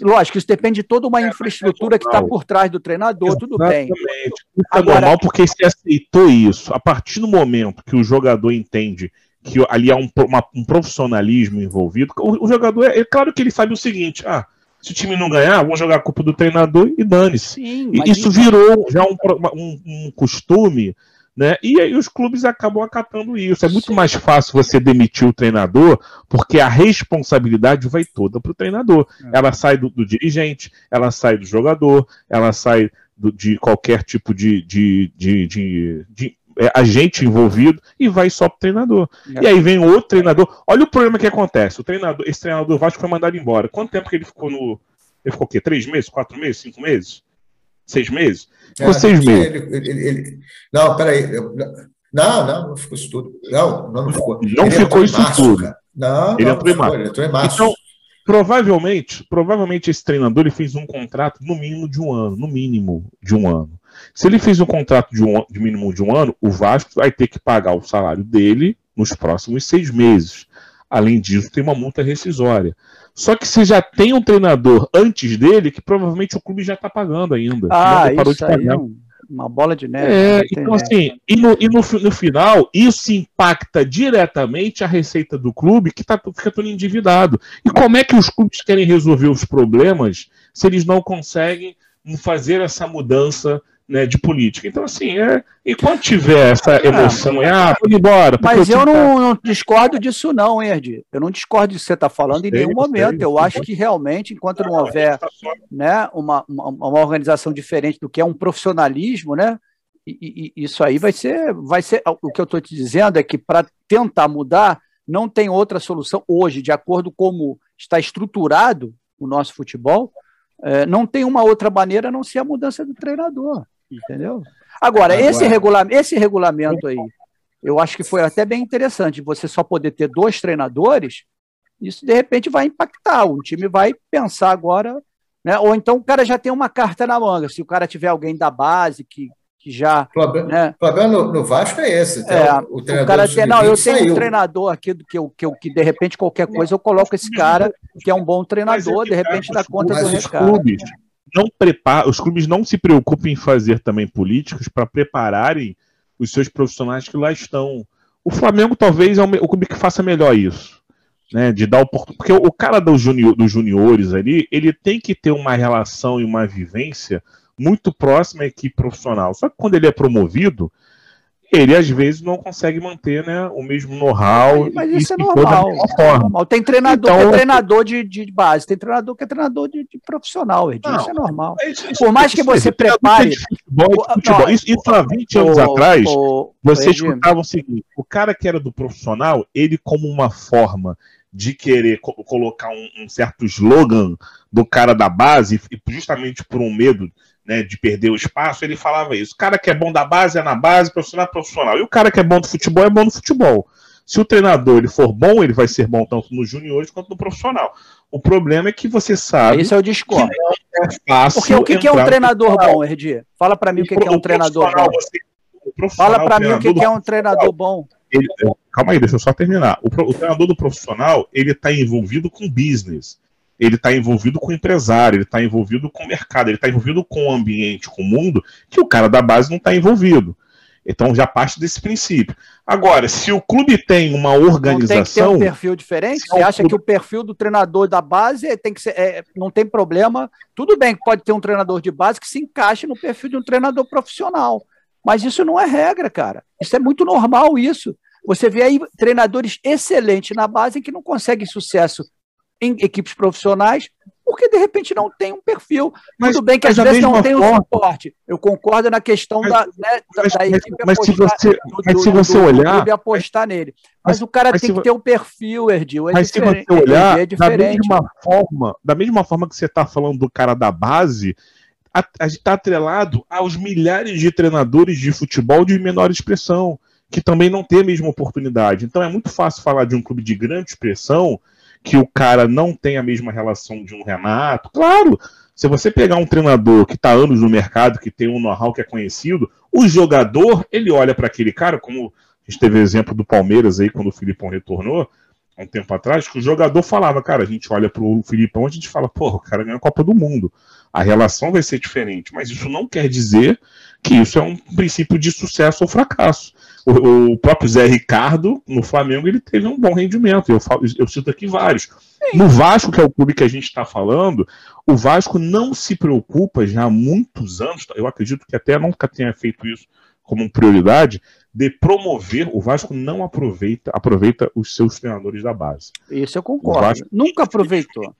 Lógico, 0.00 0.38
isso 0.38 0.46
depende 0.46 0.80
de 0.80 0.82
toda 0.82 1.06
uma 1.08 1.20
é, 1.20 1.28
infraestrutura 1.28 1.96
é 1.96 1.98
que 1.98 2.06
está 2.06 2.22
por 2.22 2.44
trás 2.44 2.70
do 2.70 2.80
treinador, 2.80 3.36
tudo 3.36 3.58
bem. 3.58 3.88
Isso 3.88 4.34
é 4.58 4.78
Agora, 4.78 5.00
normal 5.00 5.18
porque 5.18 5.46
você 5.46 5.64
aceitou 5.64 6.28
isso. 6.28 6.72
A 6.72 6.80
partir 6.80 7.20
do 7.20 7.28
momento 7.28 7.82
que 7.84 7.96
o 7.96 8.04
jogador 8.04 8.52
entende 8.52 9.12
que 9.42 9.64
ali 9.68 9.90
há 9.90 9.96
um, 9.96 10.08
uma, 10.26 10.44
um 10.54 10.64
profissionalismo 10.64 11.60
envolvido, 11.60 12.12
o, 12.18 12.44
o 12.44 12.48
jogador, 12.48 12.84
é, 12.84 13.00
é, 13.00 13.04
claro 13.04 13.32
que 13.32 13.42
ele 13.42 13.50
sabe 13.50 13.72
o 13.72 13.76
seguinte: 13.76 14.22
ah, 14.26 14.46
se 14.82 14.90
o 14.90 14.94
time 14.94 15.16
não 15.16 15.30
ganhar, 15.30 15.62
vou 15.62 15.76
jogar 15.76 15.96
a 15.96 16.00
culpa 16.00 16.24
do 16.24 16.34
treinador 16.34 16.92
e 16.98 17.04
dane-se. 17.04 17.62
Isso 18.04 18.30
virou 18.30 18.86
já 18.90 19.04
um, 19.04 19.16
um, 19.54 19.80
um, 19.86 20.12
costume, 20.14 20.96
né? 21.36 21.56
E 21.62 21.80
aí 21.80 21.94
os 21.94 22.08
clubes 22.08 22.44
acabam 22.44 22.82
acatando 22.82 23.38
isso. 23.38 23.64
É 23.64 23.68
muito 23.68 23.86
Sim. 23.86 23.94
mais 23.94 24.12
fácil 24.12 24.54
você 24.54 24.80
demitir 24.80 25.28
o 25.28 25.32
treinador, 25.32 26.00
porque 26.28 26.58
a 26.58 26.68
responsabilidade 26.68 27.88
vai 27.88 28.04
toda 28.04 28.40
para 28.40 28.50
o 28.50 28.54
treinador. 28.54 29.06
É. 29.32 29.38
Ela 29.38 29.52
sai 29.52 29.76
do, 29.76 29.88
do, 29.88 30.04
dirigente, 30.04 30.72
ela 30.90 31.12
sai 31.12 31.38
do 31.38 31.46
jogador, 31.46 32.04
ela 32.28 32.52
sai 32.52 32.90
do, 33.16 33.30
de 33.30 33.56
qualquer 33.58 34.02
tipo 34.02 34.34
de, 34.34 34.62
de, 34.62 35.12
de, 35.16 35.46
de, 35.46 36.06
de 36.10 36.36
é, 36.58 36.70
agente 36.74 37.24
envolvido 37.24 37.80
e 37.98 38.08
vai 38.08 38.30
só 38.30 38.48
pro 38.48 38.58
treinador. 38.58 39.08
É. 39.36 39.44
E 39.44 39.46
aí 39.46 39.60
vem 39.60 39.78
outro 39.78 40.08
treinador. 40.08 40.62
Olha 40.66 40.84
o 40.84 40.90
problema 40.90 41.18
que 41.18 41.26
acontece. 41.26 41.80
O 41.80 41.84
treinador, 41.84 42.26
esse 42.28 42.40
treinador 42.40 42.78
Vasco 42.78 43.00
foi 43.00 43.08
mandado 43.08 43.36
embora. 43.36 43.68
Quanto 43.68 43.90
tempo 43.90 44.08
que 44.08 44.16
ele 44.16 44.24
ficou 44.24 44.50
no. 44.50 44.80
Ele 45.24 45.32
ficou 45.32 45.46
o 45.46 45.48
quê? 45.48 45.60
Três 45.60 45.86
meses? 45.86 46.10
Quatro 46.10 46.38
meses? 46.38 46.58
Cinco 46.58 46.80
meses? 46.80 47.22
Seis 47.86 48.08
meses? 48.10 48.48
Ficou 48.76 48.90
é, 48.90 48.94
seis 48.94 49.24
meses. 49.24 49.46
Ele, 49.46 49.76
ele, 49.76 50.08
ele, 50.08 50.38
não, 50.72 50.96
peraí. 50.96 51.26
Não, 52.12 52.46
não, 52.46 52.68
não 52.68 52.76
ficou 52.76 52.96
isso 52.96 53.10
tudo. 53.10 53.32
Não, 53.44 53.90
não, 53.90 54.04
não 54.06 54.12
ficou. 54.12 54.40
Não 54.42 54.66
ele 54.66 54.70
ficou 54.70 55.04
isso 55.04 55.20
março, 55.20 55.42
tudo. 55.42 55.62
Cara. 55.62 55.76
Não, 55.94 56.36
ele 56.38 56.44
não, 56.44 56.54
entrou, 56.54 56.94
ele 56.94 57.08
entrou 57.08 57.26
em 57.26 57.32
março. 57.32 57.54
Então, 57.54 57.74
provavelmente, 58.24 59.24
provavelmente 59.28 59.90
esse 59.90 60.04
treinador 60.04 60.42
ele 60.42 60.50
fez 60.50 60.74
um 60.74 60.86
contrato 60.86 61.38
no 61.40 61.54
mínimo 61.54 61.88
de 61.88 62.00
um 62.00 62.12
ano, 62.12 62.36
no 62.36 62.48
mínimo 62.48 63.10
de 63.22 63.34
um 63.34 63.48
ano. 63.48 63.70
Se 64.14 64.26
ele 64.26 64.38
fez 64.38 64.60
um 64.60 64.66
contrato 64.66 65.10
de, 65.14 65.22
um, 65.22 65.44
de 65.50 65.60
mínimo 65.60 65.92
de 65.92 66.02
um 66.02 66.14
ano, 66.16 66.34
o 66.40 66.50
Vasco 66.50 66.90
vai 66.96 67.10
ter 67.10 67.26
que 67.26 67.38
pagar 67.38 67.74
o 67.74 67.82
salário 67.82 68.24
dele 68.24 68.76
nos 68.96 69.12
próximos 69.12 69.64
seis 69.64 69.90
meses. 69.90 70.46
Além 70.88 71.20
disso, 71.20 71.50
tem 71.50 71.62
uma 71.62 71.74
multa 71.74 72.02
rescisória. 72.02 72.76
Só 73.14 73.36
que 73.36 73.46
você 73.46 73.64
já 73.64 73.80
tem 73.80 74.12
um 74.12 74.22
treinador 74.22 74.88
antes 74.94 75.36
dele 75.36 75.70
que 75.70 75.80
provavelmente 75.80 76.36
o 76.36 76.40
clube 76.40 76.62
já 76.62 76.74
está 76.74 76.88
pagando 76.88 77.34
ainda. 77.34 77.68
Ah, 77.70 78.10
parou 78.14 78.32
isso 78.32 78.44
de 78.44 78.50
pagar. 78.50 78.74
É 78.74 78.78
uma 79.32 79.48
bola 79.48 79.74
de 79.74 79.88
neve. 79.88 80.12
É, 80.12 80.38
né? 80.38 80.44
então, 80.52 80.74
assim, 80.74 81.12
e, 81.28 81.36
no, 81.36 81.56
e 81.58 81.68
no, 81.68 81.80
no, 81.80 82.10
final, 82.10 82.68
isso 82.74 83.12
impacta 83.12 83.84
diretamente 83.84 84.84
a 84.84 84.86
receita 84.86 85.38
do 85.38 85.52
clube 85.52 85.92
que 85.92 86.04
tá, 86.04 86.20
fica 86.36 86.50
todo 86.50 86.68
endividado. 86.68 87.40
E 87.64 87.70
como 87.70 87.96
é 87.96 88.04
que 88.04 88.14
os 88.14 88.28
clubes 88.28 88.62
querem 88.62 88.84
resolver 88.84 89.28
os 89.28 89.44
problemas 89.44 90.28
se 90.52 90.66
eles 90.66 90.84
não 90.84 91.00
conseguem 91.00 91.76
fazer 92.18 92.60
essa 92.60 92.86
mudança 92.86 93.62
né, 93.92 94.06
de 94.06 94.18
política. 94.18 94.66
Então, 94.66 94.84
assim, 94.84 95.18
é, 95.18 95.44
enquanto 95.66 96.00
tiver 96.00 96.52
essa 96.52 96.76
é. 96.76 96.86
emoção, 96.86 97.42
é, 97.42 97.50
ah, 97.50 97.76
vou 97.78 97.94
embora. 97.94 98.38
Mas 98.42 98.70
eu, 98.70 98.86
não, 98.86 99.18
não, 99.18 99.38
discordo 99.44 99.98
disso, 99.98 100.32
não, 100.32 100.62
Erd. 100.62 101.04
Eu 101.12 101.20
não 101.20 101.30
discordo 101.30 101.74
disso 101.74 101.84
que 101.84 101.88
você 101.88 101.92
está 101.92 102.08
falando 102.08 102.46
em 102.46 102.50
sei, 102.50 102.60
nenhum 102.60 102.74
momento. 102.74 103.18
Sei, 103.18 103.24
eu 103.24 103.38
acho 103.38 103.60
que 103.60 103.74
realmente, 103.74 104.32
enquanto 104.32 104.64
não, 104.64 104.72
houver 104.72 105.18
né, 105.70 106.08
uma, 106.14 106.42
uma, 106.48 106.68
uma, 106.68 107.00
organização 107.00 107.52
diferente 107.52 107.98
do 108.00 108.08
que 108.08 108.20
é 108.20 108.24
um 108.24 108.32
profissionalismo, 108.32 109.36
né? 109.36 109.58
E, 110.06 110.52
e, 110.56 110.64
isso 110.64 110.82
aí 110.82 110.96
vai 110.96 111.12
ser, 111.12 111.52
vai 111.52 111.82
ser. 111.82 112.02
O 112.22 112.32
que 112.32 112.40
eu 112.40 112.44
estou 112.44 112.60
te 112.60 112.74
dizendo 112.74 113.18
é 113.18 113.22
que 113.22 113.36
para 113.36 113.66
tentar 113.86 114.26
mudar, 114.26 114.80
não 115.06 115.28
tem 115.28 115.50
outra 115.50 115.78
solução 115.78 116.24
hoje, 116.26 116.62
de 116.62 116.72
acordo 116.72 117.10
com 117.10 117.26
como 117.26 117.58
está 117.76 118.00
estruturado 118.00 118.94
o 119.18 119.26
nosso 119.26 119.54
futebol, 119.54 120.12
é, 120.62 120.86
não 120.86 121.06
tem 121.06 121.24
uma 121.24 121.42
outra 121.42 121.68
maneira 121.68 122.08
a 122.08 122.12
não 122.12 122.22
ser 122.22 122.38
a 122.38 122.44
mudança 122.44 122.86
do 122.86 122.94
treinador. 122.94 123.66
Entendeu? 123.96 124.42
Agora, 124.80 125.14
Agora, 125.14 125.20
Esse, 125.20 125.46
regula 125.46 125.86
esse 125.90 126.18
regulamento 126.18 126.86
aí, 126.86 126.96
eu 127.62 127.78
acho 127.78 127.96
que 127.96 128.02
foi 128.02 128.22
até 128.22 128.44
bem 128.44 128.62
interessante. 128.62 129.22
Você 129.22 129.46
só 129.46 129.62
poder 129.62 129.92
ter 129.92 130.08
dois 130.08 130.40
treinadores, 130.40 131.24
isso 131.80 132.04
de 132.04 132.12
repente 132.12 132.50
vai 132.50 132.66
impactar. 132.66 133.24
O 133.24 133.40
time 133.40 133.68
vai 133.68 133.94
pensar 134.10 134.50
agora. 134.50 135.00
Né? 135.44 135.58
Ou 135.58 135.74
então 135.74 135.96
o 135.96 136.04
cara 136.04 136.24
já 136.24 136.38
tem 136.38 136.52
uma 136.52 136.68
carta 136.68 137.06
na 137.06 137.18
manga. 137.18 137.48
Se 137.48 137.62
o 137.62 137.66
cara 137.66 137.86
tiver 137.86 138.08
alguém 138.08 138.36
da 138.36 138.50
base 138.50 139.04
que, 139.04 139.28
que 139.58 139.70
já. 139.70 140.02
O 140.02 140.12
problema, 140.12 140.48
né? 140.48 140.74
problema 140.78 141.08
no, 141.08 141.32
no, 141.32 141.44
Vasco 141.44 141.80
é 141.80 141.90
esse. 142.00 142.28
É, 142.28 142.52
o, 142.68 142.76
o, 142.76 142.78
o 142.78 143.06
cara 143.06 143.28
tem, 143.28 143.46
não, 143.46 143.62
eu 143.62 143.74
tenho 143.74 143.98
saiu. 143.98 144.12
um 144.12 144.14
treinador 144.14 144.72
aqui 144.72 144.92
do 144.92 145.04
que, 145.04 145.18
que, 145.36 145.50
que 145.60 145.74
de 145.74 145.82
repente 145.82 146.18
qualquer 146.18 146.46
coisa 146.48 146.74
eu 146.74 146.78
coloco 146.78 147.14
esse 147.14 147.30
cara 147.30 147.72
que 148.00 148.10
é 148.10 148.14
um 148.14 148.24
bom 148.24 148.44
treinador, 148.44 149.04
de 149.04 149.14
repente 149.14 149.52
dá 149.52 149.64
conta 149.64 149.94
do 149.94 150.08
recado. 150.08 150.46
Clubes, 150.46 150.82
não 151.34 151.46
prepara, 151.58 152.08
os 152.08 152.20
clubes 152.20 152.46
não 152.46 152.64
se 152.64 152.76
preocupam 152.76 153.28
em 153.28 153.36
fazer 153.36 153.80
também 153.80 154.06
políticos 154.06 154.68
para 154.68 154.86
prepararem 154.86 155.76
os 156.18 156.30
seus 156.30 156.48
profissionais 156.48 157.08
que 157.08 157.16
lá 157.16 157.32
estão. 157.32 157.86
O 158.24 158.30
Flamengo 158.30 158.76
talvez 158.76 159.18
é 159.18 159.22
o 159.22 159.48
clube 159.48 159.66
que 159.66 159.76
faça 159.76 160.02
melhor 160.02 160.36
isso. 160.36 160.80
Né, 161.32 161.50
de 161.50 161.66
dar. 161.66 161.86
Porque 161.86 162.30
o 162.30 162.52
cara 162.52 162.78
junior, 162.98 163.34
dos 163.34 163.50
juniores 163.50 164.12
ali, 164.12 164.46
ele 164.52 164.70
tem 164.70 165.00
que 165.00 165.14
ter 165.14 165.30
uma 165.30 165.54
relação 165.54 166.20
e 166.20 166.24
uma 166.24 166.46
vivência 166.46 167.22
muito 167.58 167.90
próxima 167.90 168.42
à 168.42 168.46
equipe 168.46 168.76
profissional. 168.76 169.32
Só 169.32 169.48
que 169.48 169.54
quando 169.56 169.74
ele 169.74 169.86
é 169.86 169.92
promovido, 169.92 170.70
ele 171.52 171.76
às 171.76 171.88
vezes 171.88 172.22
não 172.22 172.38
consegue 172.38 172.80
manter 172.80 173.26
né, 173.26 173.46
o 173.48 173.62
mesmo 173.62 173.94
know-how. 173.94 174.70
Mas 174.72 174.90
isso 174.90 175.12
é 175.12 175.16
normal, 175.18 175.70
é 175.70 176.18
normal. 176.18 176.46
Tem 176.46 176.62
treinador 176.62 177.12
então, 177.12 177.20
que 177.20 177.26
é 177.26 177.30
treinador 177.32 177.84
de, 177.84 178.02
de 178.02 178.32
base, 178.32 178.66
tem 178.66 178.76
treinador 178.76 179.14
que 179.14 179.24
é 179.24 179.26
treinador 179.26 179.68
de, 179.68 179.86
de 179.86 179.98
profissional, 179.98 180.70
não, 180.82 180.96
isso 180.96 181.10
é 181.10 181.12
normal. 181.12 181.56
Isso, 181.66 181.88
Por 181.98 182.10
mais 182.10 182.32
que 182.32 182.42
você 182.42 182.72
prepare. 182.72 183.34
Futebol, 183.36 184.06
futebol. 184.14 184.48
Isso, 184.48 184.64
isso, 184.66 184.82
há 184.86 185.02
20 185.02 185.38
anos 185.38 185.58
o, 185.58 185.60
atrás, 185.60 186.04
o, 186.08 186.54
você 186.62 186.90
escutava 186.90 187.40
o 187.40 187.44
seguinte: 187.44 187.84
o 187.96 188.02
cara 188.02 188.34
que 188.34 188.48
era 188.48 188.58
do 188.58 188.72
profissional, 188.72 189.46
ele, 189.54 189.76
como 189.76 190.08
uma 190.08 190.30
forma 190.30 190.96
de 191.32 191.54
querer 191.54 191.98
co 192.00 192.12
colocar 192.24 192.70
um, 192.70 193.04
um 193.04 193.08
certo 193.08 193.44
slogan 193.44 194.16
do 194.50 194.64
cara 194.64 194.94
da 194.94 195.08
base, 195.08 195.60
justamente 195.88 196.44
por 196.44 196.60
um 196.60 196.72
medo 196.72 197.10
né, 197.44 197.62
de 197.62 197.76
perder 197.78 198.10
o 198.10 198.16
espaço, 198.16 198.64
ele 198.64 198.76
falava 198.76 199.16
isso. 199.16 199.34
O 199.34 199.36
cara 199.36 199.58
que 199.58 199.70
é 199.70 199.74
bom 199.74 199.92
da 199.92 200.04
base 200.04 200.38
é 200.38 200.42
na 200.42 200.54
base, 200.54 200.92
profissional 200.92 201.26
é 201.26 201.30
profissional. 201.30 201.78
E 201.78 201.82
o 201.82 201.88
cara 201.88 202.10
que 202.10 202.20
é 202.20 202.22
bom 202.22 202.40
do 202.40 202.48
futebol 202.48 202.84
é 202.84 202.90
bom 202.90 203.04
no 203.04 203.10
futebol. 203.10 203.66
Se 204.04 204.20
o 204.20 204.24
treinador 204.24 204.78
ele 204.78 204.88
for 204.88 205.12
bom, 205.12 205.42
ele 205.42 205.52
vai 205.52 205.68
ser 205.68 205.86
bom 205.86 206.04
tanto 206.04 206.34
nos 206.34 206.48
juniores 206.48 206.90
quanto 206.90 207.10
no 207.10 207.16
profissional. 207.16 207.74
O 208.10 208.20
problema 208.20 208.68
é 208.68 208.72
que 208.72 208.88
você 208.88 209.16
sabe. 209.16 209.62
Esse 209.62 209.72
é 209.72 209.76
o 209.76 209.82
discurso. 209.82 210.28
É 210.74 210.88
fácil 211.08 211.40
Porque 211.40 211.54
o 211.54 211.64
que, 211.64 211.78
que 211.78 211.88
é 211.88 211.92
um 211.92 212.04
treinador 212.04 212.56
bom, 212.56 212.84
Erdi? 212.84 213.24
Fala 213.38 213.56
para 213.56 213.72
mim 213.72 213.82
o 213.82 213.84
que, 213.84 213.96
que 213.96 214.08
é 214.08 214.10
um 214.10 214.20
treinador 214.20 214.72
bom. 214.74 214.90
Você, 214.92 215.96
Fala 215.96 216.24
para 216.24 216.40
mim 216.40 216.52
o 216.52 216.58
que, 216.58 216.74
que 216.74 216.84
é 216.84 216.88
um 216.88 217.00
treinador 217.00 217.52
bom. 217.52 217.86
Ele, 218.10 218.26
calma 218.70 218.92
aí, 218.92 218.98
deixa 218.98 219.14
eu 219.14 219.20
só 219.20 219.32
terminar. 219.32 219.78
O, 219.82 219.88
o 219.88 220.12
treinador 220.12 220.46
do 220.46 220.56
profissional 220.56 221.28
ele 221.32 221.52
está 221.52 221.72
envolvido 221.72 222.28
com 222.30 222.50
business 222.50 223.18
ele 223.62 223.76
está 223.76 223.92
envolvido 223.92 224.40
com 224.40 224.48
o 224.48 224.52
empresário, 224.52 225.18
ele 225.18 225.22
está 225.22 225.40
envolvido 225.40 225.88
com 225.88 226.02
o 226.02 226.08
mercado, 226.08 226.48
ele 226.48 226.56
está 226.56 226.68
envolvido 226.68 227.04
com 227.04 227.28
o 227.28 227.32
ambiente, 227.32 227.88
com 227.88 228.02
o 228.02 228.04
mundo, 228.04 228.42
que 228.68 228.80
o 228.80 228.86
cara 228.86 229.08
da 229.08 229.22
base 229.22 229.50
não 229.50 229.56
está 229.56 229.72
envolvido. 229.72 230.36
Então 230.84 231.14
já 231.14 231.28
parte 231.28 231.60
desse 231.60 231.80
princípio. 231.80 232.34
Agora, 232.66 233.08
se 233.08 233.30
o 233.30 233.40
clube 233.40 233.78
tem 233.78 234.12
uma 234.16 234.32
organização. 234.32 234.96
Não 234.96 235.04
tem 235.04 235.04
que 235.04 235.14
ter 235.14 235.26
um 235.26 235.38
perfil 235.38 235.76
diferente? 235.76 236.26
Você 236.26 236.42
acha 236.42 236.62
clube... 236.64 236.70
que 236.70 236.74
o 236.74 236.84
perfil 236.84 237.22
do 237.22 237.36
treinador 237.36 237.86
da 237.86 238.00
base 238.00 238.56
tem 238.56 238.74
que 238.74 238.82
ser. 238.82 238.98
É, 238.98 239.22
não 239.36 239.48
tem 239.48 239.64
problema. 239.64 240.28
Tudo 240.56 240.76
bem 240.76 240.96
que 240.96 241.04
pode 241.04 241.22
ter 241.22 241.30
um 241.30 241.40
treinador 241.40 241.80
de 241.80 241.92
base 241.92 242.18
que 242.18 242.26
se 242.26 242.40
encaixe 242.40 242.84
no 242.88 242.98
perfil 242.98 243.30
de 243.30 243.36
um 243.36 243.44
treinador 243.44 243.88
profissional. 243.88 244.60
Mas 245.06 245.22
isso 245.22 245.44
não 245.44 245.58
é 245.58 245.66
regra, 245.66 246.10
cara. 246.10 246.42
Isso 246.60 246.74
é 246.74 246.80
muito 246.80 247.04
normal, 247.04 247.56
isso. 247.56 247.96
Você 248.26 248.50
vê 248.50 248.62
aí 248.62 248.80
treinadores 248.98 249.60
excelentes 249.62 250.36
na 250.36 250.48
base 250.48 250.80
que 250.80 250.90
não 250.90 251.02
conseguem 251.02 251.46
sucesso 251.46 252.04
em 252.62 252.76
equipes 252.80 253.12
profissionais 253.12 253.90
porque 254.24 254.48
de 254.48 254.56
repente 254.56 254.94
não 254.94 255.10
tem 255.10 255.32
um 255.32 255.40
perfil. 255.40 255.92
Mas, 256.18 256.34
Tudo 256.34 256.44
bem 256.44 256.58
que 256.58 256.66
às 256.66 256.76
vezes 256.76 257.02
não 257.02 257.20
tem 257.20 257.34
o 257.34 257.42
um 257.42 257.56
suporte. 257.56 258.14
Eu 258.26 258.38
concordo 258.38 258.90
na 258.90 259.00
questão 259.00 259.40
mas, 259.40 259.50
da, 259.50 259.66
né, 259.66 260.00
mas, 260.16 260.32
da, 260.32 260.46
equipe 260.46 260.76
mas, 260.86 260.98
apostar, 260.98 261.38
se 261.38 261.48
você, 261.48 261.50
do, 261.50 261.82
mas 261.84 262.02
se 262.02 262.10
você 262.10 262.38
do, 262.38 262.44
olhar, 262.44 262.84
do 262.84 262.92
apostar 262.92 263.46
nele. 263.46 263.74
Mas, 264.02 264.22
o 264.22 264.26
cara 264.26 264.52
tem 264.52 264.72
que 264.72 264.80
ter 264.80 264.90
um 264.90 265.00
perfil, 265.00 265.70
Erdil. 265.70 266.08
É 266.08 266.12
mas 266.12 266.30
se 266.30 266.40
você 266.40 266.64
olhar, 266.70 267.18
é 267.18 267.26
da 267.26 267.50
mesma 267.50 268.10
forma, 268.22 268.74
da 268.82 268.94
mesma 268.94 269.24
forma 269.24 269.48
que 269.48 269.56
você 269.56 269.66
está 269.66 269.84
falando 269.84 270.18
do 270.18 270.30
cara 270.30 270.54
da 270.54 270.70
base, 270.70 271.36
a, 271.92 272.04
a 272.20 272.28
gente 272.28 272.38
está 272.38 272.54
atrelado 272.54 273.24
aos 273.28 273.56
milhares 273.56 274.18
de 274.18 274.32
treinadores 274.32 274.98
de 274.98 275.12
futebol 275.12 275.64
de 275.64 275.78
menor 275.78 276.10
expressão, 276.10 276.78
que 277.10 277.20
também 277.20 277.50
não 277.50 277.62
têm 277.62 277.80
a 277.80 277.84
mesma 277.84 278.08
oportunidade. 278.08 278.84
Então 278.84 279.02
é 279.02 279.08
muito 279.08 279.28
fácil 279.28 279.62
falar 279.62 279.84
de 279.84 279.94
um 279.94 280.02
clube 280.02 280.22
de 280.22 280.34
grande 280.34 280.70
expressão 280.70 281.38
que 281.82 281.96
o 281.96 282.06
cara 282.06 282.46
não 282.46 282.74
tem 282.74 282.96
a 282.96 283.02
mesma 283.02 283.32
relação 283.32 283.84
de 283.84 283.94
um 283.94 284.04
Renato. 284.04 284.70
Claro, 284.72 285.18
se 285.54 285.68
você 285.68 285.90
pegar 285.90 286.16
um 286.16 286.26
treinador 286.26 286.86
que 286.86 286.94
está 286.94 287.10
anos 287.10 287.40
no 287.40 287.48
mercado, 287.48 287.98
que 287.98 288.10
tem 288.10 288.28
um 288.28 288.40
know-how 288.40 288.72
que 288.72 288.80
é 288.80 288.84
conhecido, 288.84 289.50
o 289.70 289.86
jogador, 289.88 290.66
ele 290.70 290.90
olha 290.90 291.14
para 291.14 291.26
aquele 291.26 291.52
cara, 291.52 291.78
como 291.78 292.12
a 292.46 292.50
gente 292.50 292.60
teve 292.60 292.78
exemplo 292.78 293.14
do 293.14 293.24
Palmeiras 293.24 293.80
aí, 293.80 293.90
quando 293.90 294.08
o 294.08 294.12
Filipão 294.12 294.48
retornou, 294.48 295.08
um 295.58 295.66
tempo 295.66 295.92
atrás, 295.94 296.28
que 296.28 296.38
o 296.38 296.42
jogador 296.42 296.82
falava, 296.82 297.22
cara, 297.22 297.42
a 297.42 297.46
gente 297.46 297.72
olha 297.72 297.88
para 297.88 298.02
o 298.02 298.22
Filipão, 298.22 298.66
a 298.66 298.70
gente 298.70 298.88
fala, 298.88 299.08
pô, 299.08 299.28
o 299.28 299.40
cara 299.40 299.62
ganhou 299.62 299.76
a 299.76 299.80
Copa 299.80 300.02
do 300.02 300.14
Mundo. 300.14 300.52
A 300.92 301.02
relação 301.02 301.52
vai 301.52 301.62
ser 301.62 301.78
diferente, 301.78 302.34
mas 302.34 302.50
isso 302.50 302.68
não 302.68 302.86
quer 302.86 303.08
dizer 303.08 303.60
que 304.02 304.14
isso 304.14 304.38
é 304.38 304.42
um 304.42 304.56
princípio 304.56 305.18
de 305.18 305.30
sucesso 305.30 305.84
ou 305.84 305.88
fracasso. 305.88 306.52
O, 306.84 307.32
o, 307.32 307.38
próprio 307.38 307.68
Zé 307.68 307.86
Ricardo, 307.86 308.62
no 308.66 308.82
Flamengo, 308.82 309.28
ele 309.28 309.40
teve 309.40 309.66
um 309.66 309.78
bom 309.78 309.94
rendimento. 309.94 310.50
Eu, 310.50 310.58
falo, 310.58 310.82
eu 310.98 311.06
cito 311.06 311.30
aqui 311.30 311.46
vários. 311.46 311.88
No 312.34 312.48
Vasco, 312.48 312.90
que 312.90 313.00
é 313.00 313.04
o 313.04 313.10
clube 313.10 313.34
que 313.34 313.44
a 313.44 313.48
gente 313.48 313.64
está 313.64 313.84
falando, 313.84 314.46
o 314.86 314.96
Vasco 314.96 315.38
não 315.38 315.74
se 315.74 315.96
preocupa 315.96 316.66
já 316.66 316.84
há 316.84 316.90
muitos 316.90 317.60
anos, 317.60 317.86
eu 317.94 318.06
acredito 318.06 318.46
que 318.46 318.56
até 318.56 318.78
nunca 318.78 319.06
tenha 319.06 319.32
feito 319.32 319.66
isso 319.66 319.86
como 320.22 320.50
prioridade, 320.50 321.20
de 321.52 321.70
promover. 321.70 322.48
O 322.52 322.60
Vasco 322.60 322.94
não 322.94 323.22
aproveita, 323.22 323.90
aproveita 323.94 324.50
os 324.54 324.74
seus 324.74 324.98
treinadores 324.98 325.42
da 325.42 325.52
base. 325.52 325.92
Isso 326.10 326.38
eu 326.38 326.42
concordo. 326.42 326.80
Vasco, 326.80 327.08
nunca 327.12 327.42
aproveitou. 327.42 328.14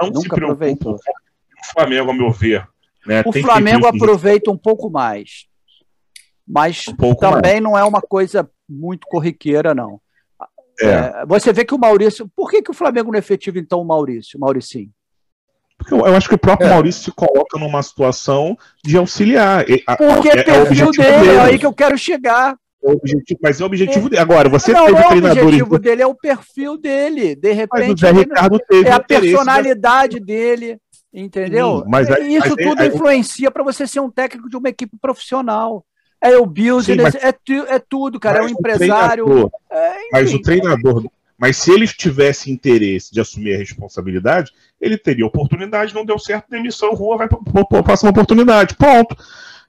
Não 0.00 0.08
nunca 0.08 0.20
se 0.20 0.28
preocupa. 0.28 0.52
Aproveitou. 0.52 0.94
O 0.94 1.72
Flamengo, 1.72 2.10
a 2.10 2.14
meu 2.14 2.30
ver. 2.30 2.68
Né, 3.06 3.22
o 3.24 3.32
Flamengo 3.32 3.86
aproveita 3.86 4.50
um 4.50 4.56
pouco 4.56 4.90
mais 4.90 5.47
mas 6.48 6.86
um 6.88 7.14
também 7.14 7.60
mais. 7.60 7.62
não 7.62 7.76
é 7.76 7.84
uma 7.84 8.00
coisa 8.00 8.48
muito 8.68 9.06
corriqueira, 9.06 9.74
não. 9.74 10.00
É. 10.80 10.86
É, 10.86 11.26
você 11.26 11.52
vê 11.52 11.64
que 11.64 11.74
o 11.74 11.78
Maurício. 11.78 12.30
Por 12.34 12.50
que, 12.50 12.62
que 12.62 12.70
o 12.70 12.74
Flamengo 12.74 13.10
não 13.10 13.16
é 13.16 13.18
efetivo, 13.18 13.58
então, 13.58 13.80
o 13.80 13.84
Maurício, 13.84 14.38
Mauricinho? 14.38 14.90
Porque 15.76 15.94
eu, 15.94 16.04
acho 16.06 16.28
que 16.28 16.34
o 16.34 16.38
próprio 16.38 16.68
é. 16.68 16.70
Maurício 16.70 17.04
se 17.04 17.12
coloca 17.12 17.58
numa 17.58 17.82
situação 17.82 18.56
de 18.84 18.96
auxiliar. 18.96 19.64
Porque 19.96 20.28
é, 20.28 20.40
é 20.40 20.42
perfil 20.42 20.90
dele, 20.90 21.18
dele, 21.18 21.30
é 21.30 21.40
aí 21.40 21.58
que 21.58 21.66
eu 21.66 21.72
quero 21.72 21.96
chegar. 21.96 22.56
É 22.82 22.90
objetivo, 22.90 23.40
mas 23.42 23.60
é 23.60 23.64
o 23.64 23.66
objetivo 23.66 24.08
dele. 24.08 24.22
Agora, 24.22 24.48
você 24.48 24.72
não, 24.72 24.86
teve 24.86 25.04
treinadores. 25.04 25.42
O 25.44 25.46
objetivo 25.46 25.78
dele 25.78 26.02
é 26.02 26.06
o 26.06 26.14
perfil 26.14 26.78
dele. 26.78 27.36
De 27.36 27.52
repente, 27.52 27.88
mas 27.88 27.92
o 27.92 27.96
Zé 27.96 28.12
Ricardo 28.12 28.58
teve 28.68 28.88
é 28.88 28.92
a 28.92 29.00
personalidade 29.00 30.20
dele. 30.20 30.78
Entendeu? 31.12 31.78
Sim, 31.78 31.84
mas, 31.88 32.08
Isso 32.08 32.54
mas, 32.56 32.66
tudo 32.66 32.84
influencia 32.84 33.50
para 33.50 33.64
você 33.64 33.86
ser 33.86 34.00
um 34.00 34.10
técnico 34.10 34.48
de 34.48 34.56
uma 34.56 34.68
equipe 34.68 34.96
profissional 35.00 35.84
é 36.20 36.36
o 36.36 36.46
business, 36.46 37.12
Sim, 37.12 37.18
é, 37.18 37.74
é, 37.74 37.78
tudo, 37.78 38.18
cara. 38.18 38.38
É 38.38 38.42
um 38.42 38.48
empresário. 38.48 39.50
É, 39.70 39.96
mas 40.12 40.34
o 40.34 40.40
treinador. 40.40 41.04
Mas 41.36 41.56
se 41.56 41.70
ele 41.70 41.86
tivesse 41.86 42.50
interesse 42.50 43.12
de 43.12 43.20
assumir 43.20 43.54
a 43.54 43.58
responsabilidade, 43.58 44.52
ele 44.80 44.98
teria 44.98 45.24
oportunidade, 45.24 45.94
não 45.94 46.04
deu 46.04 46.18
certo, 46.18 46.50
demissão, 46.50 46.92
rua, 46.94 47.16
vai 47.16 47.28
para 47.28 47.38
a 47.78 47.82
próxima 47.82 48.10
oportunidade. 48.10 48.74
Ponto. 48.74 49.16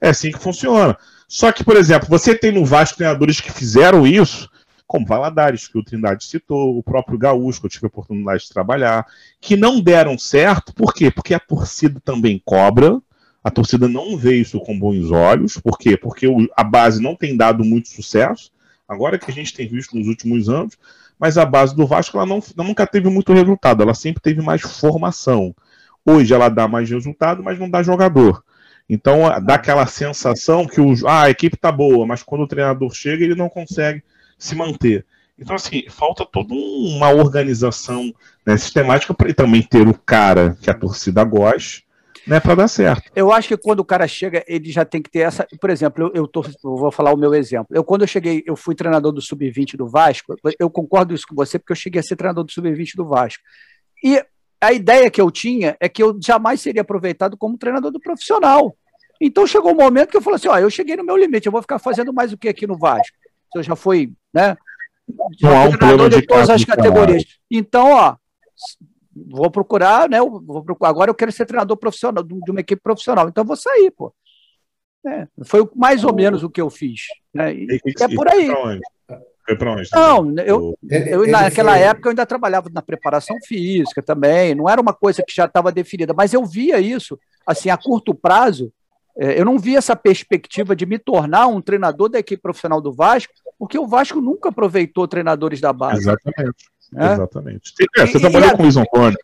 É 0.01 0.09
assim 0.09 0.31
que 0.31 0.39
funciona. 0.39 0.97
Só 1.27 1.51
que, 1.51 1.63
por 1.63 1.77
exemplo, 1.77 2.09
você 2.09 2.33
tem 2.33 2.51
no 2.51 2.65
Vasco 2.65 2.97
treinadores 2.97 3.39
que 3.39 3.51
fizeram 3.51 4.07
isso, 4.07 4.49
como 4.87 5.05
Valadares, 5.05 5.67
que 5.67 5.77
o 5.77 5.83
Trindade 5.83 6.25
citou, 6.25 6.75
o 6.75 6.81
próprio 6.81 7.19
Gaúcho, 7.19 7.59
que 7.59 7.67
eu 7.67 7.69
tive 7.69 7.85
a 7.85 7.89
oportunidade 7.89 8.45
de 8.45 8.49
trabalhar, 8.49 9.05
que 9.39 9.55
não 9.55 9.79
deram 9.79 10.17
certo, 10.17 10.73
por 10.73 10.91
quê? 10.91 11.11
Porque 11.11 11.35
a 11.35 11.39
torcida 11.39 12.01
também 12.03 12.41
cobra, 12.43 12.99
a 13.43 13.49
torcida 13.49 13.87
não 13.87 14.17
vê 14.17 14.35
isso 14.35 14.59
com 14.59 14.77
bons 14.77 15.11
olhos. 15.11 15.57
Por 15.57 15.77
quê? 15.77 15.95
Porque 15.95 16.27
a 16.55 16.63
base 16.63 17.01
não 17.01 17.15
tem 17.15 17.35
dado 17.35 17.63
muito 17.63 17.89
sucesso. 17.89 18.51
Agora 18.87 19.17
que 19.17 19.29
a 19.29 19.33
gente 19.33 19.53
tem 19.53 19.67
visto 19.67 19.95
nos 19.95 20.07
últimos 20.07 20.49
anos, 20.49 20.77
mas 21.19 21.37
a 21.37 21.45
base 21.45 21.75
do 21.75 21.85
Vasco 21.85 22.17
ela, 22.17 22.25
não, 22.25 22.37
ela 22.37 22.67
nunca 22.67 22.87
teve 22.87 23.09
muito 23.09 23.33
resultado, 23.33 23.83
ela 23.83 23.93
sempre 23.93 24.21
teve 24.21 24.41
mais 24.41 24.61
formação. 24.61 25.55
Hoje 26.05 26.33
ela 26.33 26.49
dá 26.49 26.67
mais 26.67 26.89
resultado, 26.89 27.43
mas 27.43 27.59
não 27.59 27.69
dá 27.69 27.83
jogador. 27.83 28.43
Então 28.89 29.19
dá 29.43 29.55
aquela 29.55 29.85
sensação 29.85 30.65
que 30.65 30.81
o, 30.81 31.07
ah, 31.07 31.23
a 31.23 31.29
equipe 31.29 31.55
tá 31.55 31.71
boa, 31.71 32.05
mas 32.07 32.23
quando 32.23 32.41
o 32.41 32.47
treinador 32.47 32.91
chega 32.93 33.23
ele 33.23 33.35
não 33.35 33.47
consegue 33.47 34.01
se 34.37 34.55
manter. 34.55 35.05
Então, 35.37 35.55
assim, 35.55 35.83
falta 35.89 36.25
toda 36.25 36.53
uma 36.53 37.09
organização 37.11 38.13
né, 38.45 38.57
sistemática 38.57 39.13
para 39.13 39.33
também 39.33 39.61
ter 39.61 39.87
o 39.87 39.93
cara 39.93 40.57
que 40.61 40.69
a 40.69 40.73
torcida 40.73 41.23
gosta 42.19 42.29
né, 42.29 42.39
para 42.39 42.55
dar 42.55 42.67
certo. 42.67 43.11
Eu 43.15 43.31
acho 43.31 43.47
que 43.47 43.57
quando 43.57 43.79
o 43.79 43.85
cara 43.85 44.07
chega, 44.07 44.43
ele 44.47 44.71
já 44.71 44.85
tem 44.85 45.01
que 45.01 45.09
ter 45.09 45.19
essa. 45.19 45.47
Por 45.59 45.69
exemplo, 45.69 46.05
eu, 46.05 46.23
eu, 46.23 46.27
tô, 46.27 46.41
eu 46.41 46.75
vou 46.75 46.91
falar 46.91 47.13
o 47.13 47.17
meu 47.17 47.33
exemplo. 47.33 47.67
Eu, 47.75 47.83
quando 47.83 48.01
eu 48.01 48.07
cheguei, 48.07 48.43
eu 48.45 48.55
fui 48.55 48.75
treinador 48.75 49.11
do 49.11 49.21
Sub-20 49.21 49.75
do 49.75 49.87
Vasco, 49.87 50.35
eu 50.59 50.69
concordo 50.69 51.13
isso 51.13 51.25
com 51.27 51.35
você, 51.35 51.57
porque 51.57 51.71
eu 51.71 51.77
cheguei 51.77 51.99
a 51.99 52.03
ser 52.03 52.15
treinador 52.15 52.43
do 52.43 52.51
Sub-20 52.51 52.95
do 52.95 53.07
Vasco. 53.07 53.41
E 54.03 54.23
a 54.61 54.73
ideia 54.73 55.09
que 55.09 55.21
eu 55.21 55.31
tinha 55.31 55.77
é 55.79 55.87
que 55.87 56.03
eu 56.03 56.17
jamais 56.21 56.61
seria 56.61 56.81
aproveitado 56.81 57.37
como 57.37 57.57
treinador 57.57 57.91
do 57.91 57.99
profissional. 57.99 58.75
Então 59.21 59.45
chegou 59.45 59.71
um 59.71 59.77
momento 59.77 60.09
que 60.09 60.17
eu 60.17 60.21
falei 60.21 60.37
assim: 60.37 60.47
ó, 60.47 60.57
eu 60.57 60.69
cheguei 60.69 60.95
no 60.95 61.03
meu 61.03 61.17
limite, 61.17 61.45
eu 61.45 61.51
vou 61.51 61.61
ficar 61.61 61.79
fazendo 61.79 62.13
mais 62.13 62.31
o 62.31 62.37
que 62.37 62.47
aqui 62.47 62.65
no 62.65 62.77
Vasco? 62.77 63.17
Eu 63.55 63.63
já 63.63 63.75
fui, 63.75 64.13
né? 64.33 64.55
Não 65.41 65.57
há 65.57 65.63
um 65.63 65.71
treinador 65.71 66.09
de, 66.09 66.21
de 66.21 66.27
todas 66.27 66.49
as 66.49 66.63
categorias. 66.63 67.23
Então, 67.49 67.91
ó, 67.91 68.15
vou 69.27 69.49
procurar, 69.49 70.09
né? 70.09 70.19
Vou 70.19 70.63
procurar, 70.63 70.89
agora 70.89 71.09
eu 71.11 71.15
quero 71.15 71.31
ser 71.31 71.45
treinador 71.45 71.77
profissional 71.77 72.23
de 72.23 72.51
uma 72.51 72.59
equipe 72.59 72.81
profissional, 72.81 73.27
então 73.27 73.43
vou 73.43 73.55
sair, 73.55 73.91
pô. 73.91 74.13
É, 75.05 75.27
foi 75.45 75.67
mais 75.75 76.03
ou 76.03 76.13
menos 76.13 76.43
o 76.43 76.49
que 76.49 76.59
eu 76.59 76.69
fiz. 76.69 77.03
Né? 77.33 77.53
E, 77.53 77.67
e, 77.85 78.03
é 78.03 78.15
por 78.15 78.27
aí. 78.27 78.47
Foi 79.45 79.57
para 79.57 79.71
onde? 79.71 79.89
Não, 79.91 80.35
eu, 80.43 80.77
eu 80.89 81.27
naquela 81.27 81.71
foi... 81.71 81.81
época 81.81 82.07
eu 82.07 82.11
ainda 82.11 82.25
trabalhava 82.25 82.69
na 82.71 82.81
preparação 82.81 83.35
física 83.47 84.01
também, 84.01 84.53
não 84.53 84.69
era 84.69 84.79
uma 84.79 84.93
coisa 84.93 85.23
que 85.25 85.33
já 85.33 85.45
estava 85.45 85.71
definida, 85.71 86.13
mas 86.13 86.33
eu 86.33 86.45
via 86.45 86.79
isso, 86.79 87.17
assim, 87.47 87.69
a 87.69 87.77
curto 87.77 88.13
prazo, 88.13 88.71
é, 89.17 89.39
eu 89.39 89.45
não 89.45 89.57
via 89.57 89.79
essa 89.79 89.95
perspectiva 89.95 90.75
de 90.75 90.85
me 90.85 90.99
tornar 90.99 91.47
um 91.47 91.61
treinador 91.61 92.09
da 92.09 92.19
equipe 92.19 92.41
profissional 92.41 92.79
do 92.79 92.93
Vasco, 92.93 93.33
porque 93.57 93.77
o 93.77 93.87
Vasco 93.87 94.21
nunca 94.21 94.49
aproveitou 94.49 95.07
treinadores 95.07 95.59
da 95.59 95.73
base. 95.73 96.01
Exatamente. 96.01 96.69
É? 96.95 97.13
Exatamente. 97.13 97.73
É, 97.97 98.05
você 98.05 98.17
e, 98.17 98.21
trabalhou 98.21 98.49
e 98.49 98.51
com 98.51 98.59
o 98.59 98.61
Luiz 98.63 98.77
Antônio? 98.77 99.17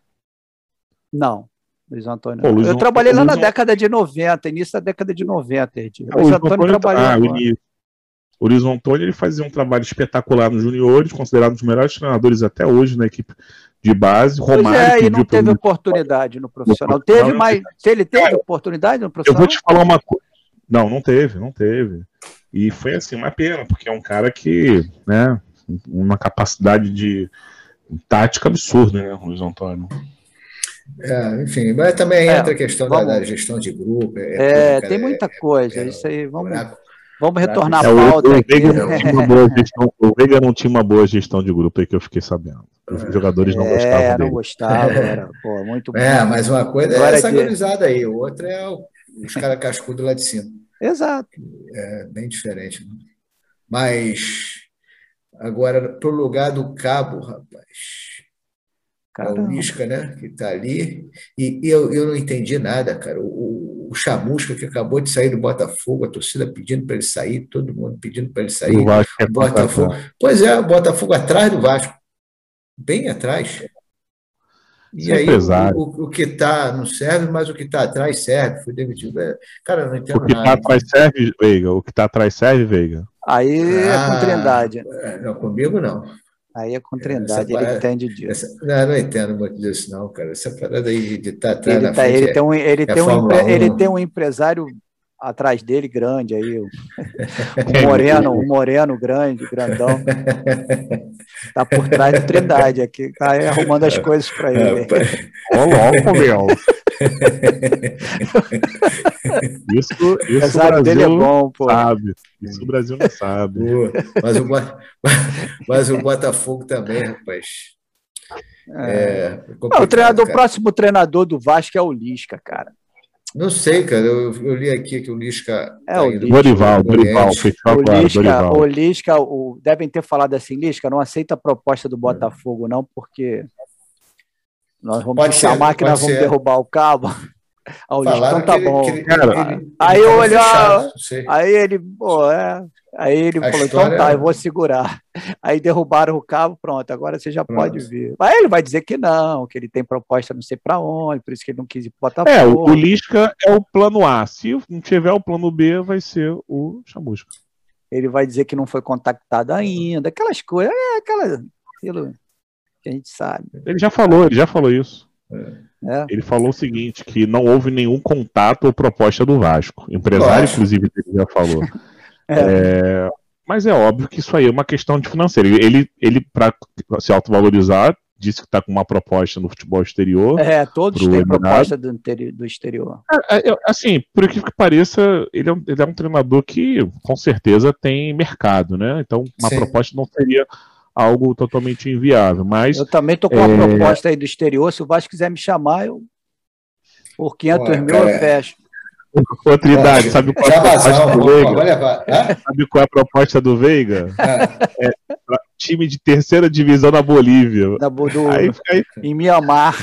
Não, 1.12 1.48
Luiz 1.90 2.06
Antônio. 2.06 2.42
Pô, 2.42 2.50
Luiz 2.50 2.66
eu 2.66 2.76
trabalhei 2.76 3.12
lá 3.12 3.24
na 3.24 3.36
década 3.36 3.76
de 3.76 3.88
90, 3.88 4.48
início 4.48 4.72
da 4.74 4.80
década 4.80 5.14
de 5.14 5.24
90. 5.24 5.72
Luiz, 5.80 5.92
Luiz 5.98 6.32
Antônio, 6.32 6.54
Antônio 6.54 6.80
trabalhou. 6.80 7.02
Ah, 7.02 7.18
o, 7.18 7.56
o 8.38 8.48
Luiz 8.48 8.64
Antônio 8.64 9.04
ele 9.04 9.12
fazia 9.12 9.44
um 9.44 9.50
trabalho 9.50 9.82
espetacular 9.82 10.50
nos 10.50 10.62
juniores, 10.62 11.12
considerado 11.12 11.52
um 11.52 11.54
dos 11.54 11.62
melhores 11.62 11.94
treinadores 11.94 12.42
até 12.42 12.66
hoje 12.66 12.98
na 12.98 13.06
equipe 13.06 13.34
de 13.82 13.94
base. 13.94 14.40
Romário. 14.40 14.62
Pois 14.64 15.02
é, 15.02 15.06
e 15.06 15.10
não 15.10 15.24
teve 15.24 15.50
oportunidade 15.50 16.40
no 16.40 16.48
profissional. 16.48 16.98
No 16.98 17.04
teve, 17.04 17.32
mas 17.32 17.62
se 17.78 17.88
ele 17.88 18.04
teve 18.04 18.32
é, 18.32 18.36
oportunidade 18.36 19.02
no 19.02 19.10
profissional. 19.10 19.42
Eu 19.42 19.46
vou 19.46 19.48
te 19.48 19.60
falar 19.60 19.82
uma 19.82 19.98
coisa. 19.98 20.24
Não, 20.68 20.90
não 20.90 21.00
teve, 21.00 21.38
não 21.38 21.52
teve. 21.52 22.02
E 22.52 22.70
foi 22.70 22.94
assim, 22.94 23.16
uma 23.16 23.30
pena, 23.30 23.64
porque 23.64 23.88
é 23.88 23.92
um 23.92 24.00
cara 24.00 24.30
que, 24.30 24.84
né, 25.06 25.40
uma 25.88 26.18
capacidade 26.18 26.90
de 26.90 27.30
tática 28.08 28.48
absurda, 28.48 29.02
né, 29.02 29.18
Luiz 29.22 29.40
Antônio? 29.40 29.88
É, 31.00 31.42
enfim, 31.42 31.72
mas 31.72 31.94
também 31.94 32.28
é, 32.28 32.38
entra 32.38 32.52
a 32.52 32.56
questão 32.56 32.88
da, 32.88 33.02
da, 33.02 33.24
gestão 33.24 33.58
de 33.58 33.72
grupo. 33.72 34.18
É, 34.18 34.76
é 34.76 34.80
tem 34.80 34.98
muita 34.98 35.28
coisa. 35.28 35.84
isso 35.84 36.06
aí, 36.06 36.26
vamos, 36.26 36.56
vamos 37.20 37.40
retornar 37.40 37.84
é, 37.84 37.88
a 37.88 37.94
pauta. 37.94 38.28
O, 38.28 38.32
o, 38.32 38.42
Veiga 38.46 38.72
não, 40.40 40.54
tinha 40.54 40.70
uma 40.70 40.84
boa 40.84 41.06
gestão 41.06 41.42
de 41.42 41.52
grupo 41.52 41.80
aí 41.80 41.86
que 41.86 41.96
eu 41.96 42.00
fiquei 42.00 42.22
sabendo. 42.22 42.64
os 42.88 43.12
jogadores 43.12 43.56
não 43.56 43.66
é, 43.66 43.74
gostavam 43.74 44.18
não 44.18 44.30
gostavam, 44.30 44.96
era, 44.96 45.28
pô, 45.42 45.64
muito 45.64 45.96
É, 45.96 46.24
mas 46.24 46.48
uma 46.48 46.64
coisa 46.70 46.94
é 46.94 47.14
essa 47.14 47.30
de- 47.30 47.36
gurizada 47.36 47.86
aí, 47.86 48.06
outra 48.06 48.48
é 48.48 48.68
o- 48.68 48.84
os 49.24 49.34
caras 49.34 49.58
cascudos 49.58 50.04
lá 50.04 50.14
de 50.14 50.22
cima. 50.22 50.44
Exato. 50.80 51.28
É 51.74 52.04
bem 52.04 52.28
diferente. 52.28 52.84
né? 52.84 52.90
Mas 53.68 54.65
agora, 55.38 55.94
pro 55.94 56.10
lugar 56.10 56.50
do 56.50 56.74
cabo, 56.74 57.20
rapaz, 57.20 58.16
é 59.18 59.22
o 59.22 59.26
Caramba. 59.26 59.48
Lisca, 59.48 59.86
né? 59.86 60.14
Que 60.20 60.28
tá 60.28 60.48
ali. 60.48 61.10
E 61.38 61.60
eu, 61.62 61.92
eu 61.92 62.06
não 62.06 62.16
entendi 62.16 62.58
nada, 62.58 62.98
cara. 62.98 63.20
O, 63.20 63.24
o, 63.24 63.88
o 63.90 63.94
Chamusca, 63.94 64.54
que 64.54 64.66
acabou 64.66 65.00
de 65.00 65.10
sair 65.10 65.30
do 65.30 65.38
Botafogo, 65.38 66.04
a 66.04 66.10
torcida 66.10 66.46
pedindo 66.52 66.84
para 66.86 66.96
ele 66.96 67.04
sair, 67.04 67.46
todo 67.46 67.74
mundo 67.74 67.98
pedindo 67.98 68.30
para 68.30 68.42
ele 68.42 68.52
sair. 68.52 68.76
O 68.76 68.84
Vasco 68.84 69.14
é 69.18 69.26
Botafogo. 69.26 69.88
contratar. 69.88 70.14
Pois 70.20 70.42
é, 70.42 70.58
o 70.58 70.66
Botafogo 70.66 71.14
atrás 71.14 71.50
do 71.50 71.60
Vasco. 71.60 71.94
Bem 72.76 73.08
atrás. 73.08 73.62
E 74.94 75.10
é 75.12 75.16
aí, 75.16 75.28
o, 75.74 76.04
o, 76.04 76.08
que 76.08 76.22
está 76.22 76.72
não 76.72 76.86
serve, 76.86 77.30
mas 77.30 77.48
o 77.48 77.54
que 77.54 77.64
está 77.64 77.82
atrás 77.82 78.24
serve. 78.24 78.62
Foi 78.64 78.72
demitido. 78.72 79.20
É, 79.20 79.36
Cara, 79.64 79.82
eu 79.82 79.88
não 79.88 79.96
entendo 79.96 80.16
O 80.16 80.20
que 80.26 80.32
tá 80.34 80.38
nada. 80.42 80.52
atrás 80.52 80.82
serve, 80.88 81.32
Veiga. 81.40 81.72
O 81.72 81.82
que 81.82 81.92
tá 81.92 82.04
atrás 82.04 82.34
serve, 82.34 82.64
Veiga. 82.64 83.04
Aí 83.26 83.60
é 83.60 83.92
com 84.06 84.12
Ah. 84.12 84.20
Trindade. 84.20 84.78
É, 85.02 85.18
Não, 85.20 85.34
comigo 85.34 85.80
não. 85.80 86.04
Aí 86.54 86.74
é 86.74 86.80
com 86.80 86.96
Essa 86.96 87.02
Trindade, 87.04 87.52
ele 87.52 87.52
parada- 87.52 87.76
entende 87.76 88.08
disso. 88.08 88.30
Essa, 88.30 88.46
não, 88.64 88.74
eu 88.74 88.86
não 88.86 88.96
entendo 88.96 89.34
muito 89.38 89.56
disso, 89.60 89.90
não, 89.90 90.08
cara. 90.08 90.30
Essa 90.30 90.50
parada 90.52 90.88
aí 90.88 91.18
de 91.18 91.28
estar 91.28 91.50
atrás 91.50 91.76
Ele, 91.76 91.86
na 91.86 91.92
tá, 91.92 92.02
frente. 92.02 92.16
ele, 92.16 92.30
é- 92.30 92.32
tem 92.32 92.42
um, 92.42 92.54
ele, 92.54 92.86
tem 92.86 93.02
um, 93.02 93.30
ele 93.48 93.70
1. 93.70 93.76
tem 93.76 93.88
um 93.88 93.98
empresário 93.98 94.66
atrás 95.20 95.62
dele 95.62 95.88
grande 95.88 96.34
aí, 96.34 96.58
o- 96.58 96.68
um 97.78 97.82
moreno, 97.88 98.30
um 98.32 98.46
moreno 98.46 98.98
grande, 98.98 99.46
grandão. 99.50 100.02
Tá 101.54 101.64
por 101.64 101.88
trás 101.88 102.20
do 102.20 102.26
Trindade 102.26 102.82
aqui, 102.82 103.12
tá 103.12 103.32
arrumando 103.50 103.84
as 103.84 103.96
coisas 103.98 104.30
para 104.30 104.52
ele. 104.52 104.86
Ô, 105.52 105.64
louco, 105.64 106.18
meu. 106.18 106.46
Isso, 109.74 109.92
O 109.94 110.12
isso 110.22 110.32
o 110.32 110.36
empresário 110.36 110.82
dele 110.82 111.02
é 111.02 111.06
Brasil 111.06 111.18
bom, 111.18 111.50
pô. 111.50 111.64
sabe. 111.70 112.14
Isso 112.42 112.62
o 112.62 112.66
Brasil 112.66 112.96
não 112.96 113.10
sabe. 113.10 113.60
mas, 114.22 114.36
o, 114.38 114.46
mas 115.68 115.90
o 115.90 115.98
Botafogo 115.98 116.64
também, 116.64 117.02
rapaz. 117.04 117.46
É, 118.68 119.40
Não, 119.62 119.82
o 119.82 119.86
treinador, 119.86 120.26
o 120.26 120.32
próximo 120.32 120.72
treinador 120.72 121.24
do 121.24 121.38
Vasco 121.38 121.78
é 121.78 121.82
o 121.82 121.92
Lisca, 121.92 122.40
cara. 122.44 122.72
Não 123.36 123.50
sei, 123.50 123.84
cara. 123.84 124.06
Eu, 124.06 124.32
eu 124.32 124.54
li 124.54 124.70
aqui 124.70 125.02
que 125.02 125.10
o 125.10 125.14
Lisca. 125.14 125.76
É, 125.86 125.94
tá 125.94 126.02
o. 126.02 126.18
Dorival, 126.18 126.82
Dorival, 126.82 127.34
fechou 127.34 127.76
O 127.76 127.80
Lisca, 127.82 128.22
Dorival. 128.22 128.56
o 128.56 128.64
Lisca 128.64 129.20
o- 129.20 129.60
devem 129.62 129.88
ter 129.90 130.02
falado 130.02 130.32
assim, 130.32 130.56
Lisca, 130.56 130.88
não 130.88 130.98
aceita 131.00 131.34
a 131.34 131.36
proposta 131.36 131.86
do 131.86 131.98
Botafogo, 131.98 132.66
não, 132.66 132.82
porque 132.94 133.44
nós 134.82 135.04
vamos 135.04 135.16
Pode 135.16 135.34
ser, 135.34 135.40
chamar 135.48 135.74
que 135.74 135.80
pode 135.84 135.90
nós 135.90 136.00
vamos 136.00 136.14
ser. 136.16 136.20
derrubar 136.22 136.56
o 136.56 136.64
cabo. 136.64 137.08
Aí 137.66 137.74
o 137.90 138.00
Lisca, 138.02 138.14
Falaram 138.16 138.38
então 138.38 138.46
tá 138.46 138.56
ele- 138.56 138.64
bom. 138.70 138.88
ele- 138.88 139.00
ele- 139.00 139.74
Aí 139.78 140.00
eu 140.00 140.12
olhei. 140.18 140.38
Aí 141.28 141.52
ele, 141.54 141.78
pô, 141.78 142.30
é. 142.30 142.64
Aí 142.98 143.16
ele 143.18 143.38
A 143.40 143.50
falou, 143.50 143.66
história- 143.66 143.86
então 143.94 143.98
tá, 144.06 144.12
eu 144.12 144.18
vou 144.18 144.32
segurar. 144.32 145.00
Aí 145.42 145.60
derrubaram 145.60 146.16
o 146.16 146.22
cabo, 146.22 146.56
pronto, 146.60 146.90
agora 146.90 147.18
você 147.18 147.30
já 147.30 147.44
Pronto. 147.44 147.58
pode 147.58 147.78
vir. 147.88 148.14
Aí 148.18 148.36
ele 148.38 148.48
vai 148.48 148.62
dizer 148.62 148.80
que 148.82 148.96
não, 148.96 149.46
que 149.46 149.58
ele 149.58 149.68
tem 149.68 149.84
proposta 149.84 150.32
não 150.32 150.40
sei 150.40 150.56
pra 150.56 150.78
onde, 150.78 151.22
por 151.22 151.32
isso 151.34 151.44
que 151.44 151.50
ele 151.50 151.58
não 151.58 151.66
quis 151.66 151.84
ir 151.86 151.90
pro 151.90 152.08
Botafogo. 152.08 152.30
É, 152.30 152.46
o, 152.46 152.56
o 152.70 152.74
Lisca 152.74 153.34
é 153.44 153.52
o 153.54 153.60
plano 153.60 154.06
A. 154.06 154.24
Se 154.26 154.56
não 154.68 154.80
tiver 154.80 155.12
o 155.12 155.20
plano 155.20 155.50
B, 155.50 155.80
vai 155.82 156.00
ser 156.00 156.32
o 156.48 156.80
Chamusca. 156.86 157.30
Ele 157.90 158.08
vai 158.08 158.26
dizer 158.26 158.44
que 158.46 158.56
não 158.56 158.66
foi 158.66 158.80
contactado 158.80 159.52
ainda, 159.52 160.08
aquelas 160.08 160.40
coisas, 160.40 160.72
é 160.74 160.96
aquela, 160.98 161.42
aquilo 161.76 162.12
que 162.82 162.88
a 162.88 162.92
gente 162.92 163.08
sabe. 163.08 163.44
Ele 163.66 163.78
já 163.78 163.90
falou, 163.90 164.24
ele 164.26 164.34
já 164.34 164.46
falou 164.46 164.70
isso. 164.72 165.06
Né? 165.82 166.06
Ele 166.08 166.22
falou 166.22 166.50
o 166.50 166.52
seguinte, 166.52 167.04
que 167.04 167.26
não 167.26 167.44
houve 167.44 167.70
nenhum 167.70 168.00
contato 168.00 168.64
ou 168.64 168.72
proposta 168.72 169.24
do 169.24 169.38
Vasco. 169.38 169.86
Empresário, 169.90 170.40
Lógico. 170.40 170.54
inclusive, 170.54 170.90
ele 170.96 171.18
já 171.18 171.26
falou. 171.26 171.62
É. 172.28 172.34
É, 172.40 173.10
mas 173.46 173.66
é 173.66 173.72
óbvio 173.72 174.08
que 174.08 174.18
isso 174.18 174.36
aí 174.36 174.48
é 174.48 174.50
uma 174.50 174.64
questão 174.64 174.98
de 174.98 175.08
financeiro. 175.08 175.48
Ele, 175.48 175.88
ele 176.02 176.20
para 176.20 176.52
se 176.98 177.12
autovalorizar, 177.12 177.96
disse 178.18 178.40
que 178.40 178.46
está 178.46 178.60
com 178.60 178.72
uma 178.72 178.84
proposta 178.84 179.38
no 179.38 179.48
futebol 179.48 179.80
exterior. 179.80 180.40
É, 180.40 180.66
todos 180.66 181.00
têm 181.00 181.08
Eminado. 181.08 181.40
proposta 181.40 181.76
do, 181.76 181.92
do 182.32 182.44
exterior. 182.44 183.00
É, 183.30 183.50
é, 183.50 183.56
assim, 183.64 184.02
por 184.12 184.24
aquilo 184.24 184.44
que 184.44 184.56
pareça, 184.56 185.24
ele 185.32 185.48
é, 185.48 185.52
um, 185.52 185.62
ele 185.66 185.80
é 185.80 185.84
um 185.84 185.94
treinador 185.94 186.42
que 186.42 186.78
com 187.04 187.14
certeza 187.14 187.72
tem 187.72 188.12
mercado, 188.12 188.76
né? 188.76 189.00
Então, 189.00 189.22
uma 189.40 189.48
Sim. 189.48 189.56
proposta 189.58 189.96
não 189.96 190.04
seria 190.06 190.44
algo 190.96 191.34
totalmente 191.34 191.90
inviável. 191.90 192.42
Mas 192.44 192.78
Eu 192.78 192.86
também 192.86 193.16
tô 193.18 193.28
com 193.28 193.36
uma 193.36 193.64
É. 193.64 193.68
proposta 193.76 194.08
aí 194.08 194.16
do 194.16 194.24
exterior, 194.24 194.72
se 194.72 194.82
o 194.82 194.86
Vasco 194.86 195.10
quiser 195.10 195.30
me 195.30 195.36
chamar, 195.36 195.86
eu 195.86 196.02
por 197.16 197.36
500 197.36 197.68
Ué, 197.68 197.80
mil 197.80 197.94
eu 197.94 198.18
fecho. 198.18 198.56
outra 199.46 199.72
idade, 199.72 200.10
sabe 200.10 200.32
qual 200.34 200.50
é 200.50 200.56
a 200.56 200.60
proposta 200.60 201.16
do 201.16 201.24
Veiga? 201.26 202.36
Sabe 202.44 202.66
qual 202.68 202.80
é 202.80 202.84
a 202.84 202.88
proposta 202.88 203.40
do 203.40 203.56
Veiga? 203.56 204.08
Ah, 204.18 205.38
Time 205.58 205.86
de 205.88 205.98
terceira 205.98 206.50
divisão 206.50 206.90
na 206.90 207.00
Bolívia. 207.00 207.78
Da, 207.78 207.88
do, 207.88 208.28
Aí, 208.30 208.50
aí 208.70 208.84
em 209.02 209.14
Mianmar, 209.14 209.74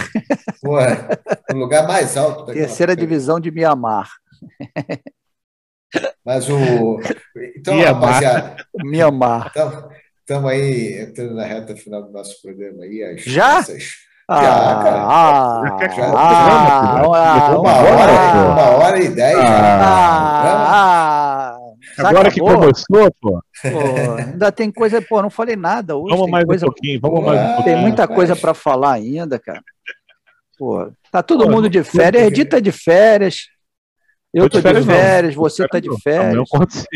o 0.64 1.56
lugar 1.56 1.88
mais 1.88 2.16
alto. 2.16 2.46
terceira 2.54 2.96
divisão 2.96 3.40
de 3.40 3.50
Mianmar. 3.50 4.10
Mas 6.26 6.48
o. 6.50 7.00
Então, 7.58 7.76
Mianmar. 7.76 8.02
rapaziada, 8.14 8.66
Mianmar. 8.84 9.52
Estamos 10.24 10.50
aí 10.52 11.02
entrando 11.02 11.36
na 11.36 11.44
reta 11.46 11.76
final 11.76 12.04
do 12.04 12.12
nosso 12.12 12.42
programa 12.42 12.84
aí. 12.84 13.04
As 13.04 13.22
Já? 13.24 13.56
nossas- 13.58 13.84
Ah, 14.26 14.40
cara. 14.82 15.04
ah, 15.06 15.62
Já 15.64 15.78
Já- 15.80 15.86
ah, 15.86 15.96
já- 15.96 16.06
ah, 16.14 17.08
Uma 17.60 17.72
Ah, 17.72 17.84
hora, 17.84 18.52
uma 18.52 18.70
hora 18.86 19.00
e 19.04 19.10
dez. 19.10 19.38
Ah. 19.38 19.84
ah, 19.84 21.58
ah, 21.98 22.08
agora 22.08 22.32
que 22.32 22.40
começou, 22.40 23.12
pô, 23.22 23.42
Pô, 23.62 24.16
ainda 24.18 24.50
tem 24.52 24.72
coisa, 24.72 25.02
pô, 25.02 25.22
não 25.22 25.30
falei 25.30 25.58
nada 25.58 25.98
hoje. 25.98 26.10
vamos 26.12 26.24
tem 26.26 26.32
mais 26.32 26.46
coisa, 26.46 26.66
um 26.66 26.70
pouquinho, 26.70 27.00
vamos 27.02 27.24
mais 27.26 27.38
um 27.38 27.44
Ah, 27.44 27.48
pouquinho. 27.56 27.76
tem 27.76 27.82
muita 27.82 28.04
rapaz. 28.04 28.16
coisa 28.16 28.36
para 28.36 28.54
falar 28.54 28.94
ainda, 28.94 29.38
cara. 29.38 29.62
Pô, 30.58 30.90
tá 31.12 31.22
todo 31.22 31.44
Pô, 31.44 31.52
mundo 31.52 31.70
de 31.70 31.84
férias, 31.84 32.24
Edith 32.28 32.46
tá 32.50 32.60
de 32.62 32.72
férias. 32.72 33.48
Eu 34.34 34.44
Tô 34.44 34.52
tô 34.52 34.58
de 34.60 34.64
férias, 34.64 34.86
não. 34.86 34.94
férias, 34.96 35.36
você 35.36 35.68
tá 35.68 35.80
de 35.82 36.02
férias. 36.02 36.34
eu 36.34 36.44
acordo 36.44 36.72
cedo. 36.72 36.88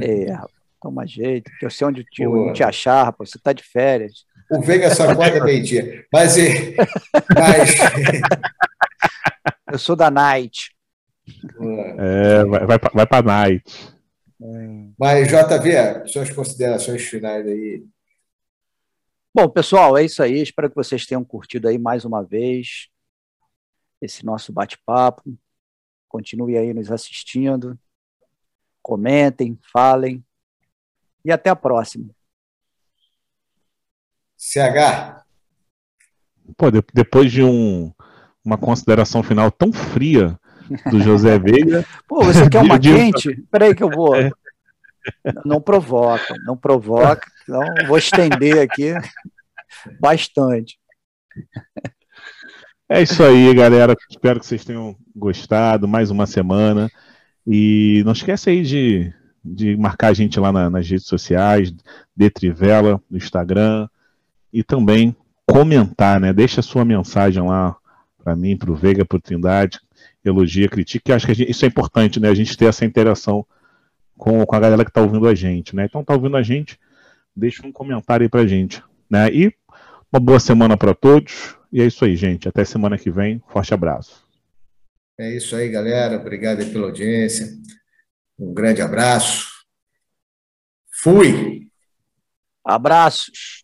É, 0.00 0.36
toma 0.80 1.06
jeito, 1.06 1.50
que 1.58 1.66
eu 1.66 1.70
sei 1.70 1.86
onde 1.86 2.04
te, 2.04 2.24
Pô. 2.24 2.52
te 2.52 2.62
achar, 2.62 3.04
rapaz, 3.04 3.30
você 3.30 3.38
tá 3.38 3.52
de 3.52 3.62
férias. 3.62 4.24
O 4.50 4.60
Veiga 4.60 4.92
só 4.94 5.08
acorda 5.08 5.42
meio-dia. 5.44 6.06
Mas, 6.12 6.36
mas, 7.34 7.74
Eu 9.70 9.78
sou 9.78 9.94
da 9.94 10.10
Night. 10.10 10.74
É, 11.98 12.44
vai, 12.44 12.66
vai, 12.66 12.78
vai 12.92 13.06
pra 13.06 13.22
night. 13.22 13.62
mas 14.98 15.28
JV, 15.28 16.08
suas 16.08 16.30
considerações 16.30 17.02
finais 17.02 17.46
aí. 17.46 17.84
Bom, 19.32 19.48
pessoal, 19.48 19.96
é 19.96 20.04
isso 20.04 20.22
aí. 20.22 20.42
Espero 20.42 20.68
que 20.68 20.74
vocês 20.74 21.06
tenham 21.06 21.24
curtido 21.24 21.68
aí 21.68 21.78
mais 21.78 22.04
uma 22.04 22.24
vez 22.24 22.88
esse 24.00 24.24
nosso 24.24 24.52
bate-papo. 24.52 25.22
Continue 26.08 26.56
aí 26.58 26.74
nos 26.74 26.90
assistindo. 26.90 27.78
Comentem, 28.82 29.58
falem. 29.72 30.24
E 31.24 31.30
até 31.32 31.50
a 31.50 31.56
próxima. 31.56 32.06
CH, 34.36 35.22
Pô, 36.56 36.70
de- 36.70 36.82
depois 36.94 37.30
de 37.30 37.42
um, 37.44 37.92
uma 38.44 38.56
consideração 38.58 39.22
final 39.22 39.50
tão 39.50 39.72
fria 39.72 40.38
do 40.90 41.00
José 41.00 41.38
Veiga, 41.38 41.84
Pô, 42.08 42.24
você 42.24 42.48
quer 42.48 42.62
uma 42.62 42.78
quente? 42.80 43.36
Peraí 43.50 43.74
que 43.74 43.82
eu 43.82 43.90
vou. 43.90 44.16
É. 44.16 44.30
Não 45.44 45.60
provoca, 45.60 46.34
não 46.44 46.56
provoca. 46.56 47.30
Então, 47.42 47.62
vou 47.86 47.98
estender 47.98 48.58
aqui 48.60 48.94
bastante. 50.00 50.78
É 52.88 53.02
isso 53.02 53.22
aí, 53.22 53.54
galera. 53.54 53.94
Espero 54.10 54.40
que 54.40 54.46
vocês 54.46 54.64
tenham 54.64 54.96
gostado. 55.14 55.86
Mais 55.86 56.10
uma 56.10 56.26
semana. 56.26 56.90
E 57.46 58.02
não 58.04 58.12
esquece 58.12 58.50
aí 58.50 58.62
de, 58.62 59.12
de 59.44 59.76
marcar 59.76 60.08
a 60.08 60.12
gente 60.12 60.38
lá 60.38 60.52
na- 60.52 60.68
nas 60.70 60.88
redes 60.88 61.06
sociais, 61.06 61.72
Detrivela, 62.14 63.00
no 63.10 63.16
Instagram. 63.16 63.88
E 64.52 64.62
também 64.62 65.14
comentar, 65.46 66.20
né? 66.20 66.32
Deixa 66.32 66.60
a 66.60 66.62
sua 66.62 66.84
mensagem 66.84 67.42
lá 67.42 67.76
para 68.22 68.36
mim, 68.36 68.56
para 68.56 68.70
o 68.70 68.74
Veiga, 68.74 69.04
para 69.04 69.16
o 69.16 69.20
Trindade. 69.20 69.78
Elogia, 70.24 70.68
critique. 70.68 71.12
Acho 71.12 71.26
que 71.26 71.34
gente- 71.34 71.50
isso 71.50 71.64
é 71.64 71.68
importante, 71.68 72.20
né? 72.20 72.28
A 72.28 72.34
gente 72.34 72.56
ter 72.56 72.66
essa 72.66 72.84
interação 72.84 73.44
com, 74.18 74.44
com 74.44 74.56
a 74.56 74.60
galera 74.60 74.84
que 74.84 74.90
está 74.90 75.00
ouvindo 75.00 75.26
a 75.26 75.34
gente, 75.34 75.74
né? 75.74 75.86
Então, 75.86 76.04
tá 76.04 76.12
ouvindo 76.14 76.36
a 76.36 76.42
gente? 76.42 76.78
Deixa 77.34 77.66
um 77.66 77.72
comentário 77.72 78.24
aí 78.24 78.28
pra 78.28 78.46
gente, 78.46 78.82
né? 79.08 79.30
E 79.32 79.52
uma 80.12 80.20
boa 80.20 80.38
semana 80.40 80.76
para 80.76 80.92
todos. 80.94 81.56
E 81.72 81.80
é 81.80 81.86
isso 81.86 82.04
aí, 82.04 82.16
gente. 82.16 82.46
Até 82.48 82.64
semana 82.64 82.98
que 82.98 83.10
vem. 83.10 83.40
Forte 83.48 83.72
abraço. 83.72 84.22
é 85.18 85.36
isso 85.36 85.54
aí, 85.54 85.68
galera. 85.70 86.16
Obrigado 86.16 86.64
pela 86.72 86.86
audiência. 86.86 87.46
Um 88.40 88.54
grande 88.54 88.80
abraço. 88.80 89.50
Fui! 90.90 91.70
Abraços. 92.64 93.59